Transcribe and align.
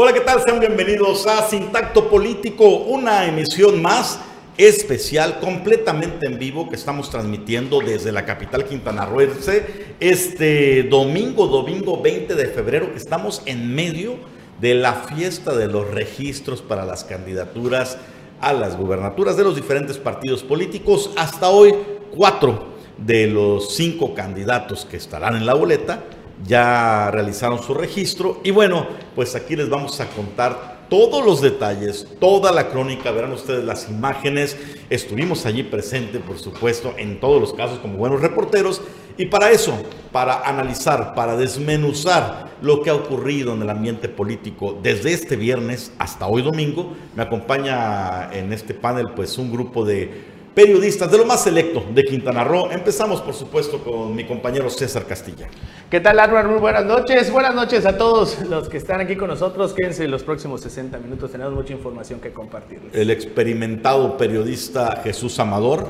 Hola, 0.00 0.12
¿qué 0.12 0.20
tal? 0.20 0.40
Sean 0.44 0.60
bienvenidos 0.60 1.26
a 1.26 1.48
Sintacto 1.48 2.08
Político, 2.08 2.68
una 2.68 3.26
emisión 3.26 3.82
más 3.82 4.20
especial, 4.56 5.40
completamente 5.40 6.26
en 6.26 6.38
vivo, 6.38 6.68
que 6.68 6.76
estamos 6.76 7.10
transmitiendo 7.10 7.80
desde 7.80 8.12
la 8.12 8.24
capital 8.24 8.64
quintanarroense 8.64 9.96
este 9.98 10.84
domingo, 10.84 11.48
domingo 11.48 12.00
20 12.00 12.36
de 12.36 12.46
febrero, 12.46 12.92
estamos 12.94 13.42
en 13.44 13.74
medio 13.74 14.14
de 14.60 14.76
la 14.76 14.92
fiesta 14.92 15.56
de 15.56 15.66
los 15.66 15.90
registros 15.90 16.62
para 16.62 16.84
las 16.84 17.02
candidaturas 17.02 17.98
a 18.40 18.52
las 18.52 18.76
gubernaturas 18.76 19.36
de 19.36 19.42
los 19.42 19.56
diferentes 19.56 19.98
partidos 19.98 20.44
políticos. 20.44 21.10
Hasta 21.16 21.48
hoy, 21.48 21.74
cuatro 22.16 22.68
de 22.98 23.26
los 23.26 23.74
cinco 23.74 24.14
candidatos 24.14 24.84
que 24.84 24.96
estarán 24.96 25.34
en 25.34 25.44
la 25.44 25.54
boleta 25.54 26.04
ya 26.46 27.10
realizaron 27.10 27.62
su 27.62 27.74
registro. 27.74 28.40
Y 28.44 28.50
bueno, 28.50 28.86
pues 29.14 29.34
aquí 29.34 29.56
les 29.56 29.68
vamos 29.68 30.00
a 30.00 30.06
contar 30.06 30.78
todos 30.88 31.24
los 31.24 31.42
detalles, 31.42 32.06
toda 32.18 32.50
la 32.50 32.68
crónica, 32.68 33.10
verán 33.10 33.32
ustedes 33.32 33.64
las 33.64 33.90
imágenes, 33.90 34.56
estuvimos 34.88 35.44
allí 35.44 35.62
presentes, 35.62 36.22
por 36.22 36.38
supuesto, 36.38 36.94
en 36.96 37.20
todos 37.20 37.40
los 37.40 37.52
casos 37.52 37.78
como 37.78 37.98
buenos 37.98 38.22
reporteros. 38.22 38.80
Y 39.18 39.26
para 39.26 39.50
eso, 39.50 39.74
para 40.12 40.48
analizar, 40.48 41.14
para 41.14 41.36
desmenuzar 41.36 42.48
lo 42.62 42.82
que 42.82 42.90
ha 42.90 42.94
ocurrido 42.94 43.54
en 43.54 43.62
el 43.62 43.70
ambiente 43.70 44.08
político 44.08 44.78
desde 44.82 45.12
este 45.12 45.36
viernes 45.36 45.92
hasta 45.98 46.26
hoy 46.26 46.42
domingo, 46.42 46.94
me 47.14 47.22
acompaña 47.22 48.32
en 48.32 48.52
este 48.52 48.74
panel 48.74 49.08
pues 49.14 49.36
un 49.38 49.52
grupo 49.52 49.84
de 49.84 50.37
periodistas 50.54 51.10
de 51.10 51.18
lo 51.18 51.24
más 51.24 51.42
selecto 51.42 51.84
de 51.94 52.04
Quintana 52.04 52.44
Roo. 52.44 52.70
Empezamos, 52.70 53.20
por 53.20 53.34
supuesto, 53.34 53.82
con 53.82 54.14
mi 54.14 54.24
compañero 54.24 54.68
César 54.70 55.06
Castilla. 55.06 55.48
¿Qué 55.90 56.00
tal, 56.00 56.18
Álvaro? 56.18 56.50
Muy 56.50 56.58
buenas 56.58 56.84
noches. 56.84 57.30
Buenas 57.30 57.54
noches 57.54 57.86
a 57.86 57.96
todos 57.96 58.40
los 58.48 58.68
que 58.68 58.76
están 58.76 59.00
aquí 59.00 59.16
con 59.16 59.28
nosotros. 59.28 59.72
Quédense 59.72 60.06
los 60.08 60.22
próximos 60.22 60.60
60 60.62 60.98
minutos. 60.98 61.32
Tenemos 61.32 61.54
mucha 61.54 61.72
información 61.72 62.20
que 62.20 62.32
compartirles. 62.32 62.94
El 62.94 63.10
experimentado 63.10 64.16
periodista 64.16 65.00
Jesús 65.02 65.38
Amador. 65.38 65.88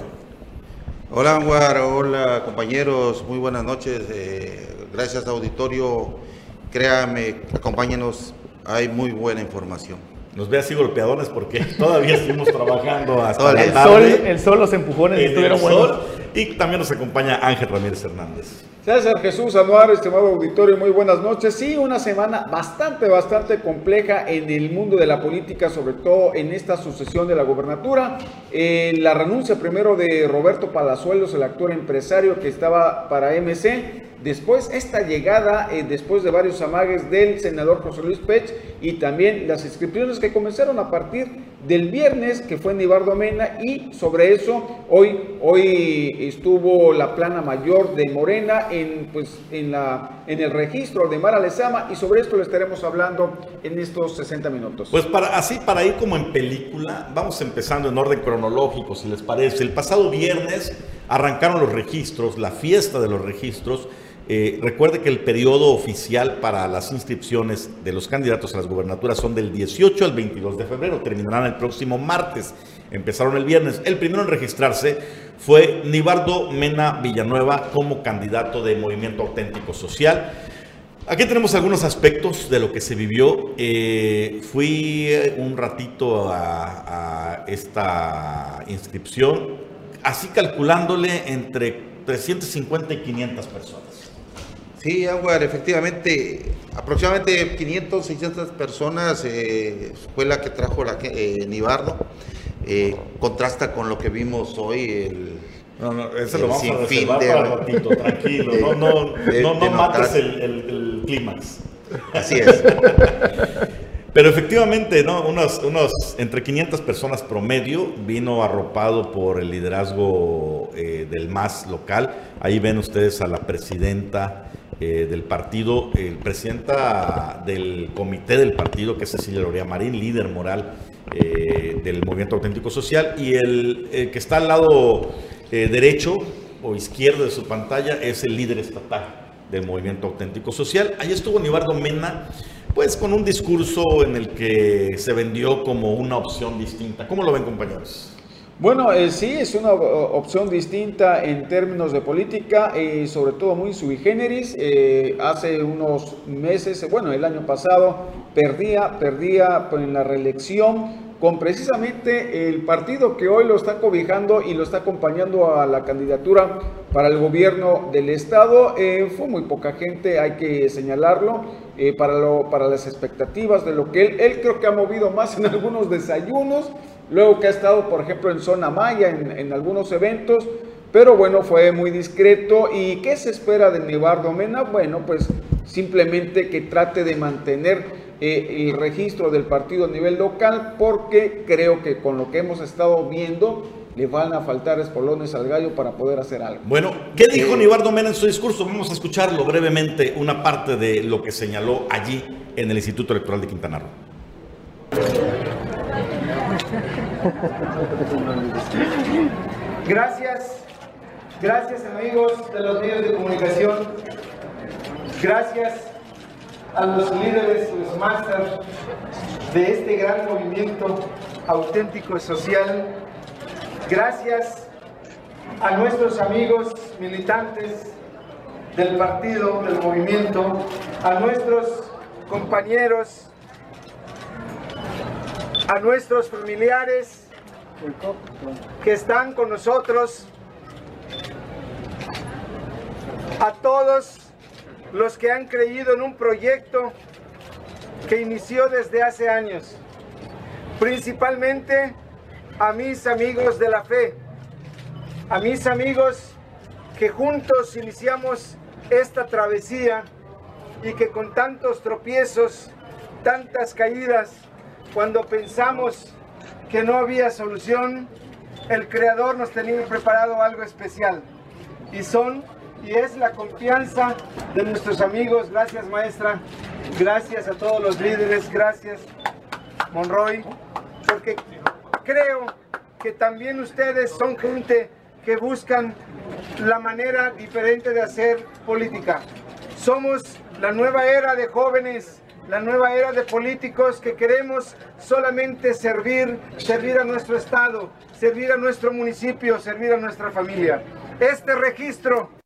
Hola, 1.10 1.36
Anwar. 1.36 1.78
Hola, 1.78 2.42
compañeros. 2.44 3.24
Muy 3.26 3.38
buenas 3.38 3.64
noches. 3.64 4.02
Eh, 4.10 4.68
gracias, 4.92 5.26
auditorio. 5.26 6.18
Créame, 6.70 7.42
acompáñenos. 7.54 8.34
Hay 8.64 8.88
muy 8.88 9.12
buena 9.12 9.40
información 9.40 10.17
nos 10.34 10.48
ve 10.48 10.58
así 10.58 10.74
golpeadones 10.74 11.28
porque 11.28 11.64
todavía 11.78 12.14
estuvimos 12.14 12.48
trabajando 12.48 13.22
hasta 13.22 13.52
la 13.52 13.72
tarde. 13.72 14.16
Sol, 14.16 14.26
el 14.26 14.38
sol, 14.38 14.58
los 14.58 14.72
empujones 14.72 15.20
estuvieron 15.20 15.60
buenos. 15.60 15.98
Y 16.34 16.54
también 16.56 16.78
nos 16.78 16.90
acompaña 16.90 17.40
Ángel 17.42 17.68
Ramírez 17.68 18.04
Hernández. 18.04 18.62
César 18.84 19.20
Jesús 19.20 19.54
Anuar, 19.56 19.90
estimado 19.90 20.28
auditorio, 20.28 20.76
muy 20.76 20.90
buenas 20.90 21.18
noches. 21.20 21.54
Sí, 21.54 21.76
una 21.76 21.98
semana 21.98 22.46
bastante, 22.50 23.08
bastante 23.08 23.60
compleja 23.60 24.26
en 24.26 24.48
el 24.48 24.70
mundo 24.70 24.96
de 24.96 25.06
la 25.06 25.20
política, 25.20 25.68
sobre 25.68 25.94
todo 25.94 26.34
en 26.34 26.52
esta 26.52 26.76
sucesión 26.76 27.28
de 27.28 27.34
la 27.34 27.42
gobernatura. 27.42 28.16
Eh, 28.50 28.94
la 28.98 29.14
renuncia 29.14 29.56
primero 29.56 29.94
de 29.96 30.26
Roberto 30.26 30.72
Palazuelos, 30.72 31.34
el 31.34 31.42
actor 31.42 31.70
empresario 31.70 32.40
que 32.40 32.48
estaba 32.48 33.08
para 33.10 33.34
MC, 33.34 34.07
Después, 34.22 34.70
esta 34.72 35.06
llegada, 35.06 35.68
eh, 35.70 35.84
después 35.88 36.24
de 36.24 36.30
varios 36.30 36.60
amagues 36.60 37.08
del 37.10 37.38
senador 37.38 37.82
José 37.82 38.02
Luis 38.02 38.18
Pech 38.18 38.52
y 38.80 38.94
también 38.94 39.46
las 39.46 39.64
inscripciones 39.64 40.18
que 40.18 40.32
comenzaron 40.32 40.78
a 40.80 40.90
partir 40.90 41.48
del 41.66 41.88
viernes, 41.88 42.40
que 42.40 42.56
fue 42.56 42.72
en 42.72 43.18
Mena, 43.18 43.58
y 43.60 43.92
sobre 43.92 44.32
eso 44.32 44.84
hoy, 44.88 45.36
hoy 45.40 46.16
estuvo 46.20 46.92
la 46.92 47.16
plana 47.16 47.42
mayor 47.42 47.96
de 47.96 48.08
Morena 48.10 48.68
en, 48.70 49.10
pues, 49.12 49.38
en, 49.50 49.72
la, 49.72 50.22
en 50.26 50.40
el 50.40 50.50
registro 50.50 51.08
de 51.08 51.18
Mara 51.18 51.40
Lezama, 51.40 51.88
y 51.90 51.96
sobre 51.96 52.20
esto 52.20 52.36
le 52.36 52.44
estaremos 52.44 52.82
hablando 52.84 53.38
en 53.62 53.78
estos 53.78 54.16
60 54.16 54.50
minutos. 54.50 54.88
Pues 54.90 55.06
para, 55.06 55.36
así, 55.36 55.58
para 55.64 55.84
ir 55.84 55.94
como 55.94 56.16
en 56.16 56.32
película, 56.32 57.08
vamos 57.14 57.40
empezando 57.40 57.88
en 57.88 57.98
orden 57.98 58.20
cronológico, 58.20 58.94
si 58.94 59.08
les 59.08 59.22
parece. 59.22 59.62
El 59.62 59.70
pasado 59.70 60.10
viernes 60.10 60.72
arrancaron 61.08 61.60
los 61.60 61.72
registros, 61.72 62.38
la 62.38 62.52
fiesta 62.52 63.00
de 63.00 63.08
los 63.08 63.20
registros, 63.20 63.88
eh, 64.30 64.58
recuerde 64.60 65.00
que 65.00 65.08
el 65.08 65.20
periodo 65.20 65.72
oficial 65.72 66.34
para 66.34 66.68
las 66.68 66.92
inscripciones 66.92 67.70
de 67.82 67.94
los 67.94 68.08
candidatos 68.08 68.52
a 68.52 68.58
las 68.58 68.66
gubernaturas 68.66 69.16
son 69.16 69.34
del 69.34 69.54
18 69.54 70.04
al 70.04 70.12
22 70.12 70.58
de 70.58 70.66
febrero, 70.66 71.00
terminarán 71.00 71.46
el 71.46 71.56
próximo 71.56 71.96
martes, 71.96 72.52
empezaron 72.90 73.38
el 73.38 73.46
viernes. 73.46 73.80
El 73.86 73.96
primero 73.96 74.20
en 74.20 74.28
registrarse 74.28 74.98
fue 75.38 75.80
Nibardo 75.86 76.52
Mena 76.52 77.00
Villanueva 77.02 77.70
como 77.72 78.02
candidato 78.02 78.62
de 78.62 78.76
Movimiento 78.76 79.22
Auténtico 79.22 79.72
Social. 79.72 80.30
Aquí 81.06 81.24
tenemos 81.24 81.54
algunos 81.54 81.82
aspectos 81.82 82.50
de 82.50 82.58
lo 82.58 82.70
que 82.70 82.82
se 82.82 82.94
vivió. 82.94 83.54
Eh, 83.56 84.42
fui 84.52 85.08
un 85.38 85.56
ratito 85.56 86.30
a, 86.30 87.44
a 87.44 87.44
esta 87.46 88.62
inscripción, 88.68 89.56
así 90.02 90.28
calculándole 90.28 91.32
entre 91.32 91.88
350 92.04 92.92
y 92.92 92.96
500 92.98 93.46
personas. 93.46 94.07
Sí, 94.82 95.06
Aguar, 95.06 95.42
efectivamente, 95.42 96.40
aproximadamente 96.76 97.56
500, 97.56 98.06
600 98.06 98.48
personas 98.50 99.24
eh, 99.24 99.92
fue 100.14 100.24
la 100.24 100.40
que 100.40 100.50
trajo 100.50 100.84
la, 100.84 100.98
eh, 101.02 101.46
Nibardo. 101.48 101.96
Eh, 102.66 102.96
contrasta 103.18 103.72
con 103.72 103.88
lo 103.88 103.98
que 103.98 104.08
vimos 104.10 104.56
hoy, 104.58 105.08
el, 105.10 105.38
no, 105.80 105.92
no, 105.92 106.16
eso 106.16 106.38
lo 106.38 106.48
vamos 106.48 106.68
a 106.68 106.76
reservar 106.76 107.18
para 107.18 107.56
ratito, 107.56 107.88
tranquilo. 107.90 108.52
no, 108.60 108.74
no, 108.74 109.16
no, 109.42 109.54
no 109.54 109.70
mates 109.70 110.14
el, 110.14 110.40
el, 110.40 111.02
clímax. 111.06 111.58
Así 112.12 112.36
es. 112.36 112.62
Pero 114.12 114.30
efectivamente, 114.30 115.04
¿no? 115.04 115.22
Unos, 115.22 115.62
unos 115.62 116.16
entre 116.18 116.42
500 116.42 116.80
personas 116.80 117.22
promedio 117.22 117.92
vino 118.04 118.42
arropado 118.42 119.12
por 119.12 119.40
el 119.40 119.50
liderazgo 119.50 120.70
eh, 120.74 121.06
del 121.08 121.28
MAS 121.28 121.66
local. 121.68 122.14
Ahí 122.40 122.58
ven 122.58 122.78
ustedes 122.78 123.20
a 123.20 123.28
la 123.28 123.38
presidenta 123.46 124.50
eh, 124.80 125.08
del 125.10 125.24
partido, 125.24 125.90
el 125.96 126.18
presidenta 126.18 127.42
del 127.44 127.90
comité 127.94 128.36
del 128.36 128.52
partido, 128.52 128.96
que 128.96 129.04
es 129.04 129.10
Cecilia 129.10 129.40
Loria 129.40 129.64
Marín, 129.64 129.98
líder 129.98 130.28
moral 130.28 130.74
eh, 131.12 131.80
del 131.82 132.04
Movimiento 132.04 132.36
Auténtico 132.36 132.70
Social, 132.70 133.16
y 133.18 133.34
el, 133.34 133.88
que 133.90 134.18
está 134.18 134.36
al 134.36 134.46
lado 134.46 135.10
eh, 135.50 135.68
derecho 135.68 136.14
o 136.62 136.76
izquierdo 136.76 137.24
de 137.24 137.32
su 137.32 137.42
pantalla 137.44 137.94
es 138.00 138.22
el 138.22 138.36
líder 138.36 138.58
estatal 138.58 139.32
del 139.50 139.66
Movimiento 139.66 140.06
Auténtico 140.06 140.52
Social. 140.52 140.94
Ahí 141.00 141.10
estuvo 141.10 141.40
Nibardo 141.40 141.74
Mena, 141.74 142.28
pues 142.72 142.96
con 142.96 143.12
un 143.12 143.24
discurso 143.24 143.82
en 144.04 144.14
el 144.14 144.28
que 144.28 144.96
se 144.96 145.12
vendió 145.12 145.64
como 145.64 145.94
una 145.94 146.18
opción 146.18 146.56
distinta. 146.56 147.08
¿Cómo 147.08 147.24
lo 147.24 147.32
ven, 147.32 147.42
compañeros? 147.42 148.12
Bueno, 148.60 148.92
eh, 148.92 149.12
sí, 149.12 149.36
es 149.38 149.54
una 149.54 149.70
opción 149.72 150.50
distinta 150.50 151.22
en 151.22 151.46
términos 151.46 151.92
de 151.92 152.00
política 152.00 152.72
y 152.76 153.06
sobre 153.06 153.34
todo 153.34 153.54
muy 153.54 153.72
sui 153.72 153.98
generis. 153.98 154.56
Eh, 154.58 155.16
hace 155.20 155.62
unos 155.62 156.16
meses, 156.26 156.84
bueno, 156.90 157.12
el 157.12 157.24
año 157.24 157.46
pasado, 157.46 157.94
perdía, 158.34 158.98
perdía 158.98 159.68
en 159.70 159.92
la 159.92 160.02
reelección 160.02 161.06
con 161.20 161.38
precisamente 161.38 162.48
el 162.48 162.62
partido 162.62 163.16
que 163.16 163.28
hoy 163.28 163.44
lo 163.44 163.54
está 163.54 163.78
cobijando 163.78 164.42
y 164.42 164.54
lo 164.54 164.64
está 164.64 164.78
acompañando 164.78 165.54
a 165.54 165.64
la 165.64 165.84
candidatura 165.84 166.58
para 166.92 167.06
el 167.06 167.18
gobierno 167.18 167.90
del 167.92 168.08
estado. 168.08 168.74
Eh, 168.76 169.08
fue 169.16 169.28
muy 169.28 169.42
poca 169.42 169.74
gente, 169.74 170.18
hay 170.18 170.32
que 170.32 170.68
señalarlo, 170.68 171.44
para, 171.96 172.18
lo, 172.18 172.50
para 172.50 172.66
las 172.66 172.88
expectativas 172.88 173.64
de 173.64 173.72
lo 173.72 173.92
que 173.92 174.04
él, 174.04 174.20
él 174.20 174.40
creo 174.40 174.58
que 174.58 174.66
ha 174.66 174.72
movido 174.72 175.12
más 175.12 175.38
en 175.38 175.46
algunos 175.46 175.88
desayunos 175.88 176.72
luego 177.10 177.40
que 177.40 177.46
ha 177.46 177.50
estado, 177.50 177.88
por 177.88 178.00
ejemplo, 178.00 178.30
en 178.30 178.40
zona 178.40 178.70
maya, 178.70 179.10
en, 179.10 179.52
algunos 179.52 179.90
eventos, 179.92 180.46
pero 180.92 181.16
bueno, 181.16 181.42
fue 181.42 181.72
muy 181.72 181.90
discreto. 181.90 182.70
¿Y 182.72 182.96
qué 182.96 183.16
se 183.16 183.30
espera 183.30 183.70
de 183.70 183.80
Nevardo 183.80 184.32
Mena? 184.32 184.62
Bueno, 184.62 185.00
pues 185.06 185.28
simplemente 185.66 186.48
que 186.48 186.62
trate 186.62 187.04
de 187.04 187.16
mantener 187.16 187.84
eh, 188.20 188.68
el 188.68 188.76
registro 188.76 189.30
del 189.30 189.44
partido 189.44 189.84
a 189.84 189.88
nivel 189.88 190.16
local, 190.16 190.74
porque 190.78 191.44
creo 191.46 191.82
que 191.82 191.98
con 191.98 192.16
lo 192.16 192.30
que 192.30 192.38
hemos 192.38 192.60
estado 192.60 193.08
viendo, 193.08 193.68
le 193.98 194.06
van 194.06 194.32
a 194.32 194.42
faltar 194.42 194.78
espolones 194.78 195.34
al 195.34 195.48
gallo 195.48 195.74
para 195.74 195.90
poder 195.90 196.20
hacer 196.20 196.40
algo. 196.40 196.60
Bueno, 196.64 196.92
¿qué 197.16 197.26
dijo 197.32 197.54
eh, 197.54 197.56
Nibardo 197.56 197.90
Mena 197.90 198.10
en 198.10 198.14
su 198.14 198.26
discurso? 198.26 198.64
Vamos 198.64 198.90
a 198.90 198.92
escucharlo 198.92 199.44
brevemente, 199.44 200.14
una 200.16 200.42
parte 200.42 200.76
de 200.76 201.02
lo 201.02 201.20
que 201.20 201.32
señaló 201.32 201.86
allí 201.90 202.24
en 202.54 202.70
el 202.70 202.76
Instituto 202.76 203.12
Electoral 203.12 203.40
de 203.40 203.48
Quintana 203.48 203.80
Roo. 203.80 204.07
Gracias, 209.86 210.64
gracias 211.40 211.84
amigos 211.84 212.52
de 212.52 212.60
los 212.60 212.80
medios 212.80 213.02
de 213.02 213.14
comunicación, 213.14 213.88
gracias 215.20 215.90
a 216.74 216.86
los 216.86 217.10
líderes, 217.16 217.72
los 217.74 217.98
masters 217.98 218.60
de 219.52 219.72
este 219.72 219.96
gran 219.96 220.26
movimiento 220.26 220.98
auténtico 221.48 222.16
y 222.16 222.20
social, 222.20 222.86
gracias 223.90 224.68
a 225.60 225.76
nuestros 225.76 226.20
amigos 226.20 226.72
militantes 227.00 227.92
del 228.76 228.96
partido, 228.96 229.62
del 229.62 229.80
movimiento, 229.82 230.58
a 231.02 231.14
nuestros 231.14 231.90
compañeros 232.28 233.28
a 235.68 235.78
nuestros 235.80 236.30
familiares 236.30 237.28
que 238.82 238.92
están 238.92 239.34
con 239.34 239.50
nosotros, 239.50 240.26
a 243.38 243.52
todos 243.52 244.18
los 244.92 245.18
que 245.18 245.30
han 245.30 245.46
creído 245.46 245.92
en 245.92 246.00
un 246.00 246.16
proyecto 246.16 246.92
que 248.08 248.22
inició 248.22 248.68
desde 248.68 249.02
hace 249.02 249.28
años, 249.28 249.76
principalmente 250.80 251.94
a 252.58 252.72
mis 252.72 253.06
amigos 253.06 253.58
de 253.58 253.68
la 253.68 253.84
fe, 253.84 254.14
a 255.28 255.38
mis 255.38 255.66
amigos 255.66 256.32
que 256.98 257.10
juntos 257.10 257.76
iniciamos 257.76 258.56
esta 258.88 259.26
travesía 259.26 260.02
y 260.82 260.94
que 260.94 261.10
con 261.10 261.34
tantos 261.34 261.82
tropiezos, 261.82 262.70
tantas 263.22 263.74
caídas, 263.74 264.47
cuando 264.94 265.22
pensamos 265.22 266.14
que 266.70 266.82
no 266.82 266.96
había 266.96 267.30
solución, 267.30 268.08
el 268.68 268.88
Creador 268.88 269.38
nos 269.38 269.50
tenía 269.50 269.84
preparado 269.86 270.42
algo 270.42 270.62
especial. 270.62 271.22
Y 271.92 272.02
son 272.02 272.44
y 272.84 272.92
es 272.92 273.16
la 273.16 273.32
confianza 273.32 274.14
de 274.54 274.62
nuestros 274.62 275.00
amigos. 275.00 275.50
Gracias 275.50 275.86
maestra, 275.88 276.40
gracias 276.98 277.48
a 277.48 277.52
todos 277.52 277.82
los 277.82 278.00
líderes, 278.00 278.50
gracias 278.50 279.00
Monroy, 279.92 280.44
porque 281.06 281.36
creo 282.04 282.46
que 283.00 283.12
también 283.12 283.60
ustedes 283.60 284.10
son 284.10 284.36
gente 284.36 284.90
que 285.24 285.36
buscan 285.36 285.94
la 286.60 286.78
manera 286.78 287.30
diferente 287.30 287.90
de 287.90 288.02
hacer 288.02 288.44
política. 288.66 289.20
Somos 289.76 290.36
la 290.60 290.72
nueva 290.72 291.06
era 291.06 291.34
de 291.34 291.46
jóvenes, 291.46 292.20
la 292.48 292.60
nueva 292.60 292.94
era 292.94 293.12
de 293.12 293.22
políticos 293.22 294.00
que 294.00 294.14
queremos 294.14 294.74
solamente 294.98 295.74
servir, 295.74 296.38
servir 296.56 296.98
a 296.98 297.04
nuestro 297.04 297.36
estado, 297.36 297.90
servir 298.18 298.50
a 298.52 298.56
nuestro 298.56 298.92
municipio, 298.92 299.60
servir 299.60 299.92
a 299.92 299.98
nuestra 299.98 300.30
familia. 300.30 300.82
Este 301.20 301.54
registro 301.54 302.37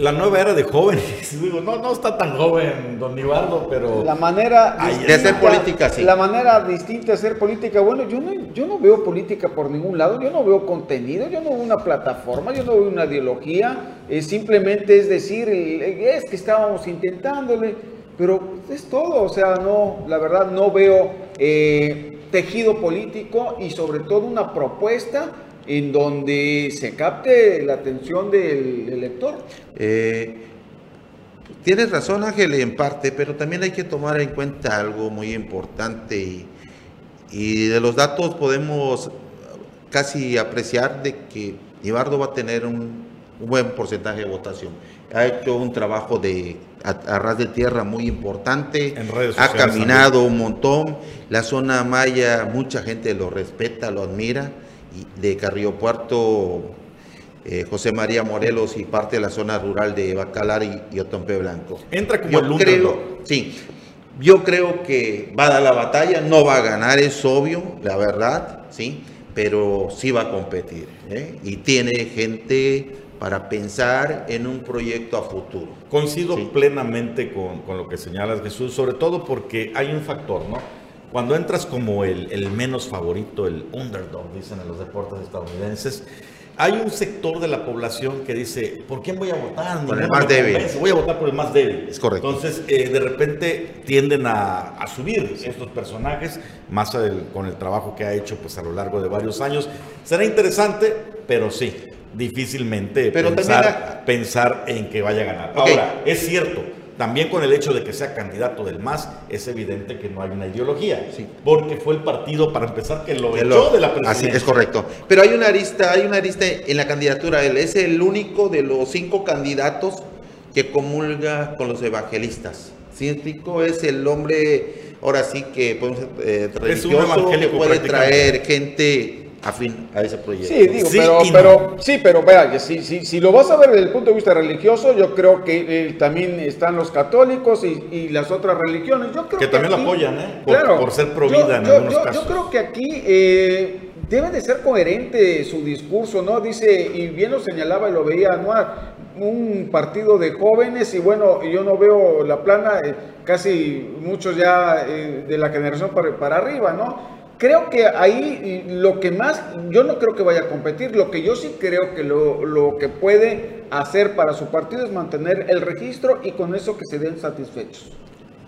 la 0.00 0.12
nueva 0.12 0.40
era 0.40 0.54
de 0.54 0.62
jóvenes. 0.62 1.32
no, 1.62 1.76
no 1.76 1.92
está 1.92 2.16
tan 2.16 2.36
joven, 2.36 2.98
don 2.98 3.18
Ibardo, 3.18 3.66
pero. 3.68 4.02
La 4.04 4.14
manera 4.14 4.76
de 5.06 5.12
hacer 5.12 5.34
política, 5.36 5.90
sí. 5.90 6.02
La 6.02 6.16
manera 6.16 6.60
distinta 6.64 7.08
de 7.08 7.12
hacer 7.12 7.38
política. 7.38 7.80
Bueno, 7.80 8.08
yo 8.08 8.20
no, 8.20 8.32
yo 8.52 8.66
no 8.66 8.78
veo 8.78 9.04
política 9.04 9.48
por 9.48 9.70
ningún 9.70 9.98
lado, 9.98 10.20
yo 10.20 10.30
no 10.30 10.44
veo 10.44 10.64
contenido, 10.66 11.28
yo 11.28 11.40
no 11.40 11.50
veo 11.50 11.58
una 11.58 11.78
plataforma, 11.78 12.52
yo 12.52 12.64
no 12.64 12.72
veo 12.72 12.88
una 12.88 13.04
ideología. 13.04 13.96
simplemente 14.20 14.98
es 14.98 15.08
decir, 15.08 15.48
es 15.48 16.24
que 16.24 16.36
estábamos 16.36 16.86
intentándole, 16.86 17.74
pero 18.16 18.40
es 18.70 18.84
todo. 18.84 19.22
O 19.22 19.28
sea, 19.28 19.56
no, 19.56 20.04
la 20.08 20.18
verdad, 20.18 20.50
no 20.50 20.70
veo 20.70 21.10
eh, 21.38 22.20
tejido 22.30 22.80
político 22.80 23.56
y 23.60 23.70
sobre 23.70 24.00
todo 24.00 24.20
una 24.20 24.54
propuesta 24.54 25.30
en 25.66 25.92
donde 25.92 26.72
se 26.76 26.94
capte 26.94 27.62
la 27.62 27.74
atención 27.74 28.30
del 28.30 28.88
elector. 28.88 29.44
Eh, 29.76 30.36
tienes 31.64 31.90
razón 31.90 32.24
Ángel 32.24 32.54
en 32.54 32.76
parte, 32.76 33.12
pero 33.12 33.36
también 33.36 33.62
hay 33.62 33.70
que 33.70 33.84
tomar 33.84 34.20
en 34.20 34.30
cuenta 34.30 34.78
algo 34.78 35.10
muy 35.10 35.32
importante 35.32 36.46
y, 37.30 37.68
de 37.68 37.80
los 37.80 37.94
datos 37.94 38.34
podemos 38.34 39.10
casi 39.90 40.36
apreciar 40.36 41.02
de 41.02 41.14
que 41.32 41.54
Ibardo 41.84 42.18
va 42.18 42.26
a 42.26 42.34
tener 42.34 42.66
un, 42.66 43.08
buen 43.38 43.70
porcentaje 43.70 44.20
de 44.20 44.26
votación. 44.26 44.72
Ha 45.14 45.26
hecho 45.26 45.56
un 45.56 45.72
trabajo 45.72 46.18
de 46.18 46.56
a, 46.84 47.18
ras 47.18 47.38
de 47.38 47.46
tierra 47.46 47.84
muy 47.84 48.06
importante, 48.06 48.94
ha 49.38 49.48
caminado 49.52 50.24
un 50.24 50.36
montón, 50.36 50.98
la 51.30 51.42
zona 51.42 51.82
maya 51.84 52.48
mucha 52.52 52.82
gente 52.82 53.14
lo 53.14 53.30
respeta, 53.30 53.90
lo 53.90 54.02
admira 54.02 54.52
de 55.20 55.36
Carrillo 55.36 55.78
Puerto, 55.78 56.62
eh, 57.44 57.64
José 57.68 57.92
María 57.92 58.22
Morelos 58.22 58.76
y 58.76 58.84
parte 58.84 59.16
de 59.16 59.22
la 59.22 59.30
zona 59.30 59.58
rural 59.58 59.94
de 59.94 60.14
Bacalar 60.14 60.62
y, 60.62 61.00
Otompe 61.00 61.38
Blanco. 61.38 61.80
Entra 61.90 62.20
como 62.20 62.32
yo 62.32 62.56
creo, 62.56 63.20
Sí, 63.24 63.54
yo 64.20 64.44
creo 64.44 64.82
que 64.82 65.32
va 65.38 65.46
a 65.46 65.50
dar 65.50 65.62
la 65.62 65.72
batalla, 65.72 66.20
no 66.20 66.44
va 66.44 66.56
a 66.56 66.60
ganar, 66.60 66.98
es 66.98 67.24
obvio, 67.24 67.62
la 67.82 67.96
verdad, 67.96 68.66
sí, 68.70 69.02
pero 69.34 69.88
sí 69.90 70.10
va 70.10 70.22
a 70.22 70.30
competir. 70.30 70.86
¿eh? 71.08 71.38
Y 71.42 71.56
tiene 71.56 72.04
gente 72.06 72.96
para 73.18 73.48
pensar 73.48 74.26
en 74.28 74.46
un 74.46 74.60
proyecto 74.60 75.16
a 75.16 75.22
futuro. 75.22 75.68
Coincido 75.90 76.36
plenamente 76.52 77.32
con, 77.32 77.60
con, 77.62 77.78
lo 77.78 77.88
que 77.88 77.96
señalas, 77.96 78.42
Jesús, 78.42 78.74
sobre 78.74 78.94
todo 78.94 79.24
porque 79.24 79.72
hay 79.74 79.92
un 79.92 80.02
factor, 80.02 80.42
¿no? 80.48 80.79
Cuando 81.12 81.34
entras 81.34 81.66
como 81.66 82.04
el, 82.04 82.50
menos 82.50 82.88
favorito, 82.88 83.46
el 83.46 83.66
underdog, 83.72 84.32
dicen 84.32 84.60
en 84.60 84.68
los 84.68 84.78
deportes 84.78 85.20
estadounidenses, 85.22 86.04
hay 86.56 86.72
un 86.72 86.90
sector 86.90 87.40
de 87.40 87.48
la 87.48 87.64
población 87.64 88.22
que 88.24 88.34
dice, 88.34 88.84
¿por 88.86 89.02
quién 89.02 89.18
voy 89.18 89.30
a 89.30 89.34
votar? 89.34 89.84
Por 89.86 90.00
el 90.00 90.08
más 90.08 90.28
débil. 90.28 90.58
Voy 90.78 90.90
a 90.90 90.94
votar 90.94 91.18
por 91.18 91.28
el 91.28 91.34
más 91.34 91.52
débil. 91.54 91.86
Es 91.88 91.98
correcto. 91.98 92.28
Entonces, 92.28 92.62
eh, 92.68 92.88
de 92.90 93.00
repente 93.00 93.82
tienden 93.86 94.26
a, 94.26 94.84
subir 94.94 95.36
estos 95.42 95.68
personajes, 95.68 96.38
más 96.68 96.92
con 97.32 97.46
el 97.46 97.56
trabajo 97.56 97.96
que 97.96 98.04
ha 98.04 98.12
hecho 98.12 98.36
pues, 98.36 98.58
a 98.58 98.62
lo 98.62 98.72
largo 98.72 99.00
de 99.00 99.08
varios 99.08 99.40
años. 99.40 99.68
Será 100.04 100.24
interesante, 100.24 100.94
pero 101.26 101.50
sí, 101.50 101.74
difícilmente 102.14 103.10
pensar, 103.10 104.02
pensar 104.04 104.64
en 104.68 104.90
que 104.90 105.02
vaya 105.02 105.22
a 105.22 105.24
ganar. 105.24 105.52
Ahora, 105.56 106.02
es 106.04 106.26
cierto, 106.26 106.62
también 107.00 107.30
con 107.30 107.42
el 107.42 107.50
hecho 107.54 107.72
de 107.72 107.82
que 107.82 107.94
sea 107.94 108.14
candidato 108.14 108.62
del 108.62 108.78
MAS, 108.78 109.08
es 109.30 109.48
evidente 109.48 109.98
que 109.98 110.10
no 110.10 110.20
hay 110.20 110.28
una 110.28 110.46
ideología. 110.46 111.08
Sí. 111.16 111.26
Porque 111.42 111.78
fue 111.78 111.94
el 111.94 112.02
partido, 112.02 112.52
para 112.52 112.66
empezar, 112.66 113.06
que 113.06 113.14
lo 113.14 113.38
echó 113.38 113.70
de 113.70 113.80
la 113.80 113.94
presidencia. 113.94 114.28
Así 114.28 114.36
es 114.36 114.44
correcto. 114.44 114.84
Pero 115.08 115.22
hay 115.22 115.30
una 115.30 115.46
arista, 115.46 115.92
hay 115.92 116.02
una 116.02 116.18
arista 116.18 116.44
en 116.44 116.76
la 116.76 116.86
candidatura. 116.86 117.42
Él 117.42 117.56
es 117.56 117.74
el 117.74 118.02
único 118.02 118.50
de 118.50 118.60
los 118.60 118.90
cinco 118.90 119.24
candidatos 119.24 119.94
que 120.54 120.70
comulga 120.70 121.56
con 121.56 121.68
los 121.68 121.80
evangelistas. 121.80 122.72
Cínico 122.94 123.62
es 123.62 123.82
el 123.82 124.06
hombre, 124.06 124.96
ahora 125.00 125.24
sí 125.24 125.46
que 125.54 125.76
podemos, 125.76 126.00
eh, 126.22 126.50
religioso, 126.52 127.30
que 127.30 127.48
puede 127.48 127.78
traer 127.78 128.44
gente 128.44 129.19
afín 129.42 129.88
a 129.94 130.02
ese 130.02 130.18
proyecto. 130.18 130.48
Sí, 130.48 130.66
digo, 130.66 130.88
pero, 130.92 131.18
pero, 131.32 131.76
sí, 131.78 132.00
pero 132.02 132.22
vea, 132.22 132.58
si, 132.58 132.82
si, 132.82 133.04
si, 133.04 133.20
lo 133.20 133.32
vas 133.32 133.50
a 133.50 133.56
ver 133.56 133.70
desde 133.70 133.84
el 133.84 133.92
punto 133.92 134.10
de 134.10 134.16
vista 134.16 134.34
religioso, 134.34 134.94
yo 134.94 135.14
creo 135.14 135.44
que 135.44 135.88
eh, 135.88 135.92
también 135.94 136.38
están 136.40 136.76
los 136.76 136.90
católicos 136.90 137.64
y, 137.64 137.86
y, 137.90 138.08
las 138.10 138.30
otras 138.30 138.58
religiones. 138.58 139.08
Yo 139.14 139.26
creo 139.28 139.40
que, 139.40 139.46
también 139.46 139.72
lo 139.72 139.78
apoyan, 139.78 140.18
¿eh? 140.18 140.42
Por, 140.44 140.54
claro, 140.54 140.78
por 140.78 140.90
ser 140.90 141.12
pro 141.12 141.28
vida 141.28 141.56
en 141.56 141.64
yo, 141.64 141.72
algunos 141.74 141.94
yo, 141.94 142.02
casos. 142.02 142.22
Yo 142.22 142.28
creo 142.28 142.50
que 142.50 142.58
aquí 142.58 143.02
eh, 143.06 143.90
debe 144.08 144.30
de 144.30 144.40
ser 144.42 144.60
coherente 144.60 145.42
su 145.44 145.64
discurso, 145.64 146.22
¿no? 146.22 146.40
Dice, 146.40 146.90
y 146.92 147.08
bien 147.08 147.30
lo 147.30 147.40
señalaba 147.40 147.88
y 147.88 147.92
lo 147.92 148.04
veía 148.04 148.28
Anuar, 148.32 148.94
un 149.16 149.68
partido 149.72 150.18
de 150.18 150.32
jóvenes 150.32 150.92
y 150.94 150.98
bueno, 150.98 151.42
yo 151.42 151.64
no 151.64 151.78
veo 151.78 152.24
la 152.24 152.42
plana, 152.42 152.80
eh, 152.84 152.94
casi 153.24 153.96
muchos 154.00 154.36
ya 154.36 154.84
de 154.84 155.38
la 155.38 155.48
generación 155.48 155.90
para, 155.90 156.14
para 156.16 156.36
arriba, 156.36 156.72
¿no? 156.72 157.19
Creo 157.40 157.70
que 157.70 157.86
ahí 157.86 158.64
lo 158.68 159.00
que 159.00 159.10
más, 159.10 159.42
yo 159.70 159.82
no 159.82 159.98
creo 159.98 160.14
que 160.14 160.22
vaya 160.22 160.42
a 160.42 160.48
competir, 160.48 160.94
lo 160.94 161.10
que 161.10 161.22
yo 161.22 161.34
sí 161.34 161.56
creo 161.58 161.94
que 161.96 162.04
lo, 162.04 162.76
que 162.78 162.88
puede 162.88 163.64
hacer 163.70 164.14
para 164.14 164.34
su 164.34 164.46
partido 164.46 164.84
es 164.84 164.92
mantener 164.92 165.46
el 165.48 165.62
registro 165.62 166.20
y 166.22 166.32
con 166.32 166.54
eso 166.54 166.76
que 166.76 166.84
se 166.84 166.98
den 166.98 167.18
satisfechos. 167.18 167.92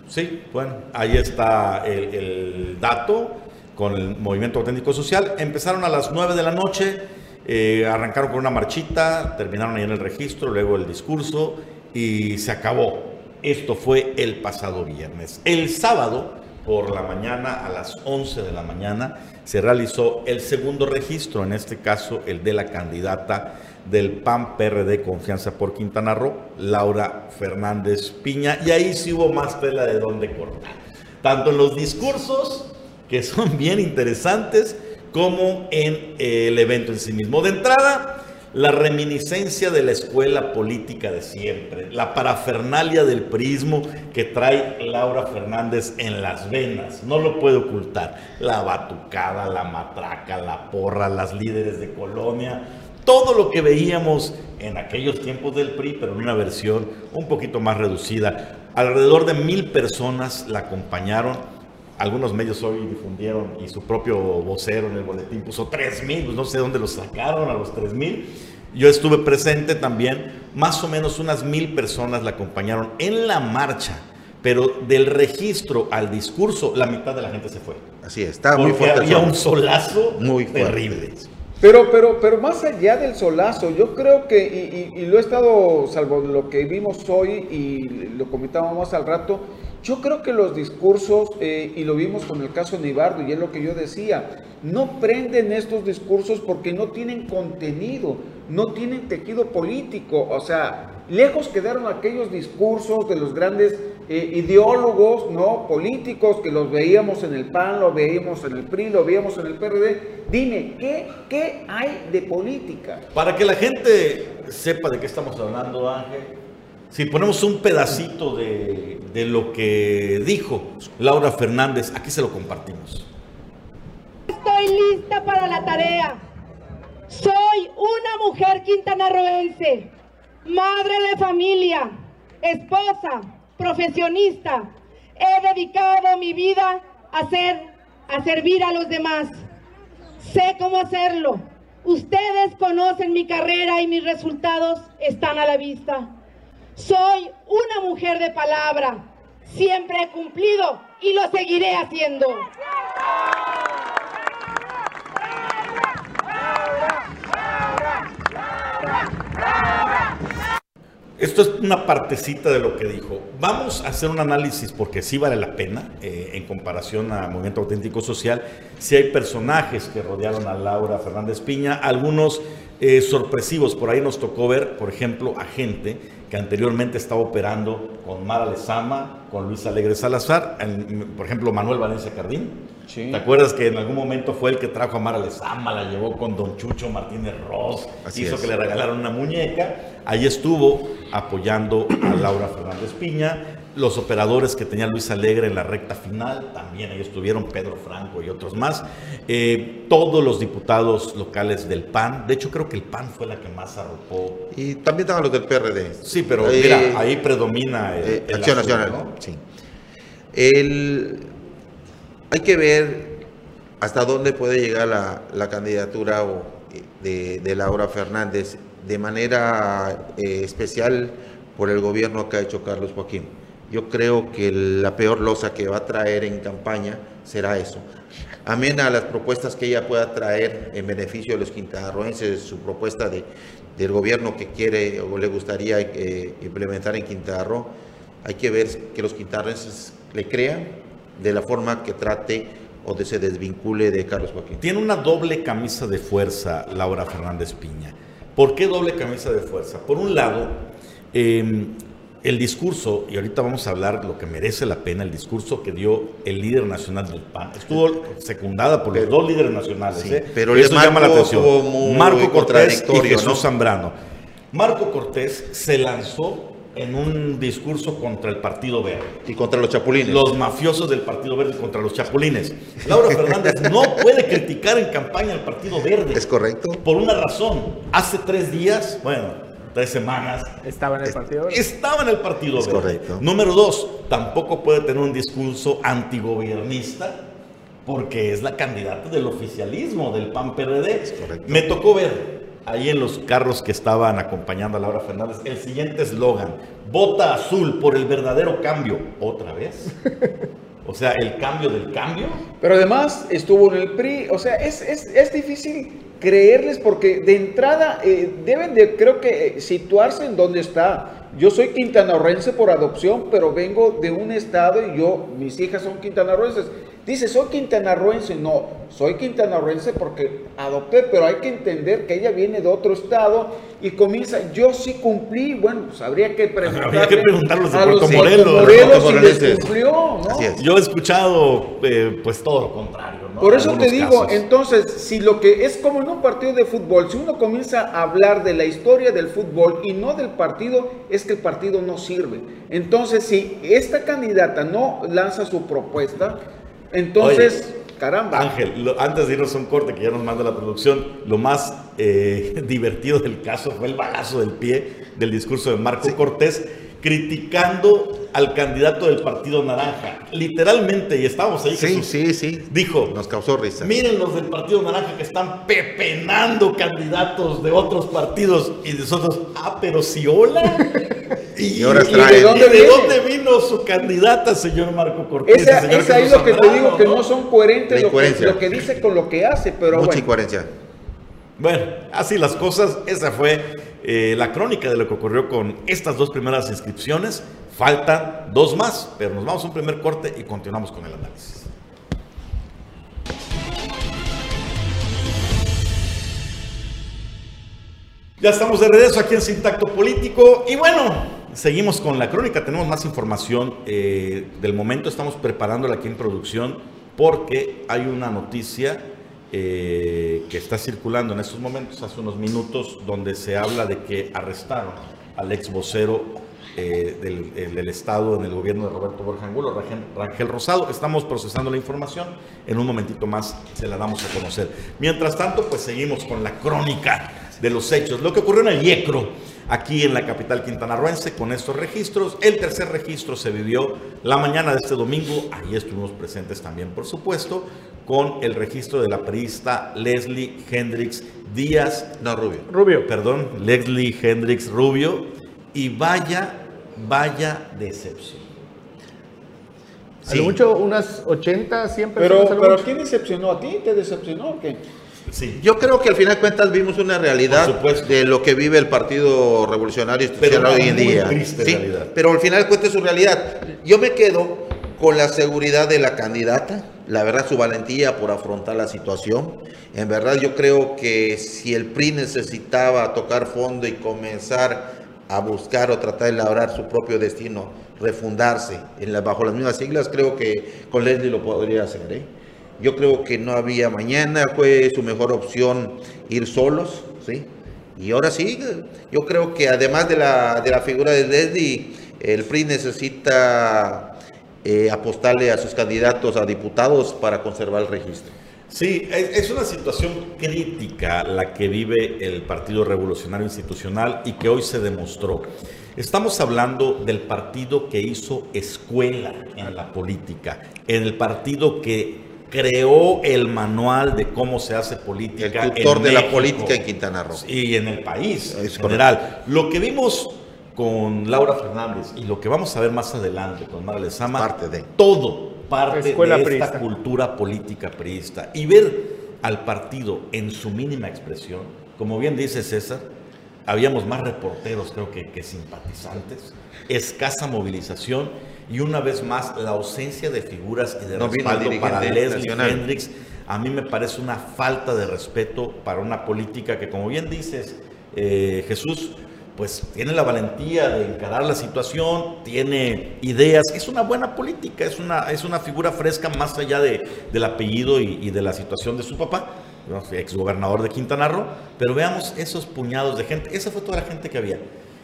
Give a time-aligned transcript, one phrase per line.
[0.07, 3.31] Sí, bueno, ahí está el, dato
[3.75, 5.33] con el movimiento auténtico social.
[5.39, 7.01] Empezaron a las 9 de la noche,
[7.47, 11.55] eh, arrancaron con una marchita, terminaron ahí en el registro, luego el discurso
[11.95, 13.11] y se acabó.
[13.41, 15.41] Esto fue el pasado viernes.
[15.45, 20.85] El sábado por la mañana, a las 11 de la mañana, se realizó el segundo
[20.85, 23.55] registro, en este caso el de la candidata
[23.89, 29.59] del PAN PRD Confianza por Quintana Roo, Laura Fernández Piña, y ahí sí hubo más
[29.59, 30.71] tela de dónde cortar.
[31.21, 32.73] Tanto en los discursos,
[33.09, 34.77] que son bien interesantes,
[35.11, 37.41] como en el evento en sí mismo.
[37.41, 38.22] De entrada,
[38.53, 43.81] la reminiscencia de la escuela política de siempre, la parafernalia del prismo
[44.13, 48.15] que trae Laura Fernández en las venas, no lo puede ocultar.
[48.39, 52.67] La batucada, la matraca, la porra, las líderes de colonia,
[53.05, 57.59] todo lo que veíamos en aquellos tiempos del PRI, pero en una versión un poquito
[57.59, 58.59] más reducida.
[58.75, 61.37] Alrededor de mil personas la acompañaron
[61.97, 66.35] algunos medios hoy difundieron y su propio vocero en el boletín puso 3 mil, pues
[66.35, 68.25] no sé dónde los sacaron a los 3 mil.
[68.75, 73.99] Yo estuve presente también, más o menos unas mil personas la acompañaron en la marcha,
[74.41, 77.75] pero del registro al discurso, la mitad de la gente se fue.
[78.03, 78.99] Así es, estaba muy fuerte.
[79.01, 80.65] había un solazo Muy fuerte.
[80.69, 81.13] terrible.
[81.61, 85.21] Pero, pero, pero más allá del solazo, yo creo que, y, y- y lo he
[85.21, 89.39] estado, salvo lo que vimos hoy y lo comentábamos más al rato,
[89.83, 93.33] yo creo que los discursos, eh, y lo vimos con el caso de Nibardo, y
[93.33, 98.15] es lo que yo decía, no prenden estos discursos porque no tienen contenido,
[98.49, 105.29] no tienen tejido político, o sea, lejos quedaron aquellos discursos de los grandes eh, ideólogos,
[105.31, 105.67] ¿no?
[105.67, 109.47] Políticos que los veíamos en el PAN, lo veíamos en el PRI, lo veíamos en
[109.47, 110.23] el PRD.
[110.31, 113.01] Dime, ¿qué, qué hay de política?
[113.13, 116.42] Para que la gente sepa de qué estamos hablando, Ángel,
[116.93, 120.61] si ponemos un pedacito de, de lo que dijo
[120.99, 123.03] Laura Fernández, aquí se lo compartimos.
[124.27, 126.19] Estoy lista para la tarea.
[127.07, 129.89] Soy una mujer quintanarroense,
[130.45, 131.89] madre de familia,
[132.43, 133.21] esposa,
[133.57, 134.69] profesionista.
[135.15, 136.79] He dedicado mi vida
[137.11, 137.73] a ser,
[138.07, 139.29] a servir a los demás.
[140.31, 141.39] Sé cómo hacerlo.
[141.85, 146.07] Ustedes conocen mi carrera y mis resultados están a la vista.
[146.75, 149.03] Soy una mujer de palabra.
[149.45, 152.25] Siempre he cumplido y lo seguiré haciendo.
[161.19, 163.21] Esto es una partecita de lo que dijo.
[163.39, 167.61] Vamos a hacer un análisis porque sí vale la pena eh, en comparación a Movimiento
[167.61, 168.43] Auténtico Social.
[168.79, 172.41] Si hay personajes que rodearon a Laura Fernández Piña, algunos
[172.85, 173.75] eh, sorpresivos.
[173.75, 175.97] Por ahí nos tocó ver, por ejemplo, a gente
[176.29, 181.77] que anteriormente estaba operando con Mara Lezama, con Luis Alegre Salazar, en- por ejemplo, Manuel
[181.79, 182.49] Valencia Cardín.
[182.87, 183.09] Sí.
[183.11, 186.17] ¿Te acuerdas que en algún momento fue el que trajo a Mara Lezama, la llevó
[186.17, 188.41] con Don Chucho Martínez Ross, Así hizo es.
[188.41, 189.75] que le regalaron una muñeca?
[190.05, 193.59] Ahí estuvo apoyando a Laura Fernández Piña.
[193.75, 198.21] Los operadores que tenía Luis Alegre en la recta final, también ahí estuvieron Pedro Franco
[198.21, 198.83] y otros más.
[199.27, 203.39] Eh, todos los diputados locales del PAN, de hecho creo que el PAN fue la
[203.39, 204.49] que más arropó.
[204.55, 205.93] Y también estaban los del PRD.
[206.03, 209.15] Sí, pero Eh, mira, ahí predomina el, eh, el Acción azul, Nacional, ¿no?
[209.19, 209.35] sí.
[210.33, 211.19] El-
[212.31, 213.13] hay que ver
[213.79, 216.23] hasta dónde puede llegar la, la candidatura
[216.73, 221.11] eh, de, de Laura Fernández de manera eh, especial
[221.57, 223.25] por el gobierno que ha hecho Carlos Joaquín.
[223.73, 227.79] Yo creo que la peor losa que va a traer en campaña será eso.
[228.45, 233.09] Amén a las propuestas que ella pueda traer en beneficio de los quintanarroenses, su propuesta
[233.09, 233.23] de,
[233.75, 237.65] del gobierno que quiere o le gustaría eh, implementar en Quintana Roo,
[238.23, 240.67] hay que ver que los quintanarroenses le crean
[241.23, 242.45] de la forma que trate
[242.85, 244.59] o de se desvincule de Carlos Joaquín.
[244.59, 247.91] Tiene una doble camisa de fuerza Laura Fernández Piña.
[248.35, 249.79] ¿Por qué doble camisa de fuerza?
[249.79, 250.49] Por un lado,
[251.11, 251.65] eh,
[252.23, 255.71] el discurso, y ahorita vamos a hablar lo que merece la pena, el discurso que
[255.73, 257.51] dio el líder nacional del PAN.
[257.57, 259.99] Estuvo secundada por los Pero- dos líderes nacionales.
[260.01, 260.25] sí, ¿eh?
[260.33, 261.43] pero Eso llama la atención.
[261.69, 263.35] muy Marco Cortés y Jesús ¿no?
[263.35, 263.91] Zambrano.
[264.53, 270.09] Marco Cortés se lanzó en un discurso contra el Partido Verde Y contra los chapulines.
[270.09, 272.53] los mafiosos del Partido Verde contra los chapulines.
[272.87, 276.13] Laura Fernández no puede criticar en campaña al Partido Verde.
[276.17, 276.71] ¿Es correcto?
[276.83, 277.61] Por una razón.
[277.91, 279.42] Hace tres días, bueno,
[279.73, 281.47] tres semanas, Estaba en el partido.
[281.49, 282.79] estaba en el Partido Es Verde.
[282.79, 283.17] correcto.
[283.21, 287.15] Número dos, tampoco puede tener un discurso antigobiernista
[287.85, 291.15] porque es la candidata del oficialismo del PAN-PRD.
[291.19, 291.45] correcto.
[291.47, 296.01] Me tocó ver ahí en los carros que estaban acompañando a Laura Fernández el siguiente
[296.01, 296.55] eslogan,
[296.91, 298.99] vota azul por el verdadero cambio.
[299.19, 299.93] ¿Otra vez?
[300.85, 302.27] O sea, el cambio del cambio.
[302.59, 307.35] Pero además estuvo en el PRI, o sea, es, es, es difícil creerles porque de
[307.35, 311.22] entrada eh, deben de, creo que, eh, situarse en donde está.
[311.37, 315.97] Yo soy quintanarroense por adopción, pero vengo de un estado y yo, mis hijas son
[315.99, 316.65] quintanarroenses.
[317.05, 318.35] Dice, soy quintanarroense.
[318.35, 323.47] No, soy quintanarroense porque adopté, pero hay que entender que ella viene de otro estado
[323.81, 328.09] y comienza, yo sí cumplí, bueno, pues habría que preguntarle Habría que preguntarle a los
[328.09, 328.61] Morelos.
[328.61, 330.21] Morelos si les cumplió, ¿no?
[330.29, 330.61] Así es.
[330.61, 333.29] Yo he escuchado, eh, pues, todo lo contrario.
[333.33, 333.41] ¿no?
[333.41, 334.31] Por eso te digo, casos.
[334.31, 338.03] entonces, si lo que es como en un partido de fútbol, si uno comienza a
[338.03, 341.97] hablar de la historia del fútbol y no del partido, es que el partido no
[341.97, 342.39] sirve.
[342.69, 346.39] Entonces, si esta candidata no lanza su propuesta,
[346.91, 348.39] entonces, caramba.
[348.39, 351.37] Ángel, lo- antes de irnos a un corte que ya nos manda la producción, lo
[351.37, 356.65] más eh, divertido del caso fue el balazo del pie del discurso de Marco Cortés,
[357.01, 360.19] criticando al candidato del Partido Naranja.
[360.31, 361.75] Literalmente, y estábamos ahí.
[361.77, 362.63] Sí, Jesús, sí, sí.
[362.71, 363.85] Dijo, Nos causó risa.
[363.85, 368.71] miren los del Partido Naranja que están pepenando candidatos de otros partidos.
[368.83, 370.77] Y nosotros, ah, pero si hola.
[371.55, 375.61] Y, Y ahora y de, dónde de vino su candidata, señor Marco Cortés?
[375.61, 378.47] Esa, señor es ahí lo que te digo, que no son coherentes lo que, incoherencia.
[378.47, 380.19] lo que dice con lo que hace, pero Mucha bueno.
[380.19, 380.65] incoherencia.
[381.59, 382.97] Bueno, así las cosas.
[383.05, 383.61] Esa fue
[384.03, 387.43] eh, la crónica de lo que ocurrió con estas dos primeras inscripciones.
[387.75, 391.65] Faltan dos más, pero nos vamos a un primer corte y continuamos con el análisis.
[398.39, 401.15] Ya estamos de regreso aquí en Sintacto Político y bueno,
[401.53, 406.77] seguimos con la crónica, tenemos más información eh, del momento, estamos preparándola aquí en producción
[407.15, 409.01] porque hay una noticia
[409.51, 414.31] eh, que está circulando en estos momentos, hace unos minutos, donde se habla de que
[414.33, 414.93] arrestaron
[415.37, 416.42] al ex vocero
[416.75, 420.89] eh, del, eh, del Estado en el gobierno de Roberto Borja Angulo, Rangel, Rangel Rosado.
[420.89, 422.27] Estamos procesando la información,
[422.67, 424.69] en un momentito más se la damos a conocer.
[424.99, 428.21] Mientras tanto, pues seguimos con la crónica de los hechos.
[428.21, 429.29] Lo que ocurrió en el IECRO,
[429.69, 432.37] aquí en la capital quintanarroense, con estos registros.
[432.41, 437.05] El tercer registro se vivió la mañana de este domingo, ahí estuvimos presentes también, por
[437.05, 437.65] supuesto,
[438.05, 441.23] con el registro de la periodista Leslie Hendrix
[441.55, 442.59] Díaz, No, Rubio.
[442.71, 443.07] Rubio.
[443.07, 445.27] perdón, Leslie Hendrix Rubio,
[445.73, 446.62] y vaya,
[447.07, 448.41] vaya decepción.
[450.29, 452.51] A lo mucho unas 80, 100 Pero, personas.
[452.51, 452.83] a pero mucho.
[452.85, 453.79] ¿quién decepcionó a ti?
[453.83, 454.77] ¿Te decepcionó o qué?
[455.31, 457.67] Sí, Yo creo que al final de cuentas vimos una realidad
[458.07, 461.25] de lo que vive el Partido Revolucionario Institucional hoy en día.
[461.27, 462.07] triste Sí, realidad.
[462.13, 463.61] Pero al final de cuentas es su realidad.
[463.83, 464.67] Yo me quedo
[464.99, 469.55] con la seguridad de la candidata, la verdad su valentía por afrontar la situación.
[469.95, 475.02] En verdad yo creo que si el PRI necesitaba tocar fondo y comenzar
[475.35, 478.79] a buscar o tratar de labrar su propio destino, refundarse
[479.23, 482.01] bajo las mismas siglas, creo que con Leslie lo podría hacer.
[482.11, 482.21] ¿eh?
[482.81, 485.93] Yo creo que no había mañana, fue su mejor opción
[486.29, 487.45] ir solos, ¿sí?
[487.99, 488.59] Y ahora sí,
[489.11, 494.17] yo creo que además de la, de la figura de Leslie, el PRI necesita
[494.65, 498.31] eh, apostarle a sus candidatos a diputados para conservar el registro.
[498.73, 504.63] Sí, es, una situación crítica la que vive el Partido Revolucionario Institucional y que hoy
[504.63, 505.43] se demostró.
[505.95, 512.17] Estamos hablando del partido que hizo escuela en la política, en el partido que
[512.49, 515.65] creó el manual de cómo se hace política.
[515.65, 517.37] El tutor en de la política en Quintana Roo.
[517.47, 519.43] y en el país en Es general.
[519.45, 520.31] Lo que vimos
[520.73, 524.67] con Laura Fernández y lo que vamos a ver más adelante con Mara Lezama, Parte
[524.67, 524.83] de.
[524.95, 526.79] todo parte Escuela de esta priista.
[526.79, 528.51] cultura política priista.
[528.53, 531.61] Y ver al partido en su mínima expresión,
[531.97, 532.99] como bien dice César,
[533.65, 536.53] habíamos más reporteros creo que, que simpatizantes,
[536.89, 538.29] escasa movilización
[538.69, 542.69] y una vez más la ausencia de figuras y de No respaldo para Leslie nacional.
[542.69, 543.09] Hendrix
[543.47, 547.75] a mí me parece una falta de respeto para una política que, como bien dices,
[548.15, 549.15] eh, Jesús,
[549.55, 554.99] pues tiene la valentía de encarar la situación, tiene ideas, es una buena política, es
[554.99, 559.03] una, es una figura fresca más allá de, del apellido y, de la situación de
[559.03, 559.49] su papá,
[560.11, 561.45] ex gobernador de Quintana Roo,
[561.77, 564.59] pero veamos esos puñados de gente, esa fue toda la gente que había.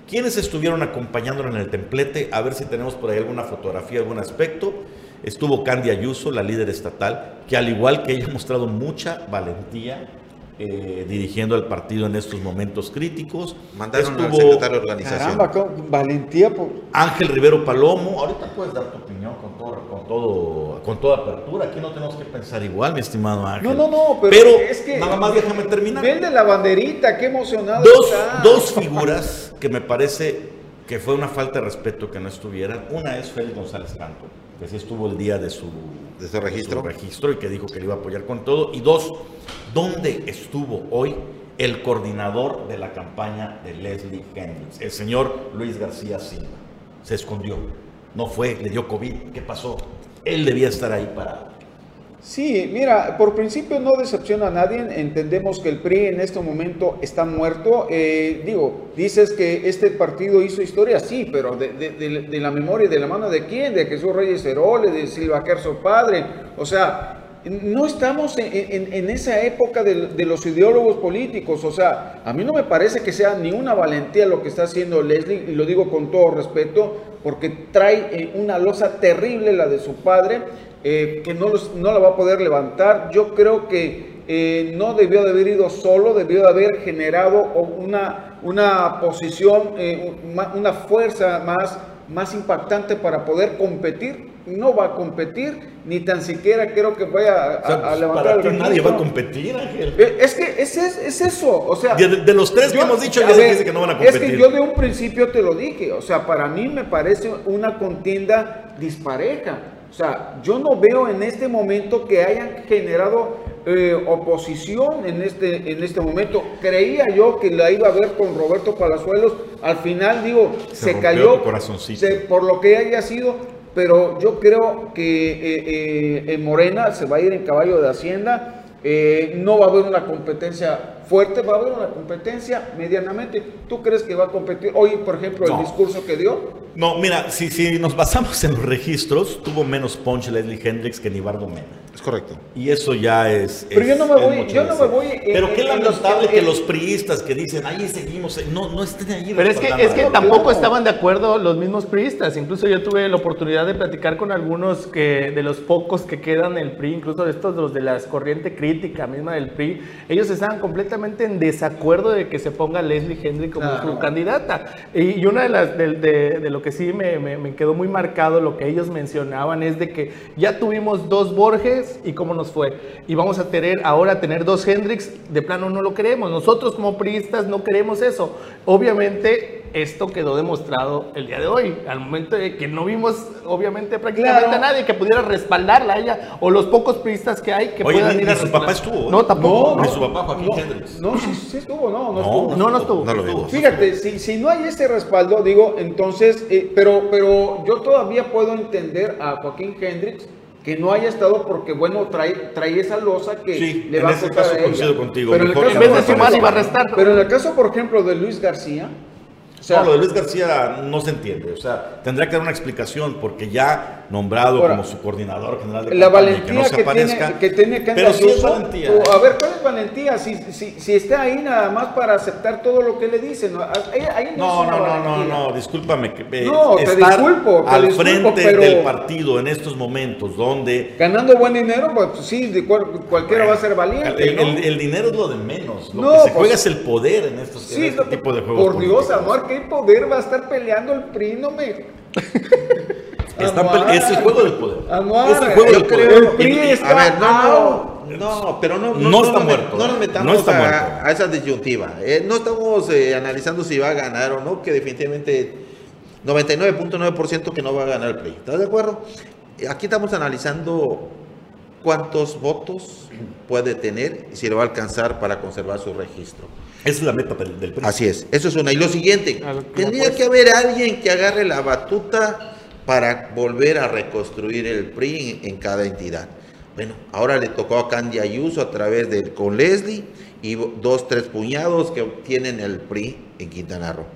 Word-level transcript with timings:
¿Quiénes 0.07 0.37
estuvieron 0.37 0.81
acompañándolo 0.81 1.49
en 1.49 1.57
el 1.57 1.69
templete? 1.69 2.29
A 2.31 2.41
ver 2.41 2.55
si 2.55 2.65
tenemos 2.65 2.95
por 2.95 3.11
ahí 3.11 3.19
alguna 3.19 3.43
fotografía, 3.43 3.99
algún 3.99 4.17
aspecto. 4.17 4.73
Estuvo 5.21 5.63
Candy 5.63 5.91
Ayuso, 5.91 6.31
la 6.31 6.41
líder 6.41 6.67
estatal, 6.67 7.41
que 7.47 7.55
al 7.55 7.69
igual 7.69 8.01
que 8.01 8.13
ella 8.13 8.25
ha 8.27 8.33
mostrado 8.33 8.65
mucha 8.65 9.27
valentía 9.29 10.09
eh, 10.59 11.05
dirigiendo 11.07 11.55
al 11.55 11.65
partido 11.65 12.05
en 12.05 12.15
estos 12.15 12.41
momentos 12.41 12.91
críticos. 12.91 13.55
Mandaron 13.77 14.13
al 14.13 14.25
Estuvo 14.25 14.35
secretario 14.35 14.79
de 14.79 14.81
organización. 14.81 15.37
Caramba, 15.37 15.73
valentía 15.89 16.53
por... 16.53 16.67
Ángel 16.91 17.29
Rivero 17.29 17.63
Palomo. 17.63 18.19
Ahorita 18.19 18.53
puedes 18.55 18.73
dar 18.73 18.91
tu 18.91 18.97
opinión 18.97 19.35
con, 19.35 19.57
todo, 19.57 19.87
con, 19.89 20.07
todo, 20.07 20.81
con 20.83 20.97
toda 20.99 21.17
apertura. 21.17 21.65
Aquí 21.65 21.79
no 21.79 21.91
tenemos 21.91 22.15
que 22.15 22.25
pensar 22.25 22.61
igual, 22.61 22.93
mi 22.93 22.99
estimado 22.99 23.47
Ángel. 23.47 23.69
No, 23.69 23.73
no, 23.73 23.89
no, 23.89 24.19
pero, 24.21 24.49
es 24.49 24.81
que... 24.81 24.97
nada 24.97 25.15
más 25.15 25.33
déjame 25.33 25.63
terminar. 25.63 26.03
Ven 26.03 26.21
de 26.21 26.29
la 26.29 26.43
banderita, 26.43 27.17
qué 27.17 27.27
emocionado 27.27 27.83
Dos, 27.83 28.11
está. 28.11 28.41
dos 28.43 28.73
figuras 28.73 29.55
que 29.59 29.69
me 29.69 29.81
parece 29.81 30.59
que 30.87 30.99
fue 30.99 31.13
una 31.13 31.27
falta 31.27 31.59
de 31.59 31.65
respeto 31.65 32.09
que 32.09 32.19
no 32.19 32.29
estuvieran. 32.29 32.85
Una 32.89 33.17
es 33.17 33.29
Félix 33.29 33.55
González 33.55 33.93
Canto, 33.97 34.25
que 34.59 34.67
sí 34.67 34.75
estuvo 34.75 35.07
el 35.07 35.17
día 35.17 35.37
de 35.37 35.49
su, 35.49 35.67
De 36.19 36.27
su 36.27 36.39
registro. 36.39 36.81
registro 36.81 37.31
y 37.31 37.35
que 37.37 37.47
dijo 37.49 37.65
que 37.65 37.79
le 37.79 37.85
iba 37.85 37.93
a 37.93 37.97
apoyar 37.97 38.25
con 38.25 38.43
todo. 38.43 38.71
Y 38.73 38.81
dos, 38.81 39.13
¿dónde 39.73 40.23
estuvo 40.27 40.85
hoy 40.91 41.15
el 41.57 41.81
coordinador 41.81 42.67
de 42.67 42.77
la 42.77 42.93
campaña 42.93 43.61
de 43.63 43.73
Leslie 43.73 44.23
Hendrix, 44.35 44.81
el 44.81 44.91
señor 44.91 45.51
Luis 45.55 45.77
García 45.77 46.19
Silva? 46.19 46.47
Se 47.03 47.15
escondió. 47.15 47.57
No 48.15 48.27
fue, 48.27 48.55
le 48.61 48.69
dio 48.69 48.87
COVID. 48.87 49.31
¿Qué 49.33 49.41
pasó? 49.41 49.77
Él 50.25 50.43
debía 50.45 50.67
estar 50.69 50.91
ahí 50.91 51.09
parado. 51.15 51.49
Sí, 52.21 52.69
mira, 52.73 53.17
por 53.17 53.33
principio 53.33 53.79
no 53.79 53.93
decepciona 53.93 54.47
a 54.47 54.51
nadie. 54.51 54.85
Entendemos 54.99 55.61
que 55.61 55.69
el 55.69 55.79
PRI 55.79 56.07
en 56.07 56.19
este 56.19 56.41
momento 56.41 56.97
está 57.01 57.23
muerto. 57.23 57.87
Eh, 57.89 58.41
digo, 58.45 58.89
dices 58.97 59.31
que 59.31 59.69
este 59.69 59.89
partido 59.91 60.41
hizo 60.43 60.61
historia, 60.61 60.99
sí, 60.99 61.29
pero 61.31 61.55
de, 61.55 62.27
la 62.39 62.51
memoria 62.51 62.87
y 62.87 62.89
de 62.89 62.99
la 62.99 63.07
mano 63.07 63.29
de 63.29 63.45
quién? 63.45 63.73
De 63.73 63.85
Jesús 63.85 64.13
Reyes 64.13 64.45
Heroles, 64.45 64.93
de 64.93 65.07
Silva 65.07 65.43
Kerso 65.45 65.77
Padre. 65.81 66.25
O 66.57 66.65
sea, 66.65 67.15
no 67.45 67.85
estamos 67.85 68.37
en, 68.37 68.91
en- 68.93 69.09
esa 69.09 69.41
época 69.41 69.81
de 69.81 70.25
los 70.25 70.45
ideólogos 70.45 70.97
políticos. 70.97 71.63
O 71.63 71.71
sea, 71.71 72.21
a 72.25 72.33
mí 72.33 72.43
no 72.43 72.51
me 72.51 72.63
parece 72.63 72.99
que 72.99 73.13
sea 73.13 73.35
ni 73.35 73.53
una 73.53 73.73
valentía 73.73 74.25
lo 74.25 74.43
que 74.43 74.49
está 74.49 74.63
haciendo 74.63 75.01
Leslie, 75.01 75.45
y 75.47 75.55
lo 75.55 75.65
digo 75.65 75.89
con 75.89 76.11
todo 76.11 76.31
respeto, 76.31 76.97
porque 77.23 77.49
trae 77.71 78.07
eh, 78.11 78.31
una 78.35 78.57
losa 78.59 78.99
terrible, 78.99 79.53
la 79.53 79.67
de 79.67 79.79
su 79.79 79.95
padre 79.95 80.41
eh, 80.83 81.21
que 81.23 81.33
no, 81.33 81.49
los- 81.49 81.75
no 81.75 81.91
la 81.91 81.99
va 81.99 82.09
a 82.09 82.15
poder 82.15 82.41
levantar. 82.41 83.09
Yo 83.11 83.35
creo 83.35 83.67
que 83.67 84.19
eh, 84.27 84.73
no 84.77 84.93
debió 84.93 85.23
de 85.23 85.31
haber 85.31 85.47
ido 85.47 85.69
solo, 85.69 86.13
debió 86.13 86.43
de 86.43 86.49
haber 86.49 86.81
generado 86.81 87.43
una, 87.43 88.39
una 88.43 88.99
posición, 89.01 89.73
una 90.55 90.73
fuerza 90.73 91.39
más 91.45 91.77
más 92.09 92.33
impactante 92.33 92.95
para 92.95 93.23
poder 93.23 93.55
competir. 93.57 94.29
No 94.45 94.73
va 94.75 94.85
a 94.85 94.95
competir, 94.95 95.59
ni 95.85 95.99
tan 95.99 96.21
siquiera 96.23 96.73
creo 96.73 96.95
que 96.95 97.03
vaya 97.05 97.33
a, 97.33 97.57
O 97.59 97.67
sea, 97.67 97.75
a 97.75 97.81
pues, 97.89 97.99
levantar 97.99 98.23
para 98.23 98.35
el 98.41 98.51
ti 98.51 98.57
nadie 98.57 98.81
va 98.81 98.91
a 98.91 98.97
competir, 98.97 99.55
Ángel. 99.55 99.93
Eh, 99.97 100.17
Es 100.21 100.33
que 100.33 100.55
es, 100.57 100.75
es, 100.77 100.97
es 100.97 101.21
eso, 101.21 101.65
o 101.67 101.75
sea... 101.75 101.95
De, 101.95 102.07
de 102.07 102.33
los 102.33 102.53
tres 102.53 102.71
que 102.71 102.77
yo- 102.77 102.83
hemos 102.83 103.01
dicho, 103.01 103.19
ya 103.21 103.27
ver, 103.27 103.35
dijiste 103.37 103.65
que 103.65 103.73
no 103.73 103.81
van 103.81 103.91
a 103.91 103.93
Es 104.03 104.11
competir. 104.11 104.31
que 104.31 104.37
yo 104.37 104.49
de 104.49 104.59
un 104.61 104.73
principio 104.73 105.29
te 105.29 105.41
lo 105.41 105.53
dije, 105.53 105.91
o 105.91 106.01
sea, 106.01 106.25
para 106.25 106.47
mí 106.47 106.67
me 106.67 106.83
parece 106.83 107.29
una 107.45 107.77
contienda 107.77 108.73
dispareja. 108.79 109.59
O 109.89 109.93
sea, 109.93 110.39
yo 110.43 110.59
no 110.59 110.79
veo 110.79 111.07
en 111.09 111.21
este 111.23 111.47
momento 111.47 112.07
que 112.07 112.23
hayan 112.23 112.63
generado 112.67 113.37
eh, 113.65 113.93
oposición 114.07 115.05
en 115.05 115.21
este, 115.23 115.71
en 115.71 115.83
este 115.83 115.99
momento. 115.99 116.43
Creía 116.61 117.05
yo 117.13 117.39
que 117.39 117.49
la 117.51 117.71
iba 117.71 117.87
a 117.87 117.91
ver 117.91 118.13
con 118.13 118.37
Roberto 118.37 118.75
Palazuelos. 118.75 119.33
Al 119.63 119.77
final, 119.77 120.23
digo, 120.23 120.51
Se 120.71 120.93
se, 120.93 120.99
cayó 120.99 121.41
se- 121.95 122.09
por 122.27 122.43
lo 122.43 122.59
que 122.61 122.77
haya 122.77 123.01
sido. 123.01 123.35
Pero 123.79 124.19
yo 124.19 124.41
creo 124.41 124.91
que 124.93 125.31
eh, 125.31 125.63
eh, 126.27 126.33
en 126.33 126.43
Morena 126.43 126.91
se 126.91 127.05
va 127.05 127.15
a 127.15 127.21
ir 127.21 127.31
en 127.31 127.45
caballo 127.45 127.79
de 127.81 127.87
Hacienda. 127.87 128.65
Eh, 128.83 129.35
no 129.37 129.57
va 129.57 129.67
a 129.67 129.69
haber 129.69 129.85
una 129.85 130.05
competencia 130.05 130.77
fuerte, 131.07 131.41
va 131.43 131.53
a 131.55 131.59
haber 131.61 131.71
una 131.71 131.87
competencia 131.87 132.73
medianamente. 132.77 133.41
¿Tú 133.69 133.81
crees 133.81 134.03
que 134.03 134.15
va 134.15 134.25
a 134.25 134.27
competir? 134.27 134.71
Hoy, 134.75 134.97
por 135.05 135.15
ejemplo, 135.15 135.45
el 135.45 135.51
No. 135.53 135.59
discurso 135.61 136.05
que 136.05 136.17
dio. 136.17 136.59
No, 136.75 136.97
mira, 136.97 137.31
si, 137.31 137.49
si 137.49 137.79
nos 137.79 137.95
basamos 137.95 138.43
en 138.43 138.51
los 138.55 138.65
registros, 138.65 139.41
tuvo 139.43 139.63
menos 139.63 139.95
punch 139.95 140.27
Leslie 140.27 140.59
Hendricks 140.61 140.99
que 140.99 141.09
Nibardo 141.09 141.47
Mena. 141.47 141.78
Es 141.99 142.05
correcto. 142.05 142.37
Y 142.55 142.69
eso 142.69 142.93
ya 142.93 143.29
es. 143.29 143.65
Pero 143.67 143.81
es- 143.81 143.87
yo 143.89 143.95
no 143.97 144.07
me 144.07 144.21
es 144.21 144.25
voy- 144.25 144.53
yo 144.53 144.63
no 144.63 144.75
me 144.77 144.87
voy 144.87 145.05
en- 145.07 145.33
Pero 145.33 145.53
qué 145.53 145.63
los- 145.65 145.77
lamentable 145.79 146.25
en- 146.27 146.31
que 146.31 146.39
en- 146.39 146.45
los 146.45 146.61
priistas 146.61 147.21
que 147.21 147.35
dicen, 147.35 147.65
ahí 147.65 147.89
seguimos, 147.89 148.39
no, 148.53 148.69
no 148.69 148.83
estén 148.83 149.11
ahí. 149.11 149.33
Pero 149.35 149.49
es 149.49 149.59
que, 149.59 149.67
es 149.67 149.91
que 149.91 150.03
tampoco 150.05 150.45
no. 150.45 150.51
estaban 150.51 150.85
de 150.85 150.91
acuerdo 150.91 151.37
los 151.37 151.57
mismos 151.57 151.85
priistas. 151.85 152.37
Incluso 152.37 152.69
yo 152.69 152.83
tuve 152.83 153.09
la 153.09 153.17
oportunidad 153.17 153.67
de 153.67 153.75
platicar 153.75 154.15
con 154.15 154.31
algunos 154.31 154.87
que 154.87 155.31
de 155.35 155.43
los 155.43 155.57
pocos 155.57 156.03
que 156.03 156.21
quedan 156.21 156.53
en 156.57 156.69
el 156.69 156.71
PRI, 156.77 156.93
incluso 156.93 157.27
estos 157.27 157.53
los 157.57 157.73
de 157.73 157.81
la 157.81 157.99
corriente 157.99 158.55
crítica 158.55 159.05
misma 159.05 159.33
del 159.33 159.49
PRI. 159.49 159.81
Ellos 160.07 160.29
estaban 160.29 160.59
completamente 160.59 161.25
en 161.25 161.37
desacuerdo 161.37 162.11
de 162.11 162.29
que 162.29 162.39
se 162.39 162.51
ponga 162.51 162.81
Leslie 162.81 163.19
Hendry 163.21 163.49
como 163.49 163.71
Claro. 163.71 163.91
su 163.91 163.99
candidata. 163.99 164.67
Y, 164.93 165.19
y 165.19 165.25
una 165.25 165.43
de 165.43 165.49
las 165.49 165.77
de, 165.77 165.87
de- 165.95 166.39
de 166.39 166.49
lo 166.49 166.61
que 166.61 166.71
sí 166.71 166.93
me, 166.93 167.19
me- 167.19 167.37
me 167.37 167.55
quedó 167.55 167.73
muy 167.73 167.89
marcado, 167.89 168.39
lo 168.39 168.55
que 168.55 168.69
ellos 168.69 168.89
mencionaban, 168.89 169.63
es 169.63 169.77
de 169.77 169.89
que 169.89 170.13
ya 170.37 170.59
tuvimos 170.59 171.09
dos 171.09 171.35
Borges 171.35 171.88
y 172.03 172.13
cómo 172.13 172.33
nos 172.33 172.51
fue. 172.51 172.77
Y 173.07 173.15
vamos 173.15 173.39
a 173.39 173.49
tener 173.49 173.81
ahora 173.83 174.19
tener 174.21 174.45
dos 174.45 174.67
Hendrix, 174.67 175.11
de 175.33 175.41
plano 175.41 175.69
no 175.69 175.81
lo 175.81 175.93
queremos. 175.93 176.29
Nosotros 176.31 176.75
como 176.75 176.97
priistas 176.97 177.47
no 177.47 177.63
queremos 177.63 178.01
eso. 178.01 178.35
Obviamente 178.65 179.57
esto 179.73 180.07
quedó 180.07 180.35
demostrado 180.35 181.11
el 181.13 181.27
día 181.27 181.39
de 181.39 181.45
hoy, 181.45 181.75
al 181.87 181.99
momento 181.99 182.35
de 182.35 182.57
que 182.57 182.67
no 182.67 182.85
vimos 182.85 183.27
obviamente 183.45 183.99
prácticamente 183.99 184.45
Claro. 184.47 184.57
a 184.63 184.67
nadie 184.67 184.83
que 184.85 184.95
pudiera 184.95 185.21
respaldarla 185.21 185.93
a 185.93 185.99
ella 185.99 186.37
o 186.39 186.49
los 186.49 186.65
pocos 186.65 186.97
priistas 186.97 187.39
que 187.41 187.53
hay 187.53 187.67
que 187.69 187.83
Oye, 187.83 187.99
puedan 187.99 188.17
ni- 188.17 188.23
ir 188.23 188.29
a 188.29 188.33
ni 188.33 188.39
su 188.39 188.43
respaldar. 188.45 188.61
papá 188.61 188.71
estuvo, 188.71 189.07
¿eh? 189.07 189.11
No, 189.11 189.25
tampoco. 189.25 189.75
No, 189.75 189.83
no. 189.83 189.89
su 189.91 189.99
papá 189.99 190.23
Joaquín 190.23 190.47
no, 190.51 190.57
Hendricks. 190.57 190.99
no, 191.01 191.17
sí, 191.19 191.33
sí 191.35 191.57
estuvo, 191.57 191.89
no, 191.91 191.99
no, 191.99 192.13
No, 192.13 192.19
estuvo. 192.21 192.55
No, 192.57 192.69
no 192.71 192.77
estuvo. 192.79 193.05
No 193.05 193.13
lo 193.13 193.23
vimos. 193.23 193.51
Fíjate, 193.51 193.93
si, 193.95 194.17
si 194.17 194.37
no 194.37 194.49
hay 194.49 194.63
ese 194.63 194.87
respaldo, 194.87 195.43
digo, 195.43 195.75
entonces, 195.77 196.47
eh, 196.49 196.71
pero, 196.73 197.03
pero 197.11 197.63
yo 197.65 197.81
todavía 197.81 198.31
puedo 198.31 198.53
entender 198.53 199.17
a 199.21 199.35
Joaquín 199.41 199.75
Hendricks 199.79 200.27
que 200.69 200.77
no 200.77 200.91
haya 200.91 201.09
estado 201.09 201.47
porque, 201.47 201.73
bueno, 201.73 202.09
trae, 202.09 202.31
trae 202.53 202.79
esa 202.79 202.97
losa 202.97 203.37
que 203.37 203.57
Sí, 203.57 203.87
le 203.89 203.97
en 203.97 204.05
va 204.05 204.09
a 204.09 204.13
ese 204.13 204.29
caso 204.29 204.51
a 204.51 204.53
ella. 204.53 204.63
coincido 204.65 204.95
contigo, 204.97 205.31
Pero 205.31 205.45
en, 205.45 205.49
el 205.49 205.55
caso, 205.55 205.69
En 205.71 205.79
vez 205.79 205.89
de 205.89 205.95
por 205.95 206.03
sumar, 206.03 206.19
ejemplo- 206.29 206.37
iba 206.37 206.47
a 206.47 206.51
restar. 206.51 206.85
Pero 206.95 207.11
en 207.13 207.17
el 207.19 207.27
caso, 207.27 207.53
por 207.55 207.65
ejemplo, 207.71 208.03
de 208.03 208.13
Luis 208.15 208.39
García, 208.39 208.87
o 209.59 209.63
sea, 209.63 209.79
no, 209.79 209.85
lo 209.87 209.91
de 209.93 209.97
Luis 209.97 210.13
García 210.13 210.81
no 210.83 211.01
se 211.01 211.09
entiende. 211.09 211.53
O 211.53 211.57
sea, 211.57 212.01
tendría 212.03 212.27
que 212.27 212.33
dar 212.33 212.41
una 212.43 212.51
explicación 212.51 213.15
porque 213.19 213.49
ya 213.49 213.98
nombrado 214.09 214.57
Ahora, 214.61 214.69
como 214.75 214.83
su 214.83 214.99
coordinador 215.01 215.59
general 215.61 215.85
de 215.85 215.95
la 215.95 216.05
campaña, 216.07 216.25
valentía 216.25 216.53
no 216.53 216.63
se 216.65 216.75
que, 216.75 216.81
aparezca. 216.81 217.25
tiene, 217.27 217.39
que 217.39 217.49
tiene 217.51 217.83
Ken 217.83 217.95
Pero 217.95 218.13
sí 218.13 218.25
es 218.27 218.41
valentía. 218.41 218.91
o, 218.91 219.11
a 219.11 219.17
ver, 219.19 219.35
¿cuál 219.39 219.51
es 219.55 219.63
valentía? 219.63 220.17
Si, 220.17 220.35
si, 220.51 220.79
si 220.79 220.93
está 220.93 221.21
ahí 221.21 221.35
nada 221.37 221.69
más 221.69 221.87
para 221.93 222.15
aceptar 222.15 222.61
todo 222.63 222.81
lo 222.81 222.97
que 222.97 223.07
le 223.07 223.19
dicen. 223.19 223.53
¿no? 223.53 223.61
Ahí, 223.61 224.01
ahí 224.15 224.33
no, 224.35 224.45
No, 224.47 224.61
es 224.63 224.67
una 224.67 224.77
no, 224.77 225.03
no, 225.03 225.17
no, 225.25 225.47
no, 225.49 225.53
discúlpame. 225.55 226.13
Que, 226.13 226.23
eh, 226.31 226.45
No, 226.45 226.75
te 226.75 226.83
estar 226.83 226.97
disculpo, 227.17 227.63
te 227.63 227.69
al 227.69 227.81
disculpo, 227.87 228.09
frente 228.09 228.41
pero- 228.43 228.61
del 228.61 228.83
partido 228.83 229.39
en 229.39 229.47
estos 229.47 229.75
momentos 229.77 230.35
donde 230.35 230.95
Ganando 230.97 231.35
buen 231.37 231.53
dinero, 231.53 231.91
pues 231.93 232.25
sí, 232.25 232.47
de 232.47 232.65
cual- 232.65 232.87
cualquiera 233.09 233.45
va 233.45 233.53
a 233.53 233.57
ser 233.57 233.75
valiente. 233.75 234.23
el, 234.29 234.35
¿no? 234.35 234.41
el- 234.41 234.63
el 234.63 234.77
dinero 234.79 235.09
es 235.09 235.15
lo 235.15 235.27
de 235.27 235.35
menos. 235.35 235.93
Lo 235.93 236.01
No, 236.01 236.11
que 236.13 236.17
se 236.17 236.23
pues- 236.23 236.33
juega 236.33 236.53
es 236.55 236.65
el 236.65 236.77
poder 236.79 237.25
en 237.25 237.39
estos 237.39 237.69
en 237.71 237.75
Sí, 237.77 237.85
este 237.87 238.01
no, 238.03 238.09
tipo 238.09 238.33
de 238.33 238.41
juegos. 238.41 238.63
por 238.63 238.79
Dios, 238.81 238.91
políticos. 239.05 239.21
Anuar, 239.21 239.47
¿qué 239.47 239.61
poder 239.61 240.11
va 240.11 240.17
a 240.17 240.19
estar 240.21 240.49
peleando 240.49 240.93
el 240.93 241.03
PRI? 241.03 241.33
No 241.33 241.51
me... 241.51 241.85
Están 243.39 243.89
es 243.89 244.03
el 244.09 244.15
juego 244.17 244.43
del 244.43 244.53
poder. 244.53 244.77
Es 245.31 245.41
el 245.41 245.53
juego 245.53 245.71
del 245.71 245.85
poder. 245.85 246.11
el 246.11 246.27
PRI 246.31 246.59
está- 246.71 246.89
A 246.89 246.93
ver, 246.95 247.19
no, 247.19 248.03
no, 248.09 248.17
no, 248.17 248.59
pero 248.61 248.77
no, 248.77 248.93
No 248.95 249.23
está 249.25 249.39
muerto, 249.39 249.77
No 249.77 249.87
nos 249.87 249.99
metamos 249.99 250.33
No 250.33 250.39
está 250.39 250.55
a, 250.55 250.59
muerto. 250.59 251.07
a 251.07 251.11
esa 251.11 251.27
disyuntiva. 251.27 251.93
Eh, 252.01 252.23
no 252.27 252.37
estamos 252.37 252.89
eh, 252.89 253.15
analizando 253.15 253.63
si 253.63 253.77
va 253.77 253.89
a 253.89 253.93
ganar 253.93 254.31
o 254.33 254.41
no, 254.43 254.61
que 254.61 254.71
definitivamente 254.71 255.53
99.9% 256.25 257.53
que 257.53 257.61
no 257.61 257.73
va 257.73 257.83
a 257.83 257.85
ganar 257.85 258.09
el 258.09 258.17
PRI. 258.17 258.29
¿Estás 258.31 258.59
de 258.59 258.65
acuerdo? 258.65 259.01
Eh, 259.59 259.67
Aquí 259.67 259.85
estamos 259.85 260.13
analizando 260.13 261.07
cuántos 261.83 262.39
votos 262.41 263.09
puede 263.47 263.73
tener 263.75 264.27
y 264.33 264.35
si 264.35 264.49
lo 264.49 264.57
va 264.57 264.63
a 264.63 264.65
alcanzar 264.65 265.19
para 265.19 265.39
conservar 265.39 265.79
su 265.79 265.93
registro. 265.93 266.47
Esa 266.83 266.99
es 266.99 267.03
la 267.03 267.13
meta 267.13 267.35
del, 267.35 267.59
del 267.59 267.73
PRI. 267.73 267.85
Así 267.85 268.07
es, 268.07 268.25
eso 268.31 268.47
es 268.47 268.55
una. 268.55 268.71
Y 268.71 268.75
lo 268.75 268.87
siguiente, 268.87 269.41
tendría 269.75 270.13
que 270.15 270.23
haber 270.23 270.49
alguien 270.49 271.01
que 271.01 271.11
agarre 271.11 271.45
la 271.45 271.61
batuta 271.61 272.55
para 272.89 273.29
volver 273.35 273.77
a 273.77 273.87
reconstruir 273.87 274.65
el 274.65 274.85
PRI 274.85 275.41
en, 275.43 275.51
en 275.51 275.57
cada 275.57 275.85
entidad. 275.85 276.27
Bueno, 276.73 276.95
ahora 277.11 277.37
le 277.37 277.49
tocó 277.49 277.77
a 277.77 277.87
Candy 277.87 278.17
Ayuso 278.17 278.61
a 278.61 278.71
través 278.71 279.11
de 279.11 279.31
con 279.31 279.57
Leslie 279.57 280.05
y 280.41 280.55
dos, 280.55 281.07
tres 281.07 281.25
puñados 281.25 281.91
que 281.91 282.01
tienen 282.25 282.59
el 282.59 282.79
PRI 282.79 283.15
en 283.37 283.51
Quintana 283.51 283.93
Roo. 283.93 284.07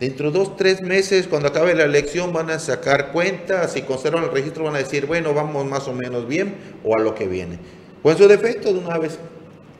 Dentro 0.00 0.30
de 0.30 0.38
dos, 0.38 0.56
tres 0.56 0.80
meses, 0.80 1.26
cuando 1.26 1.48
acabe 1.48 1.74
la 1.74 1.84
elección, 1.84 2.32
van 2.32 2.48
a 2.48 2.58
sacar 2.58 3.12
cuentas. 3.12 3.74
Si 3.74 3.82
conservan 3.82 4.24
el 4.24 4.30
registro, 4.30 4.64
van 4.64 4.76
a 4.76 4.78
decir, 4.78 5.04
bueno, 5.04 5.34
vamos 5.34 5.66
más 5.66 5.86
o 5.86 5.92
menos 5.92 6.26
bien 6.26 6.54
o 6.82 6.96
a 6.96 7.00
lo 7.02 7.14
que 7.14 7.28
viene. 7.28 7.58
O 8.02 8.10
en 8.10 8.16
su 8.16 8.26
defecto, 8.26 8.72
de 8.72 8.78
una 8.78 8.96
vez 8.96 9.18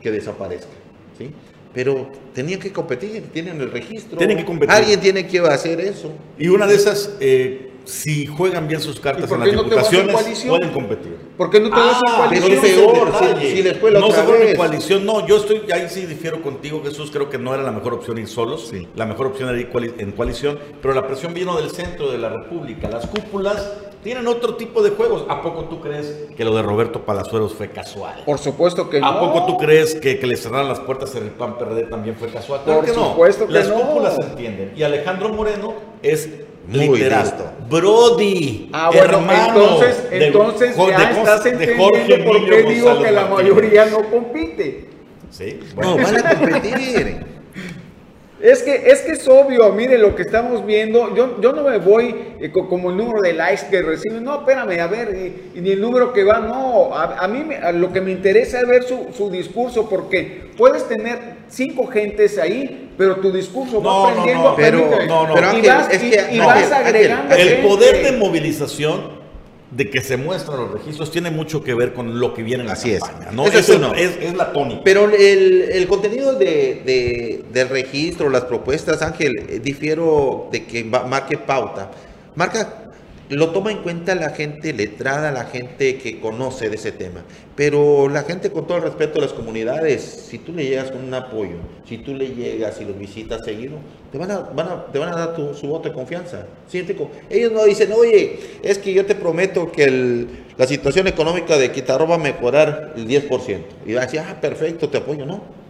que 0.02 0.10
desaparezca. 0.10 0.68
¿sí? 1.16 1.30
Pero 1.72 2.12
tenían 2.34 2.60
que 2.60 2.70
competir, 2.74 3.30
tienen 3.32 3.58
el 3.58 3.70
registro. 3.70 4.18
Tienen 4.18 4.36
que 4.36 4.44
competir. 4.44 4.74
Alguien 4.74 5.00
tiene 5.00 5.26
que 5.26 5.38
hacer 5.38 5.80
eso. 5.80 6.12
Y 6.38 6.48
una 6.48 6.66
de 6.66 6.74
esas, 6.74 7.16
eh, 7.20 7.70
si 7.86 8.26
juegan 8.26 8.66
bien 8.68 8.80
sus 8.80 8.96
¿Y 8.96 9.00
cartas 9.00 9.30
en 9.30 9.38
las 9.40 9.48
no 9.52 9.54
vas 9.62 9.64
diputaciones, 9.64 10.14
coalición? 10.14 10.48
pueden 10.58 10.72
competir. 10.74 11.16
¿Por 11.36 11.50
qué 11.50 11.60
no 11.60 11.70
te 11.70 11.76
das 11.76 11.96
en 11.96 12.02
Ah, 12.12 12.26
pero 12.28 12.42
coalición? 12.46 12.52
el 12.52 12.92
peor, 12.92 13.12
si- 13.40 13.50
si 13.56 13.62
les 13.62 13.78
fue 13.78 13.90
la 13.92 14.00
no 14.00 14.06
otra 14.06 14.18
se 14.20 14.26
fueron 14.26 14.48
en 14.48 14.56
coalición, 14.56 15.06
no, 15.06 15.26
yo 15.26 15.36
estoy, 15.38 15.62
ahí 15.72 15.86
sí 15.88 16.04
difiero 16.04 16.42
contigo, 16.42 16.82
Jesús, 16.84 17.10
creo 17.12 17.30
que 17.30 17.38
no 17.38 17.54
era 17.54 17.62
la 17.62 17.70
mejor 17.72 17.94
opción 17.94 18.18
ir 18.18 18.28
solos, 18.28 18.68
Sí. 18.68 18.88
la 18.96 19.06
mejor 19.06 19.28
opción 19.28 19.48
era 19.48 19.58
ir 19.58 19.70
en 19.98 20.12
coalición, 20.12 20.58
pero 20.82 20.94
la 20.94 21.06
presión 21.06 21.32
vino 21.32 21.56
del 21.56 21.70
centro 21.70 22.10
de 22.10 22.18
la 22.18 22.28
República, 22.28 22.88
las 22.90 23.06
cúpulas 23.06 23.72
tienen 24.02 24.26
otro 24.28 24.54
tipo 24.56 24.82
de 24.82 24.90
juegos, 24.90 25.24
¿a 25.28 25.42
poco 25.42 25.64
tú 25.64 25.80
crees 25.80 26.26
que 26.36 26.44
lo 26.44 26.54
de 26.54 26.62
Roberto 26.62 27.02
Palazuelos 27.04 27.54
fue 27.54 27.70
casual? 27.70 28.22
Por 28.24 28.38
supuesto 28.38 28.88
que 28.90 29.00
no. 29.00 29.06
¿A 29.06 29.20
poco 29.20 29.46
tú 29.46 29.56
crees 29.56 29.94
que, 29.96 30.18
que 30.18 30.26
le 30.26 30.36
cerraran 30.36 30.68
las 30.68 30.78
puertas 30.80 31.14
en 31.16 31.24
el 31.24 31.30
PAN 31.30 31.58
PRD 31.58 31.84
también 31.84 32.14
fue 32.16 32.28
casual? 32.28 32.60
Claro 32.64 32.80
Por 32.80 32.90
que 32.90 32.96
no. 32.96 33.08
supuesto 33.10 33.46
que 33.46 33.52
las 33.52 33.68
no. 33.68 33.74
cúpulas 33.80 34.14
se 34.16 34.22
entienden. 34.22 34.72
Y 34.76 34.82
Alejandro 34.84 35.28
Moreno 35.30 35.74
es 36.02 36.28
Muy 36.68 36.88
literal. 36.98 37.22
listo. 37.24 37.44
Brody, 37.68 38.68
Ah, 38.72 38.90
bueno, 38.92 39.18
hermano 39.18 39.48
entonces, 39.62 40.10
de- 40.10 40.26
entonces 40.26 40.76
de- 40.76 40.86
ya 40.88 40.98
de- 41.12 41.18
estás 41.18 41.44
de 41.44 41.50
entendiendo 41.50 42.30
por 42.30 42.44
qué 42.48 42.62
digo 42.62 43.02
que 43.02 43.10
la 43.10 43.26
Martínez. 43.26 43.54
mayoría 43.54 43.86
no 43.86 44.02
compite. 44.10 44.88
Sí, 45.30 45.60
No, 45.76 45.94
bueno. 45.96 45.96
van 46.04 46.26
a 46.26 46.34
competir. 46.38 47.16
Es 48.38 48.62
que, 48.62 48.74
es 48.90 49.00
que 49.00 49.12
es 49.12 49.26
obvio, 49.26 49.72
mire 49.72 49.96
lo 49.96 50.14
que 50.14 50.20
estamos 50.20 50.64
viendo. 50.66 51.16
Yo, 51.16 51.40
yo 51.40 51.52
no 51.54 51.62
me 51.62 51.78
voy 51.78 52.14
eh, 52.38 52.50
co- 52.52 52.68
como 52.68 52.90
el 52.90 52.96
número 52.98 53.22
de 53.22 53.32
likes 53.32 53.62
que 53.70 53.80
reciben. 53.80 54.22
No, 54.22 54.40
espérame, 54.40 54.78
a 54.78 54.86
ver, 54.86 55.08
y, 55.54 55.58
y 55.58 55.62
ni 55.62 55.70
el 55.70 55.80
número 55.80 56.12
que 56.12 56.22
va. 56.22 56.38
No, 56.40 56.94
a, 56.94 57.16
a 57.24 57.28
mí 57.28 57.42
me- 57.42 57.56
a 57.56 57.72
lo 57.72 57.90
que 57.94 58.02
me 58.02 58.10
interesa 58.12 58.60
es 58.60 58.68
ver 58.68 58.82
su, 58.82 59.06
su 59.16 59.30
discurso, 59.30 59.88
porque 59.88 60.50
puedes 60.54 60.86
tener 60.86 61.18
cinco 61.48 61.86
gentes 61.86 62.36
ahí, 62.38 62.85
pero 62.96 63.16
tu 63.16 63.30
discurso 63.32 63.80
No, 63.80 63.82
va 63.82 63.92
no, 63.92 64.06
aprendiendo. 64.08 64.42
no, 64.50 64.56
pero- 64.56 64.78
permíteme, 64.80 65.06
no, 65.06 65.26
no. 65.28 65.34
pero 65.34 65.46
y 65.46 65.56
Ángel, 65.56 65.68
vas, 65.70 65.88
es 65.92 65.98
que- 66.00 66.34
y 66.34 66.38
no, 66.38 66.46
vas 66.46 66.56
Ángel, 66.72 66.72
agregando. 66.74 67.34
El 67.34 67.48
gente. 67.48 67.68
poder 67.68 68.02
de 68.04 68.12
movilización 68.18 69.16
de 69.70 69.90
que 69.90 70.00
se 70.00 70.16
muestran 70.16 70.58
los 70.58 70.70
registros 70.70 71.10
tiene 71.10 71.30
mucho 71.30 71.62
que 71.64 71.74
ver 71.74 71.92
con 71.92 72.20
lo 72.20 72.32
que 72.34 72.42
viene 72.42 72.62
en 72.62 72.68
la 72.68 72.74
Así 72.74 72.92
es. 72.92 73.02
campaña. 73.02 73.32
¿no? 73.32 73.46
Eso 73.46 73.58
es 73.58 73.68
Eso 73.68 73.78
uno. 73.78 73.94
es, 73.94 74.16
es 74.20 74.34
la 74.34 74.52
tónica. 74.52 74.80
Pero 74.84 75.10
el, 75.10 75.62
el 75.72 75.86
contenido 75.88 76.34
de, 76.34 76.82
de- 76.86 77.44
del 77.52 77.68
registro, 77.68 78.30
las 78.30 78.44
propuestas, 78.44 79.02
Ángel, 79.02 79.60
difiero 79.62 80.48
de 80.52 80.64
que 80.64 80.84
va- 80.84 81.04
marque 81.04 81.36
pauta. 81.36 81.90
Marca 82.36 82.85
lo 83.28 83.50
toma 83.50 83.72
en 83.72 83.78
cuenta 83.78 84.14
la 84.14 84.30
gente 84.30 84.72
letrada, 84.72 85.32
la 85.32 85.44
gente 85.46 85.98
que 85.98 86.20
conoce 86.20 86.68
de 86.70 86.76
ese 86.76 86.92
tema. 86.92 87.22
Pero 87.56 88.08
la 88.08 88.22
gente, 88.22 88.50
con 88.50 88.66
todo 88.66 88.76
el 88.78 88.84
respeto 88.84 89.18
a 89.18 89.22
las 89.22 89.32
comunidades, 89.32 90.02
si 90.02 90.38
tú 90.38 90.52
le 90.52 90.64
llegas 90.64 90.90
con 90.90 91.02
un 91.02 91.12
apoyo, 91.14 91.56
si 91.88 91.98
tú 91.98 92.14
le 92.14 92.28
llegas 92.28 92.80
y 92.80 92.84
los 92.84 92.98
visitas 92.98 93.44
seguido, 93.44 93.78
te 94.12 94.18
van 94.18 94.30
a, 94.30 94.38
van 94.40 94.68
a- 94.68 94.86
te 94.92 94.98
van 94.98 95.08
a 95.12 95.16
dar 95.16 95.34
tu- 95.36 95.54
su 95.54 95.66
voto 95.66 95.88
de 95.88 95.94
confianza. 95.94 96.46
Siente 96.68 96.94
co- 96.94 97.10
ellos 97.30 97.50
no 97.52 97.64
dicen, 97.64 97.90
oye, 97.92 98.38
es 98.62 98.78
que 98.78 98.92
yo 98.92 99.04
te 99.06 99.14
prometo 99.14 99.72
que 99.72 99.84
el- 99.84 100.28
la 100.56 100.66
situación 100.66 101.06
económica 101.08 101.56
de 101.58 101.72
Quintana 101.72 102.04
va 102.04 102.14
a 102.16 102.18
mejorar 102.18 102.92
el 102.96 103.06
10%. 103.06 103.64
Y 103.86 103.94
va 103.94 104.02
a 104.02 104.04
decir, 104.04 104.20
ah, 104.20 104.38
perfecto, 104.40 104.88
te 104.88 104.98
apoyo, 104.98 105.26
¿no? 105.26 105.65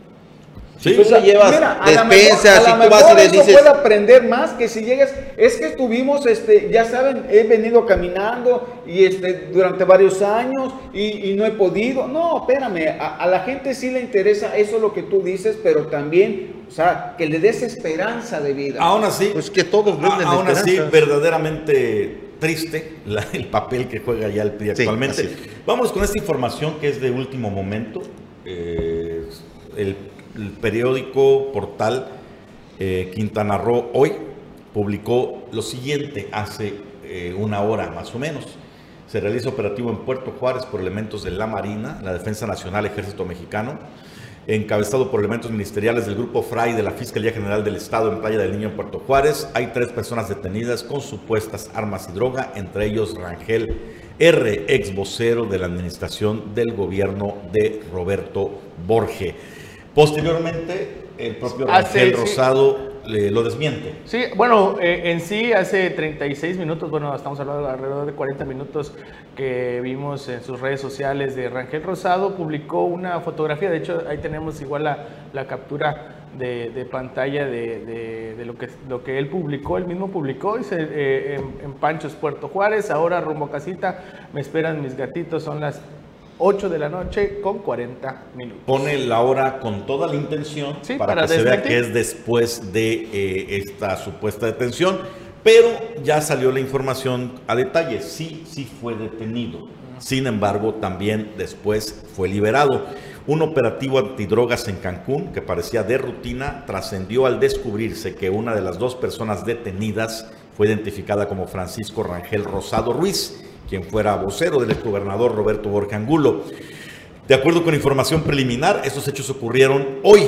Sí, 0.78 0.92
tú 0.94 1.02
le 1.10 1.20
llevas 1.22 1.52
Mira, 1.54 1.72
a 1.80 1.90
la 1.90 2.04
despensas, 2.04 2.44
mejor- 2.62 2.74
a 2.74 2.76
la 2.78 2.84
tú 2.84 2.90
vas 2.90 3.00
y 3.00 3.04
mejor 3.04 3.16
le 3.16 3.24
eso 3.24 3.32
dices... 3.32 3.54
puede 3.54 3.68
aprender 3.68 4.22
más 4.24 4.50
que 4.52 4.68
si 4.68 4.82
llegas. 4.82 5.14
Es 5.38 5.56
que 5.56 5.66
estuvimos, 5.68 6.26
este, 6.26 6.68
ya 6.70 6.84
saben, 6.84 7.24
he 7.30 7.44
venido 7.44 7.86
caminando 7.86 8.82
y 8.86 9.04
este, 9.06 9.48
durante 9.52 9.84
varios 9.84 10.20
años 10.22 10.74
y, 10.92 11.30
y 11.30 11.34
no 11.34 11.46
he 11.46 11.52
podido. 11.52 12.06
No, 12.06 12.38
espérame, 12.40 12.96
a, 13.00 13.16
a 13.16 13.26
la 13.26 13.40
gente 13.40 13.74
sí 13.74 13.90
le 13.90 14.00
interesa 14.00 14.54
eso 14.56 14.78
lo 14.78 14.92
que 14.92 15.02
tú 15.02 15.22
dices, 15.22 15.56
pero 15.62 15.86
también, 15.86 16.64
o 16.68 16.70
sea, 16.70 17.14
que 17.16 17.26
le 17.26 17.38
des 17.38 17.62
esperanza 17.62 18.40
de 18.40 18.52
vida. 18.52 18.82
Aún 18.82 19.04
así, 19.04 19.30
Pues 19.32 19.50
que 19.50 19.64
todos 19.64 19.98
venden 20.00 20.26
a- 20.28 20.32
aún 20.32 20.46
así, 20.48 20.78
verdaderamente 20.92 22.18
triste 22.38 22.96
la- 23.06 23.24
el 23.32 23.46
papel 23.46 23.88
que 23.88 24.00
juega 24.00 24.28
ya 24.28 24.42
el 24.42 24.52
PRI 24.52 24.70
actualmente. 24.70 25.28
Vamos 25.64 25.90
con 25.92 26.04
esta 26.04 26.18
información 26.18 26.74
que 26.80 26.88
es 26.88 27.00
de 27.00 27.10
último 27.10 27.50
momento. 27.50 28.02
Eh, 28.44 29.24
el, 29.76 29.96
el 30.37 30.51
periódico 30.51 31.51
portal 31.53 32.09
eh, 32.79 33.11
Quintana 33.14 33.57
Roo 33.57 33.90
hoy 33.94 34.12
publicó 34.75 35.46
lo 35.51 35.62
siguiente 35.62 36.29
hace 36.33 36.75
eh, 37.05 37.35
una 37.38 37.62
hora 37.62 37.90
más 37.90 38.14
o 38.14 38.18
menos. 38.18 38.44
Se 39.07 39.20
realiza 39.20 39.49
operativo 39.49 39.90
en 39.90 39.99
Puerto 39.99 40.33
Juárez 40.38 40.66
por 40.66 40.81
elementos 40.81 41.22
de 41.22 41.31
la 41.31 41.46
Marina, 41.46 42.01
la 42.03 42.12
Defensa 42.12 42.46
Nacional, 42.46 42.85
Ejército 42.85 43.25
Mexicano, 43.25 43.79
encabezado 44.46 45.11
por 45.11 45.20
elementos 45.20 45.51
ministeriales 45.51 46.07
del 46.07 46.16
Grupo 46.16 46.42
FRAI 46.42 46.75
de 46.75 46.83
la 46.83 46.90
Fiscalía 46.90 47.33
General 47.33 47.64
del 47.64 47.77
Estado 47.77 48.12
en 48.12 48.20
Playa 48.20 48.38
del 48.38 48.53
Niño 48.53 48.68
en 48.68 48.77
Puerto 48.77 48.99
Juárez. 48.99 49.49
Hay 49.55 49.68
tres 49.68 49.88
personas 49.88 50.29
detenidas 50.29 50.83
con 50.83 51.01
supuestas 51.01 51.70
armas 51.75 52.09
y 52.11 52.12
droga, 52.12 52.53
entre 52.57 52.87
ellos 52.87 53.14
Rangel 53.14 53.77
R., 54.18 54.64
ex 54.68 54.94
vocero 54.94 55.46
de 55.46 55.59
la 55.59 55.66
administración 55.66 56.55
del 56.55 56.75
gobierno 56.75 57.37
de 57.53 57.83
Roberto 57.92 58.51
Borge. 58.87 59.55
Posteriormente, 59.96 61.06
el 61.16 61.37
propio 61.37 61.66
Ah, 61.70 61.80
Rangel 61.80 62.11
sí, 62.11 62.14
sí. 62.14 62.20
Rosado 62.20 62.76
le- 63.06 63.30
lo 63.30 63.42
desmiente. 63.42 63.94
Sí, 64.04 64.24
bueno, 64.37 64.76
eh, 64.78 65.11
en 65.11 65.20
sí 65.22 65.54
hace 65.54 65.88
36 65.88 66.59
minutos, 66.59 66.90
bueno, 66.90 67.16
estamos 67.16 67.40
hablando 67.40 67.62
de 67.66 67.70
alrededor 67.72 68.04
de 68.04 68.12
40 68.12 68.44
minutos 68.44 68.92
que 69.35 69.80
vimos 69.82 70.28
en 70.28 70.42
sus 70.42 70.61
redes 70.61 70.82
sociales 70.82 71.35
de 71.35 71.48
Rangel 71.48 71.82
Rosado, 71.82 72.35
publicó 72.37 72.85
una 72.85 73.20
fotografía, 73.20 73.70
de 73.70 73.78
hecho 73.78 74.02
ahí 74.06 74.18
tenemos 74.18 74.61
igual 74.61 74.85
la, 74.85 74.98
la 75.32 75.46
captura 75.46 76.09
de, 76.37 76.68
de 76.68 76.85
pantalla 76.85 77.46
de, 77.46 77.80
de- 77.87 78.35
de 78.37 78.44
lo, 78.44 78.59
que, 78.59 78.68
lo 78.90 79.02
que 79.02 79.16
él 79.18 79.28
publicó, 79.28 79.78
él 79.78 79.87
mismo 79.87 80.09
publicó, 80.11 80.59
dice, 80.59 80.76
eh, 80.78 81.37
en, 81.37 81.64
en 81.64 81.72
Panchos, 81.72 82.12
Puerto 82.12 82.48
Juárez, 82.48 82.90
ahora 82.90 83.22
rumbo 83.22 83.46
a 83.46 83.50
casita, 83.50 84.04
me 84.35 84.42
esperan 84.42 84.82
mis 84.82 84.94
gatitos, 84.94 85.42
son 85.42 85.61
las 85.61 85.80
8 86.38 86.68
de 86.68 86.79
la 86.79 86.88
noche 86.88 87.40
con 87.40 87.59
40 87.59 88.25
minutos. 88.35 88.62
pone 88.66 88.99
la 88.99 89.20
hora 89.20 89.59
con 89.59 89.87
toda 89.87 90.07
la 90.07 90.14
intención 90.14 90.79
Sí, 90.83 90.94
para, 90.94 91.14
para 91.14 91.27
que 91.27 91.35
se 91.35 91.42
vea 91.42 91.62
que 91.62 91.79
es 91.79 91.94
después 91.94 92.72
de 92.72 93.09
eh, 93.12 93.62
esta 93.64 93.96
supuesta 93.96 94.46
detención, 94.46 94.99
pero 95.42 95.68
ya 96.03 96.20
salió 96.20 96.51
la 96.53 96.61
información 96.61 97.33
a 97.46 97.55
detalle, 97.55 98.03
sí, 98.03 98.44
sí 98.49 98.68
fue 98.81 98.94
detenido. 98.96 99.68
Sin 99.99 100.27
embargo, 100.27 100.75
también 100.75 101.33
después 101.38 102.03
fue 102.14 102.29
liberado. 102.29 102.85
Un 103.27 103.42
operativo 103.42 103.99
antidrogas 103.99 104.68
en 104.68 104.77
Cancún, 104.77 105.33
que 105.33 105.40
parecía 105.40 105.83
de 105.83 105.99
rutina, 105.99 106.64
trascendió 106.66 107.27
al 107.27 107.40
descubrirse 107.40 108.14
que 108.14 108.29
una 108.29 108.55
de 108.55 108.61
las 108.61 108.79
dos 108.79 108.94
personas 108.94 109.46
detenidas 109.46 110.31
fue 110.57 110.68
identificada 110.68 111.29
como 111.29 111.46
Francisco 111.46 112.03
Rangel 112.03 112.44
Rosado 112.44 112.92
Ruiz, 112.92 113.42
quien 113.68 113.85
fuera 113.85 114.16
vocero 114.16 114.61
del 114.61 114.70
exgobernador 114.70 115.35
Roberto 115.35 115.68
Borja 115.68 115.96
Angulo. 115.96 116.44
De 117.29 117.35
acuerdo 117.35 117.64
con 117.64 117.74
información 117.74 118.22
preliminar, 118.22 118.83
estos 118.85 119.09
hechos 119.09 119.29
ocurrieron 119.31 119.98
hoy, 120.05 120.22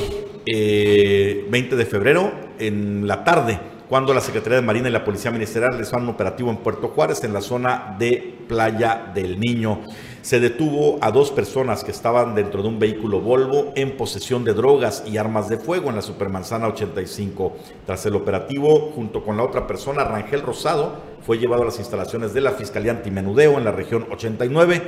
eh, 0.46 1.46
20 1.48 1.77
de 1.77 1.87
febrero, 1.87 2.33
en 2.59 3.07
la 3.07 3.22
tarde, 3.22 3.59
cuando 3.88 4.12
la 4.12 4.20
Secretaría 4.20 4.57
de 4.57 4.66
Marina 4.66 4.88
y 4.88 4.92
la 4.92 5.05
Policía 5.05 5.31
Ministerial 5.31 5.70
realizaron 5.70 6.05
un 6.05 6.14
operativo 6.14 6.51
en 6.51 6.59
Puerto 6.59 6.88
Juárez, 6.88 7.22
en 7.24 7.33
la 7.33 7.40
zona 7.40 7.96
de 7.98 8.38
Playa 8.48 9.12
del 9.14 9.38
Niño. 9.38 9.83
Se 10.28 10.40
detuvo 10.40 10.98
a 11.00 11.10
dos 11.10 11.30
personas 11.30 11.82
que 11.82 11.90
estaban 11.90 12.34
dentro 12.34 12.60
de 12.60 12.68
un 12.68 12.78
vehículo 12.78 13.18
Volvo 13.18 13.72
en 13.76 13.96
posesión 13.96 14.44
de 14.44 14.52
drogas 14.52 15.02
y 15.06 15.16
armas 15.16 15.48
de 15.48 15.56
fuego 15.56 15.88
en 15.88 15.96
la 15.96 16.02
Supermanzana 16.02 16.68
85. 16.68 17.56
Tras 17.86 18.04
el 18.04 18.14
operativo, 18.14 18.92
junto 18.94 19.24
con 19.24 19.38
la 19.38 19.44
otra 19.44 19.66
persona, 19.66 20.04
Rangel 20.04 20.42
Rosado, 20.42 20.96
fue 21.24 21.38
llevado 21.38 21.62
a 21.62 21.64
las 21.64 21.78
instalaciones 21.78 22.34
de 22.34 22.42
la 22.42 22.52
Fiscalía 22.52 22.92
Antimenudeo 22.92 23.56
en 23.56 23.64
la 23.64 23.72
región 23.72 24.06
89 24.10 24.82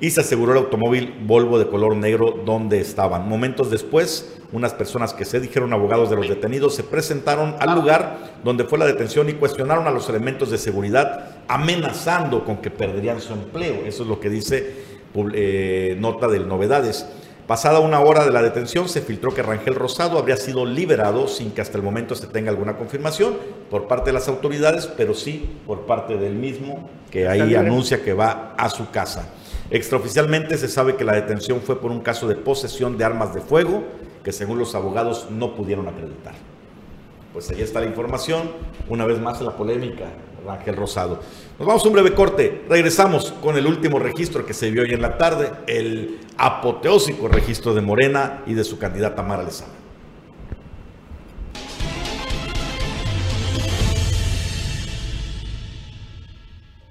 y 0.00 0.10
se 0.10 0.22
aseguró 0.22 0.52
el 0.52 0.58
automóvil 0.58 1.14
Volvo 1.26 1.58
de 1.58 1.68
color 1.68 1.94
negro 1.94 2.42
donde 2.46 2.80
estaban. 2.80 3.28
Momentos 3.28 3.70
después, 3.70 4.38
unas 4.52 4.72
personas 4.72 5.12
que 5.12 5.26
se 5.26 5.40
dijeron 5.40 5.74
abogados 5.74 6.08
de 6.08 6.16
los 6.16 6.28
detenidos 6.28 6.74
se 6.74 6.84
presentaron 6.84 7.54
al 7.58 7.74
lugar 7.74 8.38
donde 8.42 8.64
fue 8.64 8.78
la 8.78 8.86
detención 8.86 9.28
y 9.28 9.34
cuestionaron 9.34 9.86
a 9.86 9.90
los 9.90 10.08
elementos 10.08 10.50
de 10.50 10.56
seguridad 10.56 11.36
amenazando 11.48 12.44
con 12.44 12.58
que 12.58 12.70
perderían 12.70 13.20
su 13.20 13.34
empleo. 13.34 13.84
Eso 13.84 14.02
es 14.02 14.08
lo 14.08 14.20
que 14.20 14.30
dice 14.30 14.85
eh, 15.34 15.96
nota 15.98 16.28
del 16.28 16.48
Novedades. 16.48 17.06
Pasada 17.46 17.78
una 17.78 18.00
hora 18.00 18.24
de 18.24 18.32
la 18.32 18.42
detención, 18.42 18.88
se 18.88 19.00
filtró 19.00 19.32
que 19.32 19.40
Rangel 19.40 19.76
Rosado 19.76 20.18
habría 20.18 20.36
sido 20.36 20.66
liberado 20.66 21.28
sin 21.28 21.52
que 21.52 21.60
hasta 21.60 21.78
el 21.78 21.84
momento 21.84 22.16
se 22.16 22.26
tenga 22.26 22.50
alguna 22.50 22.76
confirmación 22.76 23.36
por 23.70 23.86
parte 23.86 24.06
de 24.06 24.14
las 24.14 24.26
autoridades, 24.26 24.88
pero 24.88 25.14
sí 25.14 25.58
por 25.64 25.86
parte 25.86 26.16
del 26.16 26.34
mismo, 26.34 26.90
que 27.08 27.28
ahí 27.28 27.54
anuncia 27.54 28.02
que 28.02 28.14
va 28.14 28.54
a 28.58 28.68
su 28.68 28.90
casa. 28.90 29.32
Extraoficialmente 29.70 30.58
se 30.58 30.68
sabe 30.68 30.96
que 30.96 31.04
la 31.04 31.12
detención 31.12 31.60
fue 31.60 31.80
por 31.80 31.92
un 31.92 32.00
caso 32.00 32.26
de 32.26 32.34
posesión 32.34 32.98
de 32.98 33.04
armas 33.04 33.32
de 33.32 33.40
fuego, 33.40 33.84
que 34.24 34.32
según 34.32 34.58
los 34.58 34.74
abogados 34.74 35.28
no 35.30 35.54
pudieron 35.54 35.86
acreditar. 35.86 36.34
Pues 37.32 37.48
ahí 37.50 37.62
está 37.62 37.80
la 37.80 37.86
información. 37.86 38.50
Una 38.88 39.06
vez 39.06 39.20
más 39.20 39.40
la 39.40 39.56
polémica, 39.56 40.06
Rangel 40.46 40.76
Rosado. 40.76 41.20
Nos 41.58 41.66
vamos 41.66 41.84
a 41.84 41.88
un 41.88 41.94
breve 41.94 42.14
corte. 42.14 42.64
Regresamos 42.68 43.32
con 43.42 43.56
el 43.56 43.66
último 43.66 43.98
registro 43.98 44.46
que 44.46 44.54
se 44.54 44.70
vio 44.70 44.82
hoy 44.82 44.92
en 44.92 45.02
la 45.02 45.18
tarde, 45.18 45.50
el 45.66 46.20
apoteósico 46.38 47.28
registro 47.28 47.74
de 47.74 47.80
Morena 47.80 48.42
y 48.46 48.54
de 48.54 48.64
su 48.64 48.78
candidata 48.78 49.22
Mara 49.22 49.42
Lezama. 49.42 49.72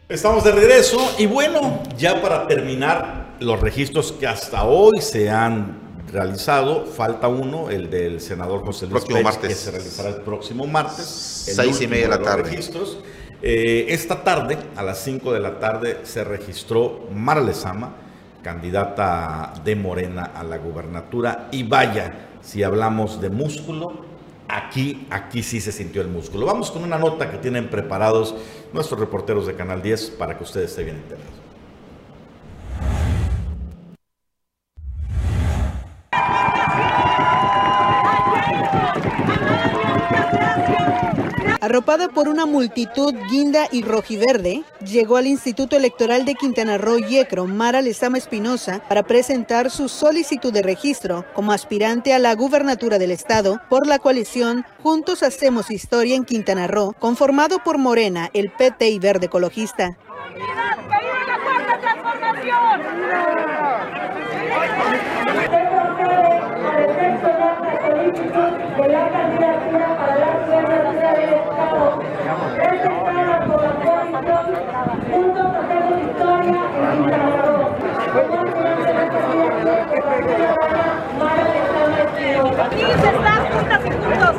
Estamos 0.08 0.44
de 0.44 0.52
regreso 0.52 1.00
y 1.18 1.26
bueno, 1.26 1.82
ya 1.98 2.22
para 2.22 2.48
terminar 2.48 3.36
los 3.40 3.60
registros 3.60 4.12
que 4.12 4.28
hasta 4.28 4.64
hoy 4.64 5.02
se 5.02 5.32
han 5.32 5.80
realizado, 6.12 6.86
falta 6.86 7.28
uno, 7.28 7.72
el 7.72 7.90
del 7.90 8.22
senador 8.22 8.64
José 8.64 8.86
Luis 8.86 9.04
Próximo 9.04 9.22
martes. 9.24 9.50
que 9.50 9.56
se 9.56 9.72
realizará 9.72 10.10
el 10.10 10.16
próximo 10.22 10.68
martes. 10.68 11.46
el 11.50 11.56
Seis 11.56 11.82
y 11.82 11.88
media 11.88 12.04
de 12.04 12.10
la 12.18 12.22
tarde. 12.22 12.44
registros. 12.44 13.00
Eh, 13.48 13.94
esta 13.94 14.24
tarde, 14.24 14.58
a 14.76 14.82
las 14.82 15.04
5 15.04 15.32
de 15.32 15.40
la 15.40 15.60
tarde, 15.60 16.00
se 16.02 16.24
registró 16.24 17.08
Mara 17.14 17.42
Lezama, 17.42 17.94
candidata 18.42 19.54
de 19.64 19.76
Morena 19.76 20.32
a 20.34 20.44
la 20.44 20.58
gubernatura. 20.58 21.48
Y 21.52 21.62
vaya, 21.62 22.30
si 22.42 22.64
hablamos 22.64 23.22
de 23.22 23.30
músculo, 23.30 24.04
aquí, 24.48 25.06
aquí 25.12 25.44
sí 25.44 25.62
se 25.62 25.72
sintió 25.72 26.02
el 26.02 26.08
músculo. 26.08 26.48
Vamos 26.48 26.72
con 26.72 26.84
una 26.84 26.98
nota 26.98 27.30
que 27.30 27.38
tienen 27.38 27.70
preparados 27.70 28.34
nuestros 28.74 29.00
reporteros 29.00 29.46
de 29.46 29.54
Canal 29.54 29.84
10 29.84 30.16
para 30.18 30.36
que 30.36 30.44
ustedes 30.44 30.72
estén 30.72 30.86
bien 30.86 30.98
enterados. 30.98 31.45
Arropada 41.66 42.10
por 42.10 42.28
una 42.28 42.46
multitud 42.46 43.16
guinda 43.28 43.68
y 43.72 43.82
rojiverde, 43.82 44.64
llegó 44.86 45.18
al 45.18 45.26
Instituto 45.26 45.76
Electoral 45.76 46.24
de 46.24 46.36
Quintana 46.36 46.78
Roo 46.78 47.00
Yecro 47.00 47.48
Mara 47.48 47.82
Lezama 47.82 48.20
Espinosa 48.20 48.84
para 48.88 49.02
presentar 49.02 49.72
su 49.72 49.90
solicitud 49.90 50.54
de 50.54 50.62
registro 50.62 51.26
como 51.34 51.52
aspirante 51.52 52.14
a 52.14 52.20
la 52.20 52.36
gubernatura 52.36 53.00
del 53.00 53.10
estado 53.10 53.60
por 53.68 53.88
la 53.88 53.98
coalición 53.98 54.64
Juntos 54.84 55.24
Hacemos 55.24 55.72
Historia 55.72 56.16
en 56.16 56.26
Quintana 56.26 56.68
Roo, 56.68 56.94
conformado 57.00 57.58
por 57.64 57.80
Morena, 57.80 58.30
el 58.36 58.52
PT 58.52 58.88
y 58.90 59.00
Verde 59.00 59.26
Ecologista. 59.26 59.98
Del 71.16 71.34
Estado, 71.34 72.02
la 72.58 72.64
juntos 72.66 73.56
hacemos 75.64 76.02
historia 76.02 76.60
en 83.36 83.46
juntas 83.52 83.82
y 83.86 83.92
juntos 83.92 84.36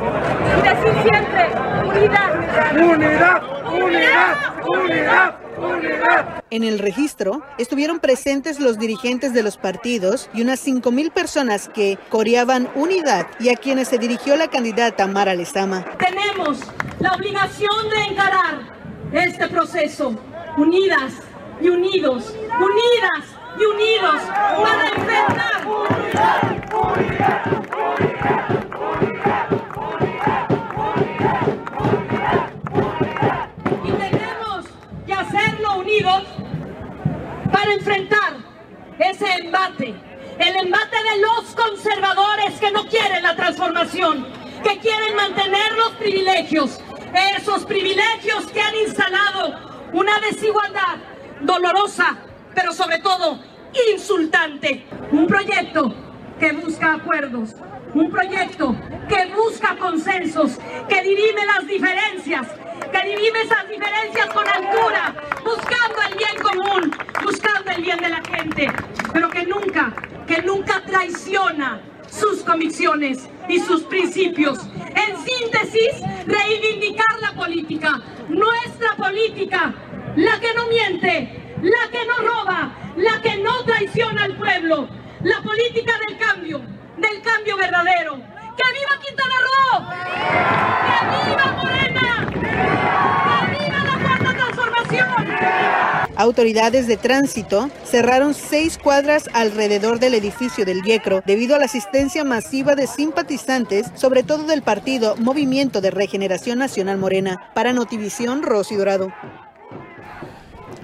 y 0.56 0.62
decir 0.62 0.94
siempre. 1.02 1.42
Unidad, 1.86 2.30
unidad, 2.76 3.42
unidad, 3.72 4.34
unidad. 4.66 5.35
En 6.50 6.64
el 6.64 6.78
registro 6.78 7.42
estuvieron 7.58 7.98
presentes 7.98 8.60
los 8.60 8.78
dirigentes 8.78 9.32
de 9.34 9.42
los 9.42 9.56
partidos 9.56 10.30
y 10.32 10.42
unas 10.42 10.64
5.000 10.66 11.10
personas 11.12 11.68
que 11.68 11.98
coreaban 12.08 12.68
unidad 12.74 13.26
y 13.40 13.48
a 13.48 13.56
quienes 13.56 13.88
se 13.88 13.98
dirigió 13.98 14.36
la 14.36 14.48
candidata 14.48 15.06
Mara 15.06 15.34
Lezama. 15.34 15.84
Tenemos 15.98 16.60
la 17.00 17.12
obligación 17.12 17.88
de 17.90 18.12
encarar 18.12 18.60
este 19.12 19.48
proceso 19.48 20.14
unidas 20.56 21.12
y 21.60 21.68
unidos, 21.68 22.34
unidas 22.58 23.24
y 23.58 23.64
unidos 23.64 24.16
para 24.62 24.88
enfrentar. 24.88 25.46
Y 33.84 33.90
tenemos 33.90 34.64
que 35.06 35.12
hacerlo 35.12 35.76
para 37.52 37.72
enfrentar 37.72 38.36
ese 38.98 39.26
embate, 39.40 39.94
el 40.38 40.56
embate 40.56 40.96
de 40.96 41.20
los 41.20 41.54
conservadores 41.54 42.54
que 42.60 42.70
no 42.70 42.86
quieren 42.86 43.22
la 43.22 43.34
transformación, 43.34 44.26
que 44.62 44.78
quieren 44.78 45.16
mantener 45.16 45.72
los 45.72 45.92
privilegios, 45.92 46.80
esos 47.36 47.64
privilegios 47.64 48.46
que 48.52 48.60
han 48.60 48.74
instalado 48.74 49.58
una 49.92 50.18
desigualdad 50.20 50.96
dolorosa, 51.40 52.18
pero 52.54 52.72
sobre 52.72 52.98
todo 52.98 53.38
insultante. 53.92 54.86
Un 55.12 55.26
proyecto 55.26 55.94
que 56.38 56.52
busca 56.52 56.94
acuerdos, 56.94 57.54
un 58.00 58.10
proyecto 58.10 58.76
que 59.08 59.26
busca 59.34 59.76
consensos, 59.76 60.58
que 60.88 61.02
dirime 61.02 61.46
las 61.46 61.66
diferencias, 61.66 62.46
que 62.92 63.08
dirime 63.08 63.40
esas 63.42 63.66
diferencias 63.68 64.26
con 64.34 64.46
altura, 64.46 65.14
buscando 65.42 66.02
el 66.10 66.18
bien 66.18 66.36
común, 66.42 66.96
buscando 67.24 67.70
el 67.70 67.82
bien 67.82 67.98
de 67.98 68.08
la 68.10 68.22
gente, 68.22 68.68
pero 69.12 69.30
que 69.30 69.46
nunca, 69.46 69.94
que 70.26 70.42
nunca 70.42 70.82
traiciona 70.84 71.80
sus 72.08 72.42
convicciones 72.42 73.28
y 73.48 73.60
sus 73.60 73.82
principios. 73.84 74.58
En 74.94 75.16
síntesis, 75.16 76.02
reivindicar 76.26 77.20
la 77.22 77.32
política, 77.32 78.02
nuestra 78.28 78.94
política, 78.96 79.74
la 80.16 80.38
que 80.38 80.52
no 80.54 80.66
miente, 80.66 81.56
la 81.62 81.90
que 81.90 82.04
no 82.06 82.28
roba, 82.28 82.72
la 82.96 83.22
que 83.22 83.38
no 83.38 83.64
traiciona 83.64 84.24
al 84.24 84.36
pueblo, 84.36 84.86
la 85.22 85.40
política 85.42 85.94
del 86.06 86.18
cambio, 86.18 86.62
del 86.96 87.22
cambio 87.22 87.56
verdadero. 87.56 88.16
¡Que 88.56 88.62
viva 88.72 88.94
Quintana 89.04 89.34
Roo! 89.46 89.86
¡Que 90.86 90.98
viva 91.28 91.46
Morena! 91.62 92.06
¡Que 92.30 93.64
viva 93.64 93.80
la 93.84 93.96
cuarta 94.02 94.30
transformación! 94.34 95.08
Autoridades 96.16 96.86
de 96.86 96.96
tránsito 96.96 97.68
cerraron 97.84 98.32
seis 98.32 98.78
cuadras 98.78 99.28
alrededor 99.34 99.98
del 99.98 100.14
edificio 100.14 100.64
del 100.64 100.82
Yecro 100.82 101.22
debido 101.26 101.54
a 101.54 101.58
la 101.58 101.66
asistencia 101.66 102.24
masiva 102.24 102.74
de 102.74 102.86
simpatizantes, 102.86 103.90
sobre 103.94 104.22
todo 104.22 104.44
del 104.44 104.62
partido 104.62 105.16
Movimiento 105.16 105.82
de 105.82 105.90
Regeneración 105.90 106.58
Nacional 106.58 106.96
Morena. 106.96 107.50
Para 107.54 107.74
Notivisión, 107.74 108.42
Rosy 108.42 108.76
Dorado. 108.76 109.12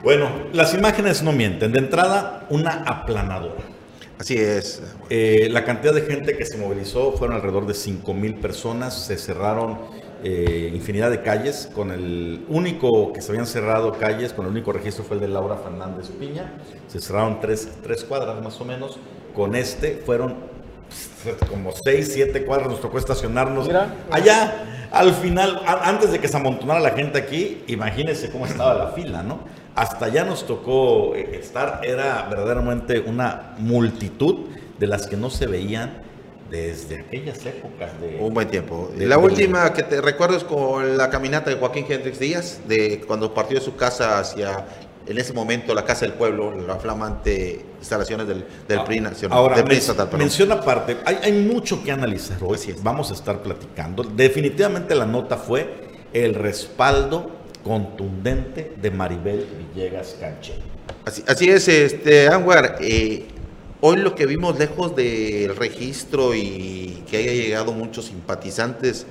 Bueno, 0.03 0.31
las 0.53 0.75
imágenes 0.75 1.23
no 1.23 1.33
mienten. 1.33 1.73
De 1.73 1.79
entrada, 1.79 2.47
una 2.51 2.83
aplanadora. 2.85 3.72
Así 4.23 4.37
es. 4.37 4.81
Eh, 5.11 5.49
la 5.51 5.65
cantidad 5.65 5.93
de 5.93 6.03
gente 6.03 6.37
que 6.37 6.47
se 6.47 6.57
movilizó 6.57 7.11
fueron 7.13 7.35
alrededor 7.35 7.67
de 7.67 7.75
5 7.75 8.15
mil 8.15 8.37
personas. 8.37 8.95
Se 9.07 9.19
cerraron 9.19 9.79
eh, 10.23 10.71
infinidad 10.73 11.11
de 11.11 11.23
calles. 11.23 11.69
Con 11.75 11.91
el 11.91 12.45
único 12.49 13.13
que 13.13 13.21
se 13.21 13.33
habían 13.33 13.47
cerrado 13.49 13.91
calles, 13.99 14.33
con 14.33 14.45
el 14.47 14.53
único 14.53 14.71
registro 14.71 15.03
fue 15.03 15.17
el 15.17 15.23
de 15.23 15.27
Laura 15.29 15.57
Fernández 15.57 16.07
Piña. 16.11 16.53
Se 16.87 17.01
cerraron 17.01 17.41
tres, 17.41 17.69
tres 17.83 18.05
cuadras 18.05 18.41
más 18.45 18.61
o 18.61 18.65
menos. 18.65 18.97
Con 19.35 19.57
este 19.57 20.01
fueron 20.07 20.37
pues, 21.25 21.35
como 21.51 21.73
6, 21.73 22.11
7 22.15 22.45
cuadras. 22.45 22.69
Nos 22.69 22.81
tocó 22.81 22.99
estacionarnos 22.99 23.67
Mira. 23.67 23.93
allá. 24.09 24.69
Al 24.93 25.15
final, 25.15 25.63
a- 25.67 25.89
antes 25.89 26.13
de 26.13 26.21
que 26.21 26.29
se 26.29 26.37
amontonara 26.37 26.79
la 26.79 26.91
gente 26.91 27.19
aquí, 27.19 27.65
imagínense 27.67 28.31
cómo 28.31 28.47
estaba 28.47 28.75
la 28.75 28.89
fila, 28.93 29.25
¿no? 29.25 29.41
Hasta 29.75 30.07
allá 30.07 30.25
nos 30.25 30.47
tocó 30.47 31.15
eh, 31.15 31.39
estar, 31.41 31.81
era 31.83 32.27
verdaderamente 32.29 33.01
una 33.01 33.55
multitud 33.59 34.47
de 34.79 34.87
las 34.87 35.07
que 35.07 35.17
no 35.17 35.31
se 35.31 35.47
veían 35.47 36.03
desde 36.51 37.01
aquellas 37.01 37.45
épocas 37.47 37.99
de... 38.01 38.19
Un 38.21 38.35
buen 38.35 38.49
tiempo. 38.49 38.91
de- 38.95 39.07
la 39.07 39.17
de- 39.17 39.23
última 39.23 39.73
que 39.73 39.83
te 39.83 40.01
recuerdo 40.03 40.37
es 40.37 40.45
con 40.45 40.99
la 40.99 41.09
caminata 41.09 41.49
de 41.49 41.57
Joaquín 41.57 41.87
Hendrix 41.89 42.19
Díaz, 42.19 42.61
de 42.69 43.01
cuando 43.07 43.33
partió 43.33 43.59
de 43.59 43.65
su 43.65 43.75
casa 43.75 44.19
hacia, 44.19 44.67
en 45.07 45.17
ese 45.17 45.33
momento, 45.33 45.75
la 45.75 45.87
Casa 45.87 46.05
del 46.05 46.13
Pueblo, 46.15 46.55
la 46.67 46.77
flamante 46.77 47.65
instalaciones 47.79 48.27
del, 48.29 48.45
del 48.69 48.83
PRI 48.85 49.01
nacional. 49.01 49.39
Ahora, 49.39 49.57
del 49.57 49.65
PRI 49.65 49.75
men- 49.77 49.81
estatal, 49.81 50.07
perdón. 50.07 50.19
menciona 50.21 50.55
aparte, 50.57 50.99
hay, 51.07 51.19
hay 51.23 51.33
mucho 51.33 51.83
que 51.83 51.91
analizar 51.91 52.37
hoy, 52.43 52.59
vamos 52.83 53.11
a 53.11 53.15
estar 53.15 53.41
platicando. 53.43 54.03
Definitivamente 54.03 54.95
la 54.95 55.07
nota 55.07 55.39
fue 55.39 55.91
el 56.13 56.35
respaldo 56.35 57.31
contundente 57.63 58.73
de 58.81 58.91
Maribel 58.91 59.47
Villegas 59.75 60.17
Canche. 60.21 60.55
Así, 61.05 61.25
así 61.27 61.51
es, 61.51 61.69
este, 61.69 62.29
Anwar. 62.29 62.79
eh, 62.81 63.27
hoy 63.81 63.97
lo 63.97 64.15
que 64.15 64.27
vimos 64.27 64.59
lejos 64.59 64.95
del 64.95 65.57
registro 65.57 66.35
y 66.35 67.03
que 67.11 67.19
haya 67.19 67.33
llegado 67.33 67.73
muchos 67.73 68.07
simpatizantes, 68.07 69.07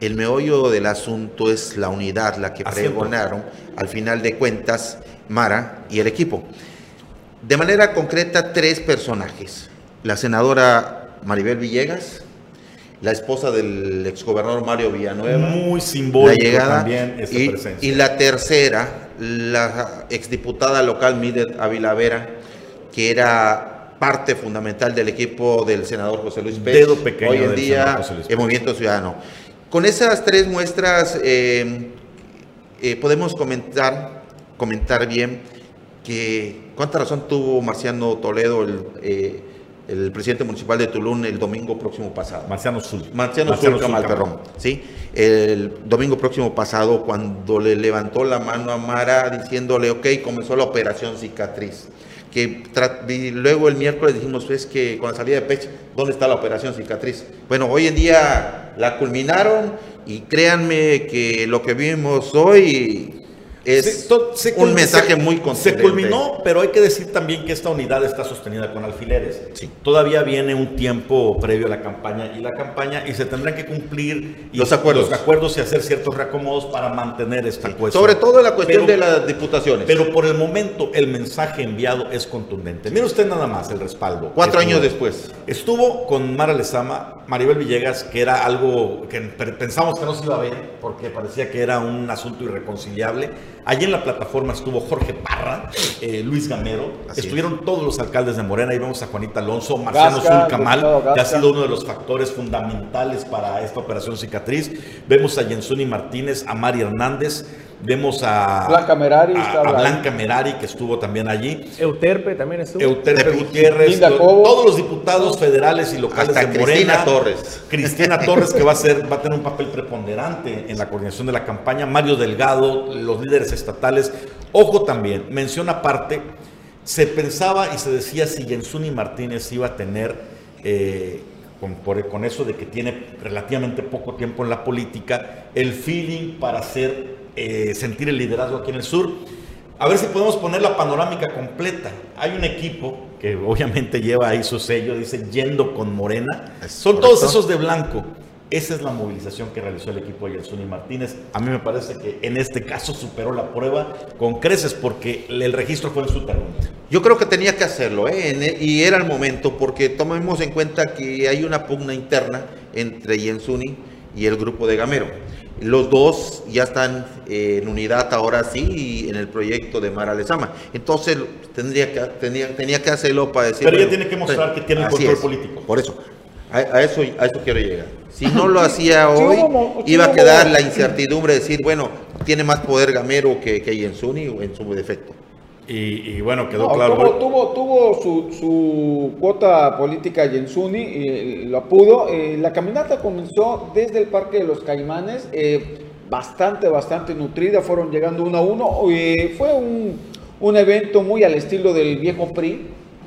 el 0.00 0.14
meollo 0.14 0.68
del 0.70 0.86
asunto 0.86 1.50
es 1.50 1.76
la 1.76 1.88
unidad, 1.88 2.36
la 2.36 2.52
que 2.52 2.64
pregonaron 2.64 3.44
al 3.76 3.88
final 3.88 4.22
de 4.22 4.36
cuentas 4.36 4.98
Mara 5.28 5.84
y 5.88 6.00
el 6.00 6.06
equipo. 6.06 6.42
De 7.46 7.56
manera 7.56 7.94
concreta, 7.94 8.52
tres 8.52 8.80
personajes. 8.80 9.70
La 10.02 10.16
senadora 10.16 11.16
Maribel 11.24 11.56
Villegas, 11.56 12.22
la 13.02 13.12
esposa 13.12 13.50
del 13.50 14.06
exgobernador 14.06 14.64
Mario 14.64 14.90
Villanueva, 14.90 15.48
Muy 15.48 15.80
la 15.80 15.86
simbólico 15.86 16.42
llegada 16.42 16.78
también 16.78 17.16
esa 17.18 17.34
y, 17.38 17.48
presencia. 17.50 17.88
y 17.88 17.94
la 17.94 18.16
tercera, 18.16 19.10
la 19.18 20.06
exdiputada 20.10 20.82
local 20.82 21.16
Midet 21.16 21.58
Ávila 21.60 21.94
Vera, 21.94 22.28
que 22.92 23.10
era 23.10 23.94
parte 23.98 24.34
fundamental 24.34 24.94
del 24.94 25.08
equipo 25.08 25.64
del 25.64 25.86
senador 25.86 26.20
José 26.22 26.42
Luis 26.42 26.58
Pérez, 26.58 26.86
Dedo 26.86 26.96
pequeño 26.96 27.30
hoy 27.30 27.38
en 27.38 27.48
del 27.48 27.56
día 27.56 28.00
el. 28.28 28.36
Movimiento 28.38 28.74
Ciudadano. 28.74 29.16
Con 29.70 29.84
esas 29.84 30.24
tres 30.24 30.46
muestras 30.46 31.18
eh, 31.22 31.90
eh, 32.80 32.96
podemos 32.96 33.34
comentar, 33.34 34.22
comentar 34.56 35.06
bien 35.06 35.40
que 36.04 36.70
cuánta 36.76 37.00
razón 37.00 37.26
tuvo 37.28 37.60
Marciano 37.62 38.16
Toledo, 38.18 38.62
el, 38.62 38.84
eh, 39.02 39.42
el 39.88 40.10
presidente 40.12 40.44
municipal 40.44 40.78
de 40.78 40.88
Tulum, 40.88 41.24
el 41.24 41.38
domingo 41.38 41.78
próximo 41.78 42.12
pasado. 42.12 42.46
Marciano 42.48 42.80
Sul. 42.80 43.04
Marciano, 43.12 43.50
Marciano 43.50 43.88
Malperrón, 43.88 44.40
¿sí? 44.56 44.82
El 45.14 45.72
domingo 45.86 46.18
próximo 46.18 46.54
pasado, 46.54 47.04
cuando 47.04 47.60
le 47.60 47.76
levantó 47.76 48.24
la 48.24 48.38
mano 48.38 48.72
a 48.72 48.76
Mara 48.76 49.30
diciéndole, 49.30 49.90
ok, 49.90 50.06
comenzó 50.22 50.56
la 50.56 50.64
operación 50.64 51.16
cicatriz. 51.16 51.88
Que 52.32 52.64
y 53.08 53.30
luego 53.30 53.68
el 53.68 53.76
miércoles 53.76 54.14
dijimos, 54.14 54.44
pues 54.44 54.66
que 54.66 54.98
con 54.98 55.10
la 55.10 55.16
salida 55.16 55.36
de 55.36 55.42
Pech, 55.42 55.68
¿dónde 55.96 56.12
está 56.12 56.28
la 56.28 56.34
operación 56.34 56.74
cicatriz? 56.74 57.24
Bueno, 57.48 57.66
hoy 57.66 57.86
en 57.86 57.94
día 57.94 58.74
la 58.76 58.98
culminaron 58.98 59.72
y 60.06 60.20
créanme 60.20 61.06
que 61.06 61.46
lo 61.46 61.62
que 61.62 61.74
vimos 61.74 62.34
hoy 62.34 63.25
es 63.66 64.06
Se- 64.08 64.52
se 64.52 64.54
un 64.56 64.72
mensaje 64.74 65.08
se- 65.08 65.16
muy 65.16 65.36
Se 65.36 65.42
contundente. 65.42 65.82
culminó, 65.82 66.38
pero 66.44 66.60
hay 66.60 66.68
que 66.68 66.80
decir 66.80 67.12
también 67.12 67.44
que 67.44 67.52
esta 67.52 67.68
unidad 67.70 68.04
está 68.04 68.24
sostenida 68.24 68.72
con 68.72 68.84
alfileres. 68.84 69.40
Sí. 69.54 69.70
Todavía 69.82 70.22
viene 70.22 70.54
un 70.54 70.76
tiempo 70.76 71.38
previo 71.40 71.66
a 71.66 71.70
la 71.70 71.82
campaña 71.82 72.32
y 72.36 72.40
la 72.40 72.52
campaña 72.54 73.04
y 73.06 73.14
se 73.14 73.24
tendrán 73.24 73.54
que 73.54 73.66
cumplir 73.66 74.48
y- 74.52 74.56
Los 74.58 74.72
acuerdos. 74.72 75.10
los 75.10 75.18
acuerdos 75.20 75.56
y 75.56 75.60
hacer 75.60 75.82
ciertos 75.82 76.14
reacomodos 76.16 76.66
para 76.66 76.88
mantener 76.90 77.46
esta 77.46 77.70
cuestión. 77.74 78.02
Sobre 78.02 78.14
todo 78.14 78.40
la 78.42 78.54
cuestión 78.54 78.86
Pero- 78.86 78.92
de 78.92 78.98
las 78.98 79.26
diputaciones. 79.26 79.86
Pero 79.86 80.10
por 80.12 80.26
el 80.26 80.34
momento 80.34 80.90
el 80.94 81.06
mensaje 81.08 81.62
enviado 81.62 82.10
es 82.10 82.26
contundente. 82.26 82.90
Mire 82.90 83.06
usted 83.06 83.26
nada 83.26 83.46
más 83.46 83.70
el 83.70 83.80
respaldo. 83.80 84.32
Cuatro 84.34 84.60
años 84.60 84.80
después. 84.80 85.30
Estuvo 85.46 86.06
con 86.06 86.36
Mara 86.36 86.52
Lezama, 86.54 87.24
Maribel 87.28 87.58
Villegas, 87.58 88.04
que 88.04 88.20
era 88.20 88.44
algo 88.44 89.08
que 89.08 89.20
pe- 89.20 89.52
pensamos 89.52 89.98
que 89.98 90.04
no 90.04 90.14
se 90.14 90.24
iba 90.24 90.36
a 90.36 90.40
ver, 90.40 90.78
porque 90.80 91.10
parecía 91.10 91.50
que 91.50 91.60
era 91.60 91.80
un 91.80 92.08
asunto 92.08 92.44
irreconciliable. 92.44 93.30
Allí 93.64 93.84
en 93.84 93.90
la 93.92 94.04
plataforma 94.04 94.52
estuvo 94.52 94.80
Jorge 94.80 95.12
Parra, 95.12 95.70
eh, 96.00 96.22
Luis 96.24 96.46
Gamero, 96.48 96.92
Así 97.08 97.18
es. 97.20 97.26
estuvieron 97.26 97.64
todos 97.64 97.82
los 97.82 97.98
alcaldes 97.98 98.36
de 98.36 98.44
Morena, 98.44 98.72
y 98.74 98.78
vemos 98.78 99.02
a 99.02 99.06
Juanita 99.08 99.40
Alonso, 99.40 99.76
Marciano 99.76 100.18
Gasca, 100.18 100.40
Zulcamal, 100.42 101.02
que 101.14 101.20
ha 101.20 101.24
sido 101.24 101.50
uno 101.50 101.62
de 101.62 101.68
los 101.68 101.84
factores 101.84 102.30
fundamentales 102.30 103.24
para 103.24 103.60
esta 103.62 103.80
operación 103.80 104.16
cicatriz. 104.16 104.70
Vemos 105.08 105.36
a 105.38 105.44
Jensuni 105.44 105.84
Martínez, 105.84 106.44
a 106.46 106.54
Mari 106.54 106.82
Hernández. 106.82 107.44
Vemos 107.82 108.22
a 108.22 108.66
Blanca 108.68 108.94
Merari 108.94 109.34
a- 109.36 109.52
a. 109.60 109.72
Blanca 109.72 110.10
Merari, 110.10 110.54
que 110.54 110.64
estuvo 110.66 110.98
también 110.98 111.28
allí. 111.28 111.70
Euterpe 111.78 112.34
también 112.34 112.62
estuvo. 112.62 112.82
Euterpe 112.82 113.30
Gutiérrez, 113.30 113.90
Linda 113.90 114.08
lo- 114.10 114.18
Cobo. 114.18 114.42
todos 114.42 114.64
los 114.66 114.76
diputados 114.76 115.38
federales 115.38 115.92
y 115.92 115.98
locales 115.98 116.30
Hasta 116.36 116.40
de 116.50 116.58
Morena. 116.58 116.72
Cristina 116.94 117.04
Torres. 117.04 117.60
Cristina 117.68 118.18
Torres, 118.24 118.54
que 118.54 118.62
va 118.62 118.72
a, 118.72 118.76
ser, 118.76 119.10
va 119.10 119.16
a 119.16 119.22
tener 119.22 119.38
un 119.38 119.44
papel 119.44 119.66
preponderante 119.66 120.64
en 120.68 120.78
la 120.78 120.88
coordinación 120.88 121.26
de 121.26 121.34
la 121.34 121.44
campaña. 121.44 121.84
Mario 121.84 122.16
Delgado, 122.16 122.94
los 122.94 123.20
líderes 123.20 123.52
estatales. 123.52 124.10
Ojo 124.52 124.84
también, 124.84 125.26
mención 125.28 125.68
aparte, 125.68 126.22
se 126.82 127.06
pensaba 127.06 127.74
y 127.74 127.78
se 127.78 127.90
decía 127.90 128.26
si 128.26 128.44
Jensuni 128.44 128.90
Martínez 128.90 129.52
iba 129.52 129.66
a 129.66 129.76
tener, 129.76 130.14
eh, 130.64 131.20
con, 131.60 131.74
por- 131.74 132.08
con 132.08 132.24
eso 132.24 132.44
de 132.44 132.54
que 132.54 132.64
tiene 132.64 133.06
relativamente 133.22 133.82
poco 133.82 134.14
tiempo 134.14 134.44
en 134.44 134.50
la 134.50 134.64
política, 134.64 135.44
el 135.54 135.72
feeling 135.74 136.38
para 136.38 136.60
hacer, 136.60 137.15
eh, 137.36 137.74
sentir 137.74 138.08
el 138.08 138.18
liderazgo 138.18 138.56
aquí 138.58 138.70
en 138.70 138.76
el 138.76 138.82
sur. 138.82 139.10
A 139.78 139.88
ver 139.88 139.98
si 139.98 140.06
podemos 140.06 140.36
poner 140.36 140.62
la 140.62 140.76
panorámica 140.76 141.34
completa. 141.34 141.90
Hay 142.16 142.34
un 142.36 142.44
equipo 142.44 142.98
que 143.20 143.36
obviamente 143.36 144.00
lleva 144.00 144.28
ahí 144.30 144.42
su 144.42 144.58
sello, 144.58 144.96
dice 144.96 145.26
yendo 145.30 145.74
con 145.74 145.94
Morena. 145.94 146.54
Es 146.64 146.72
Son 146.72 146.94
correcto. 146.96 147.16
todos 147.16 147.30
esos 147.30 147.46
de 147.48 147.56
blanco. 147.56 148.02
Esa 148.48 148.74
es 148.76 148.80
la 148.82 148.92
movilización 148.92 149.48
que 149.52 149.60
realizó 149.60 149.90
el 149.90 149.98
equipo 149.98 150.26
de 150.28 150.34
Yelsuni 150.34 150.64
Martínez. 150.64 151.16
A 151.32 151.40
mí 151.40 151.50
me 151.50 151.58
parece 151.58 151.94
que 151.98 152.20
en 152.22 152.36
este 152.36 152.62
caso 152.62 152.94
superó 152.94 153.32
la 153.32 153.52
prueba 153.52 153.92
con 154.18 154.38
creces 154.38 154.72
porque 154.72 155.26
el 155.28 155.52
registro 155.52 155.90
fue 155.90 156.04
en 156.04 156.08
su 156.10 156.24
terreno. 156.24 156.46
Yo 156.88 157.02
creo 157.02 157.18
que 157.18 157.26
tenía 157.26 157.56
que 157.56 157.64
hacerlo, 157.64 158.06
¿eh? 158.08 158.30
El- 158.30 158.62
y 158.62 158.84
era 158.84 158.98
el 158.98 159.04
momento, 159.04 159.58
porque 159.58 159.88
tomemos 159.88 160.40
en 160.40 160.52
cuenta 160.52 160.94
que 160.94 161.28
hay 161.28 161.42
una 161.42 161.66
pugna 161.66 161.92
interna 161.92 162.46
entre 162.72 163.18
Yensuni 163.18 163.74
y 164.14 164.26
el 164.26 164.36
grupo 164.36 164.66
de 164.68 164.76
Gamero. 164.76 165.06
Los 165.60 165.88
dos 165.90 166.42
ya 166.50 166.64
están 166.64 167.06
eh, 167.28 167.60
en 167.62 167.68
unidad 167.68 168.12
ahora 168.12 168.44
sí 168.44 169.06
en 169.08 169.16
el 169.16 169.28
proyecto 169.28 169.80
de 169.80 169.90
Mara 169.90 170.14
Lezama. 170.14 170.52
Entonces 170.74 171.16
tendría 171.54 171.92
que, 171.92 172.00
tenía, 172.20 172.54
tenía 172.54 172.82
que 172.82 172.90
hacerlo 172.90 173.32
para 173.32 173.48
decir... 173.48 173.64
Pero 173.64 173.78
ella 173.78 173.88
tiene 173.88 174.08
que 174.08 174.16
mostrar 174.16 174.54
que 174.54 174.60
tiene 174.60 174.82
el 174.82 174.88
control 174.88 175.14
es. 175.14 175.18
político. 175.18 175.60
Por 175.62 175.78
eso, 175.78 175.96
a, 176.52 176.58
a 176.58 176.82
eso, 176.82 177.00
a 177.18 177.26
eso 177.26 177.40
quiero 177.42 177.58
llegar. 177.60 177.86
Si 178.10 178.26
no 178.26 178.48
lo 178.48 178.60
hacía 178.62 179.08
hoy, 179.08 179.38
iba 179.86 180.04
a 180.06 180.12
quedar 180.12 180.50
la 180.50 180.60
incertidumbre 180.60 181.34
de 181.34 181.40
decir, 181.40 181.62
bueno, 181.62 181.88
tiene 182.24 182.44
más 182.44 182.60
poder 182.60 182.92
Gamero 182.92 183.40
que, 183.40 183.62
que 183.62 183.76
Yensuni 183.76 184.24
en 184.24 184.54
su 184.54 184.74
defecto. 184.74 185.14
Y, 185.68 186.10
y 186.16 186.20
bueno, 186.20 186.48
quedó 186.48 186.68
No, 186.68 186.74
claro. 186.74 186.94
tuvo, 186.94 187.10
tuvo, 187.18 187.48
tuvo 187.48 187.94
su, 188.00 188.32
su 188.32 189.12
cuota 189.18 189.76
política 189.76 190.24
Yensuni, 190.26 190.80
eh, 190.82 191.44
lo 191.46 191.64
pudo. 191.68 192.06
Eh, 192.08 192.36
la 192.40 192.52
caminata 192.52 193.00
comenzó 193.00 193.70
desde 193.74 193.98
el 193.98 194.06
Parque 194.06 194.38
de 194.38 194.44
los 194.44 194.60
Caimanes, 194.62 195.28
eh, 195.32 195.78
bastante, 196.08 196.68
bastante 196.68 197.14
nutrida, 197.16 197.62
fueron 197.62 197.90
llegando 197.90 198.22
uno 198.22 198.38
a 198.38 198.42
uno. 198.42 198.70
Eh, 198.90 199.34
fue 199.36 199.52
un, 199.54 199.98
un 200.40 200.56
evento 200.56 201.02
muy 201.02 201.24
al 201.24 201.34
estilo 201.34 201.72
del 201.72 201.98
viejo 201.98 202.32
PRI, 202.32 202.60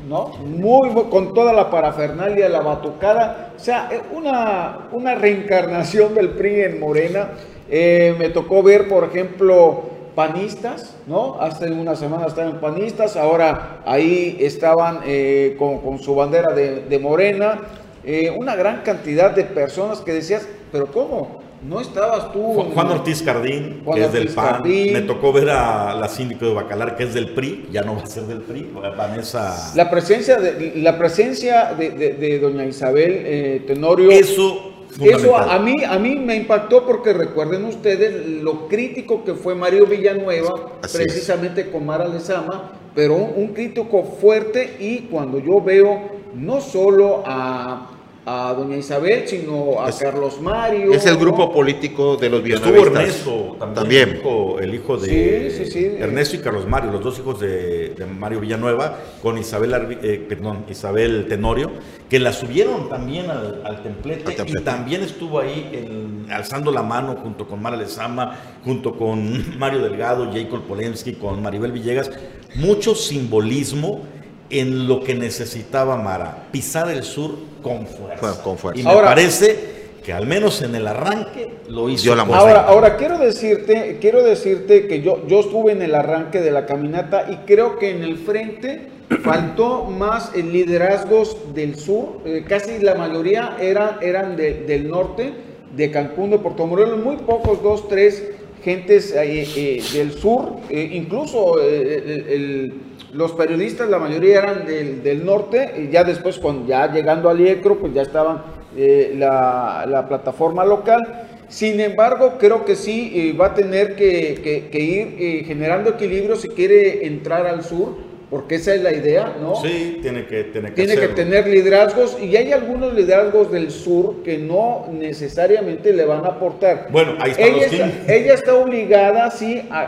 ¿no? 0.10 0.28
Muy, 0.45 0.89
muy- 0.89 1.05
con 1.05 1.34
toda 1.34 1.53
la 1.53 1.70
parafernalia, 1.70 2.49
la 2.49 2.60
batucada, 2.60 3.53
o 3.55 3.60
sea, 3.60 3.89
una, 4.14 4.89
una 4.91 5.16
reencarnación 5.16 6.14
del 6.14 6.30
PRI 6.32 6.62
en 6.64 6.80
Morena. 6.82 7.30
Me 7.70 8.30
tocó 8.34 8.64
ver, 8.64 8.88
por 8.88 9.03
ejemplo, 9.03 9.84
panistas, 10.20 10.95
¿no? 11.07 11.38
Hace 11.39 11.72
una 11.72 11.95
semana 11.95 12.26
estaban 12.28 12.59
panistas, 12.59 13.15
ahora 13.15 13.80
ahí 13.86 14.36
estaban 14.41 14.99
eh, 15.05 15.55
con, 15.57 15.80
con 15.80 15.97
su 15.99 16.13
bandera 16.13 16.53
de, 16.53 16.82
de 16.82 16.99
Morena. 16.99 17.59
Eh, 18.03 18.30
una 18.38 18.53
gran 18.57 18.82
cantidad 18.82 19.32
de 19.32 19.45
personas 19.45 19.99
que 20.01 20.11
decías, 20.11 20.45
pero 20.74 20.88
¿cómo? 20.88 21.39
¿No 21.61 21.80
estabas 21.80 22.34
tú? 22.34 22.41
Juan, 22.53 22.72
Juan 22.72 22.88
Ortiz 22.88 23.22
Cardín, 23.22 23.82
Juan 23.86 23.97
que 23.97 24.05
es 24.05 24.11
del 24.13 24.22
Ortiz 24.24 24.36
PAN. 24.36 24.45
Cardín. 24.55 24.93
Me 24.93 25.01
tocó 25.01 25.32
ver 25.32 25.49
a 25.49 25.93
la 25.95 26.07
síndico 26.09 26.45
de 26.45 26.53
Bacalar, 26.53 26.95
que 26.97 27.03
es 27.03 27.13
del 27.13 27.30
PRI. 27.34 27.67
Ya 27.72 27.82
no 27.82 27.95
va 27.95 28.03
a 28.03 28.05
ser 28.05 28.24
del 28.24 28.41
PRI. 28.41 28.72
Vanessa. 28.97 29.72
La 29.76 29.89
presencia 29.89 30.38
de, 30.38 30.74
la 30.76 30.97
presencia 30.97 31.74
de, 31.78 31.91
de- 31.91 32.13
de 32.13 32.39
doña 32.39 32.65
Isabel 32.65 33.11
eh, 33.26 33.63
Tenorio. 33.67 34.09
Eso, 34.11 34.68
Eso 35.00 35.38
a 35.38 35.60
mí, 35.60 35.84
a 35.84 36.00
mí 36.00 36.16
me 36.16 36.36
impactó 36.36 36.86
porque 36.86 37.14
recuerden 37.14 37.66
ustedes 37.66 38.42
lo 38.42 38.68
crítico 38.68 39.24
que 39.24 39.36
fue 39.36 39.56
Mario 39.56 39.86
Villanueva, 39.86 40.72
Así 40.82 40.98
es. 40.98 41.04
precisamente 41.04 41.70
con 41.70 41.86
Mara 41.86 42.08
Lezama, 42.08 42.72
pero 42.96 43.16
un, 43.16 43.34
un 43.36 43.54
crítico 43.54 44.04
fuerte 44.04 44.78
y 44.80 45.02
cuando 45.12 45.40
yo 45.40 45.62
veo 45.62 46.02
no 46.34 46.60
solo 46.62 47.24
a, 47.26 47.99
a 48.32 48.53
doña 48.53 48.77
Isabel, 48.77 49.27
sino 49.27 49.82
a 49.82 49.89
Es- 49.89 49.95
Carlos 49.97 50.39
Mario. 50.39 50.93
Es 50.93 51.05
el 51.07 51.13
¿no? 51.15 51.19
grupo 51.19 51.51
político 51.51 52.15
de 52.15 52.30
los 52.30 52.43
Estuvo 52.45 52.71
villanuevistas. 52.73 52.99
Ernesto 53.01 53.55
también, 53.59 53.75
También. 53.75 54.09
El, 54.09 54.15
hijo, 54.17 54.59
el 54.59 54.75
hijo 54.75 54.97
de 54.97 55.49
Sí, 55.51 55.65
sí, 55.65 55.71
sí. 55.71 55.86
Ernesto 55.99 56.36
y 56.36 56.39
Carlos 56.39 56.67
Mario, 56.67 56.91
los 56.91 57.03
dos 57.03 57.17
hijos 57.17 57.39
de, 57.39 57.89
de 57.97 58.05
Mario 58.05 58.39
Villanueva, 58.39 58.97
con 59.23 59.38
Isabel, 59.38 59.73
Arbi- 59.73 59.97
eh, 60.03 60.23
perdón, 60.30 60.65
Isabel 60.69 61.25
Tenorio, 61.27 61.71
que 62.07 62.19
la 62.19 62.32
subieron 62.32 62.88
también 62.89 63.30
al, 63.32 63.61
al 63.65 63.82
templete, 63.82 64.27
Al 64.27 64.36
templete. 64.36 64.61
y 64.61 64.63
también 64.63 65.01
estuvo 65.01 65.39
ahí 65.39 65.69
en- 65.73 66.32
alzando 66.32 66.71
la 66.71 66.84
mano 66.84 67.15
junto 67.23 67.47
con 67.47 67.61
Mara 67.61 67.77
Lezama, 67.77 68.36
junto 68.63 68.95
con 68.95 69.57
Mario 69.57 69.80
Delgado, 69.82 70.30
Jacob 70.32 70.61
Polensky, 70.67 71.13
con 71.13 71.41
Maribel 71.41 71.71
Villegas, 71.71 72.11
mucho 72.55 72.93
simbolismo 72.95 74.01
en 74.50 74.88
lo 74.88 75.04
que 75.04 75.16
necesitaba 75.16 75.95
Mara, 75.97 76.47
pisar 76.52 76.89
el 76.89 77.04
sur 77.04 77.36
con 77.62 77.86
fuerza. 77.88 78.20
Con- 78.20 78.43
con 78.43 78.58
fuerza. 78.58 78.80
Y 78.80 78.84
me 78.84 78.89
Ahora- 78.91 79.08
parece 79.10 79.80
que 80.04 80.14
al 80.14 80.26
menos 80.26 80.62
en 80.62 80.74
el 80.76 80.88
arranque 80.88 81.56
lo 81.68 81.89
hizo. 81.89 82.16
La 82.16 82.24
Ahora, 82.24 82.62
ahora 82.62 82.95
quiero 82.97 83.18
decirte, 83.20 83.97
quiero 84.02 84.24
decirte 84.24 84.88
que 84.88 85.02
yo, 85.02 85.28
yo 85.28 85.41
estuve 85.41 85.74
en 85.74 85.82
el 85.82 85.93
arranque 85.93 86.39
de 86.41 86.52
la 86.52 86.66
caminata 86.66 87.28
y 87.30 87.36
creo 87.45 87.78
que 87.78 87.91
en 87.91 88.04
el 88.04 88.18
frente 88.18 88.88
faltó 89.24 89.84
más 89.86 90.34
liderazgos 90.36 91.38
del 91.54 91.76
sur. 91.76 92.22
eh, 92.26 92.43
casi 92.47 92.80
la 92.80 92.95
mayoría 92.95 93.58
eran, 93.60 93.97
eran 94.02 94.36
de- 94.36 94.54
del 94.66 94.88
norte, 94.89 95.34
de 95.76 95.91
Cancún, 95.91 96.32
de 96.32 96.39
Puerto 96.39 96.66
Morelos, 96.66 97.04
muy 97.04 97.18
pocos, 97.18 97.62
dos, 97.62 97.88
tres 97.88 98.24
gentes 98.64 99.14
eh, 99.14 99.47
eh, 99.56 99.84
del 99.93 100.14
sur. 100.14 100.58
eh, 100.70 100.89
incluso 100.93 101.62
eh, 101.62 102.04
el- 102.06 102.28
el- 102.30 102.74
los 103.14 103.32
periodistas, 103.34 103.89
la 103.89 103.99
mayoría 103.99 104.39
eran 104.39 104.66
del, 104.66 105.01
del 105.03 105.26
norte, 105.26 105.74
y 105.78 105.91
ya 105.91 106.03
después, 106.03 106.38
cuando 106.38 106.68
ya 106.68 106.91
llegando 106.91 107.30
al 107.30 107.39
IECRO, 107.39 107.78
pues 107.80 107.93
ya 107.93 108.01
estaban 108.03 108.41
eh, 108.76 109.14
la, 109.18 109.86
la 109.88 110.07
plataforma 110.07 110.64
local. 110.66 111.01
Sin 111.47 111.80
embargo, 111.80 112.36
creo 112.39 112.64
que 112.66 112.76
sí 112.76 113.12
eh, 113.16 113.34
va 113.36 113.47
a 113.47 113.53
tener 113.55 113.95
que, 113.95 114.70
que- 114.72 114.80
ir 114.80 115.16
eh, 115.20 115.43
generando 115.45 115.89
equilibrio 115.89 116.36
si 116.36 116.47
quiere 116.49 117.07
entrar 117.07 117.47
al 117.47 117.64
sur, 117.64 117.95
porque 118.30 118.55
esa 118.55 118.75
es 118.75 118.84
la 118.84 118.93
idea, 118.93 119.36
¿no? 119.41 119.55
Sí, 119.55 119.99
tiene 120.01 120.25
que, 120.27 120.43
tiene 120.45 120.69
que 120.69 120.75
Tiene 120.75 120.93
que 120.93 120.99
hacerlo. 121.05 121.15
tener 121.15 121.47
liderazgos 121.47 122.17
y 122.21 122.36
hay 122.38 122.51
algunos 122.51 122.93
liderazgos 122.93 123.51
del 123.51 123.71
sur 123.71 124.21
que 124.23 124.38
no 124.38 124.86
necesariamente 124.91 125.93
le 125.93 126.05
van 126.05 126.23
a 126.25 126.30
aportar. 126.30 126.88
Bueno, 126.91 127.13
ahí 127.19 127.32
están 127.32 127.47
ella, 127.47 127.55
los 127.55 127.73
está, 127.73 128.13
ella 128.13 128.34
está 128.36 128.53
obligada, 128.55 129.32
sí, 129.32 129.67
a- 129.71 129.82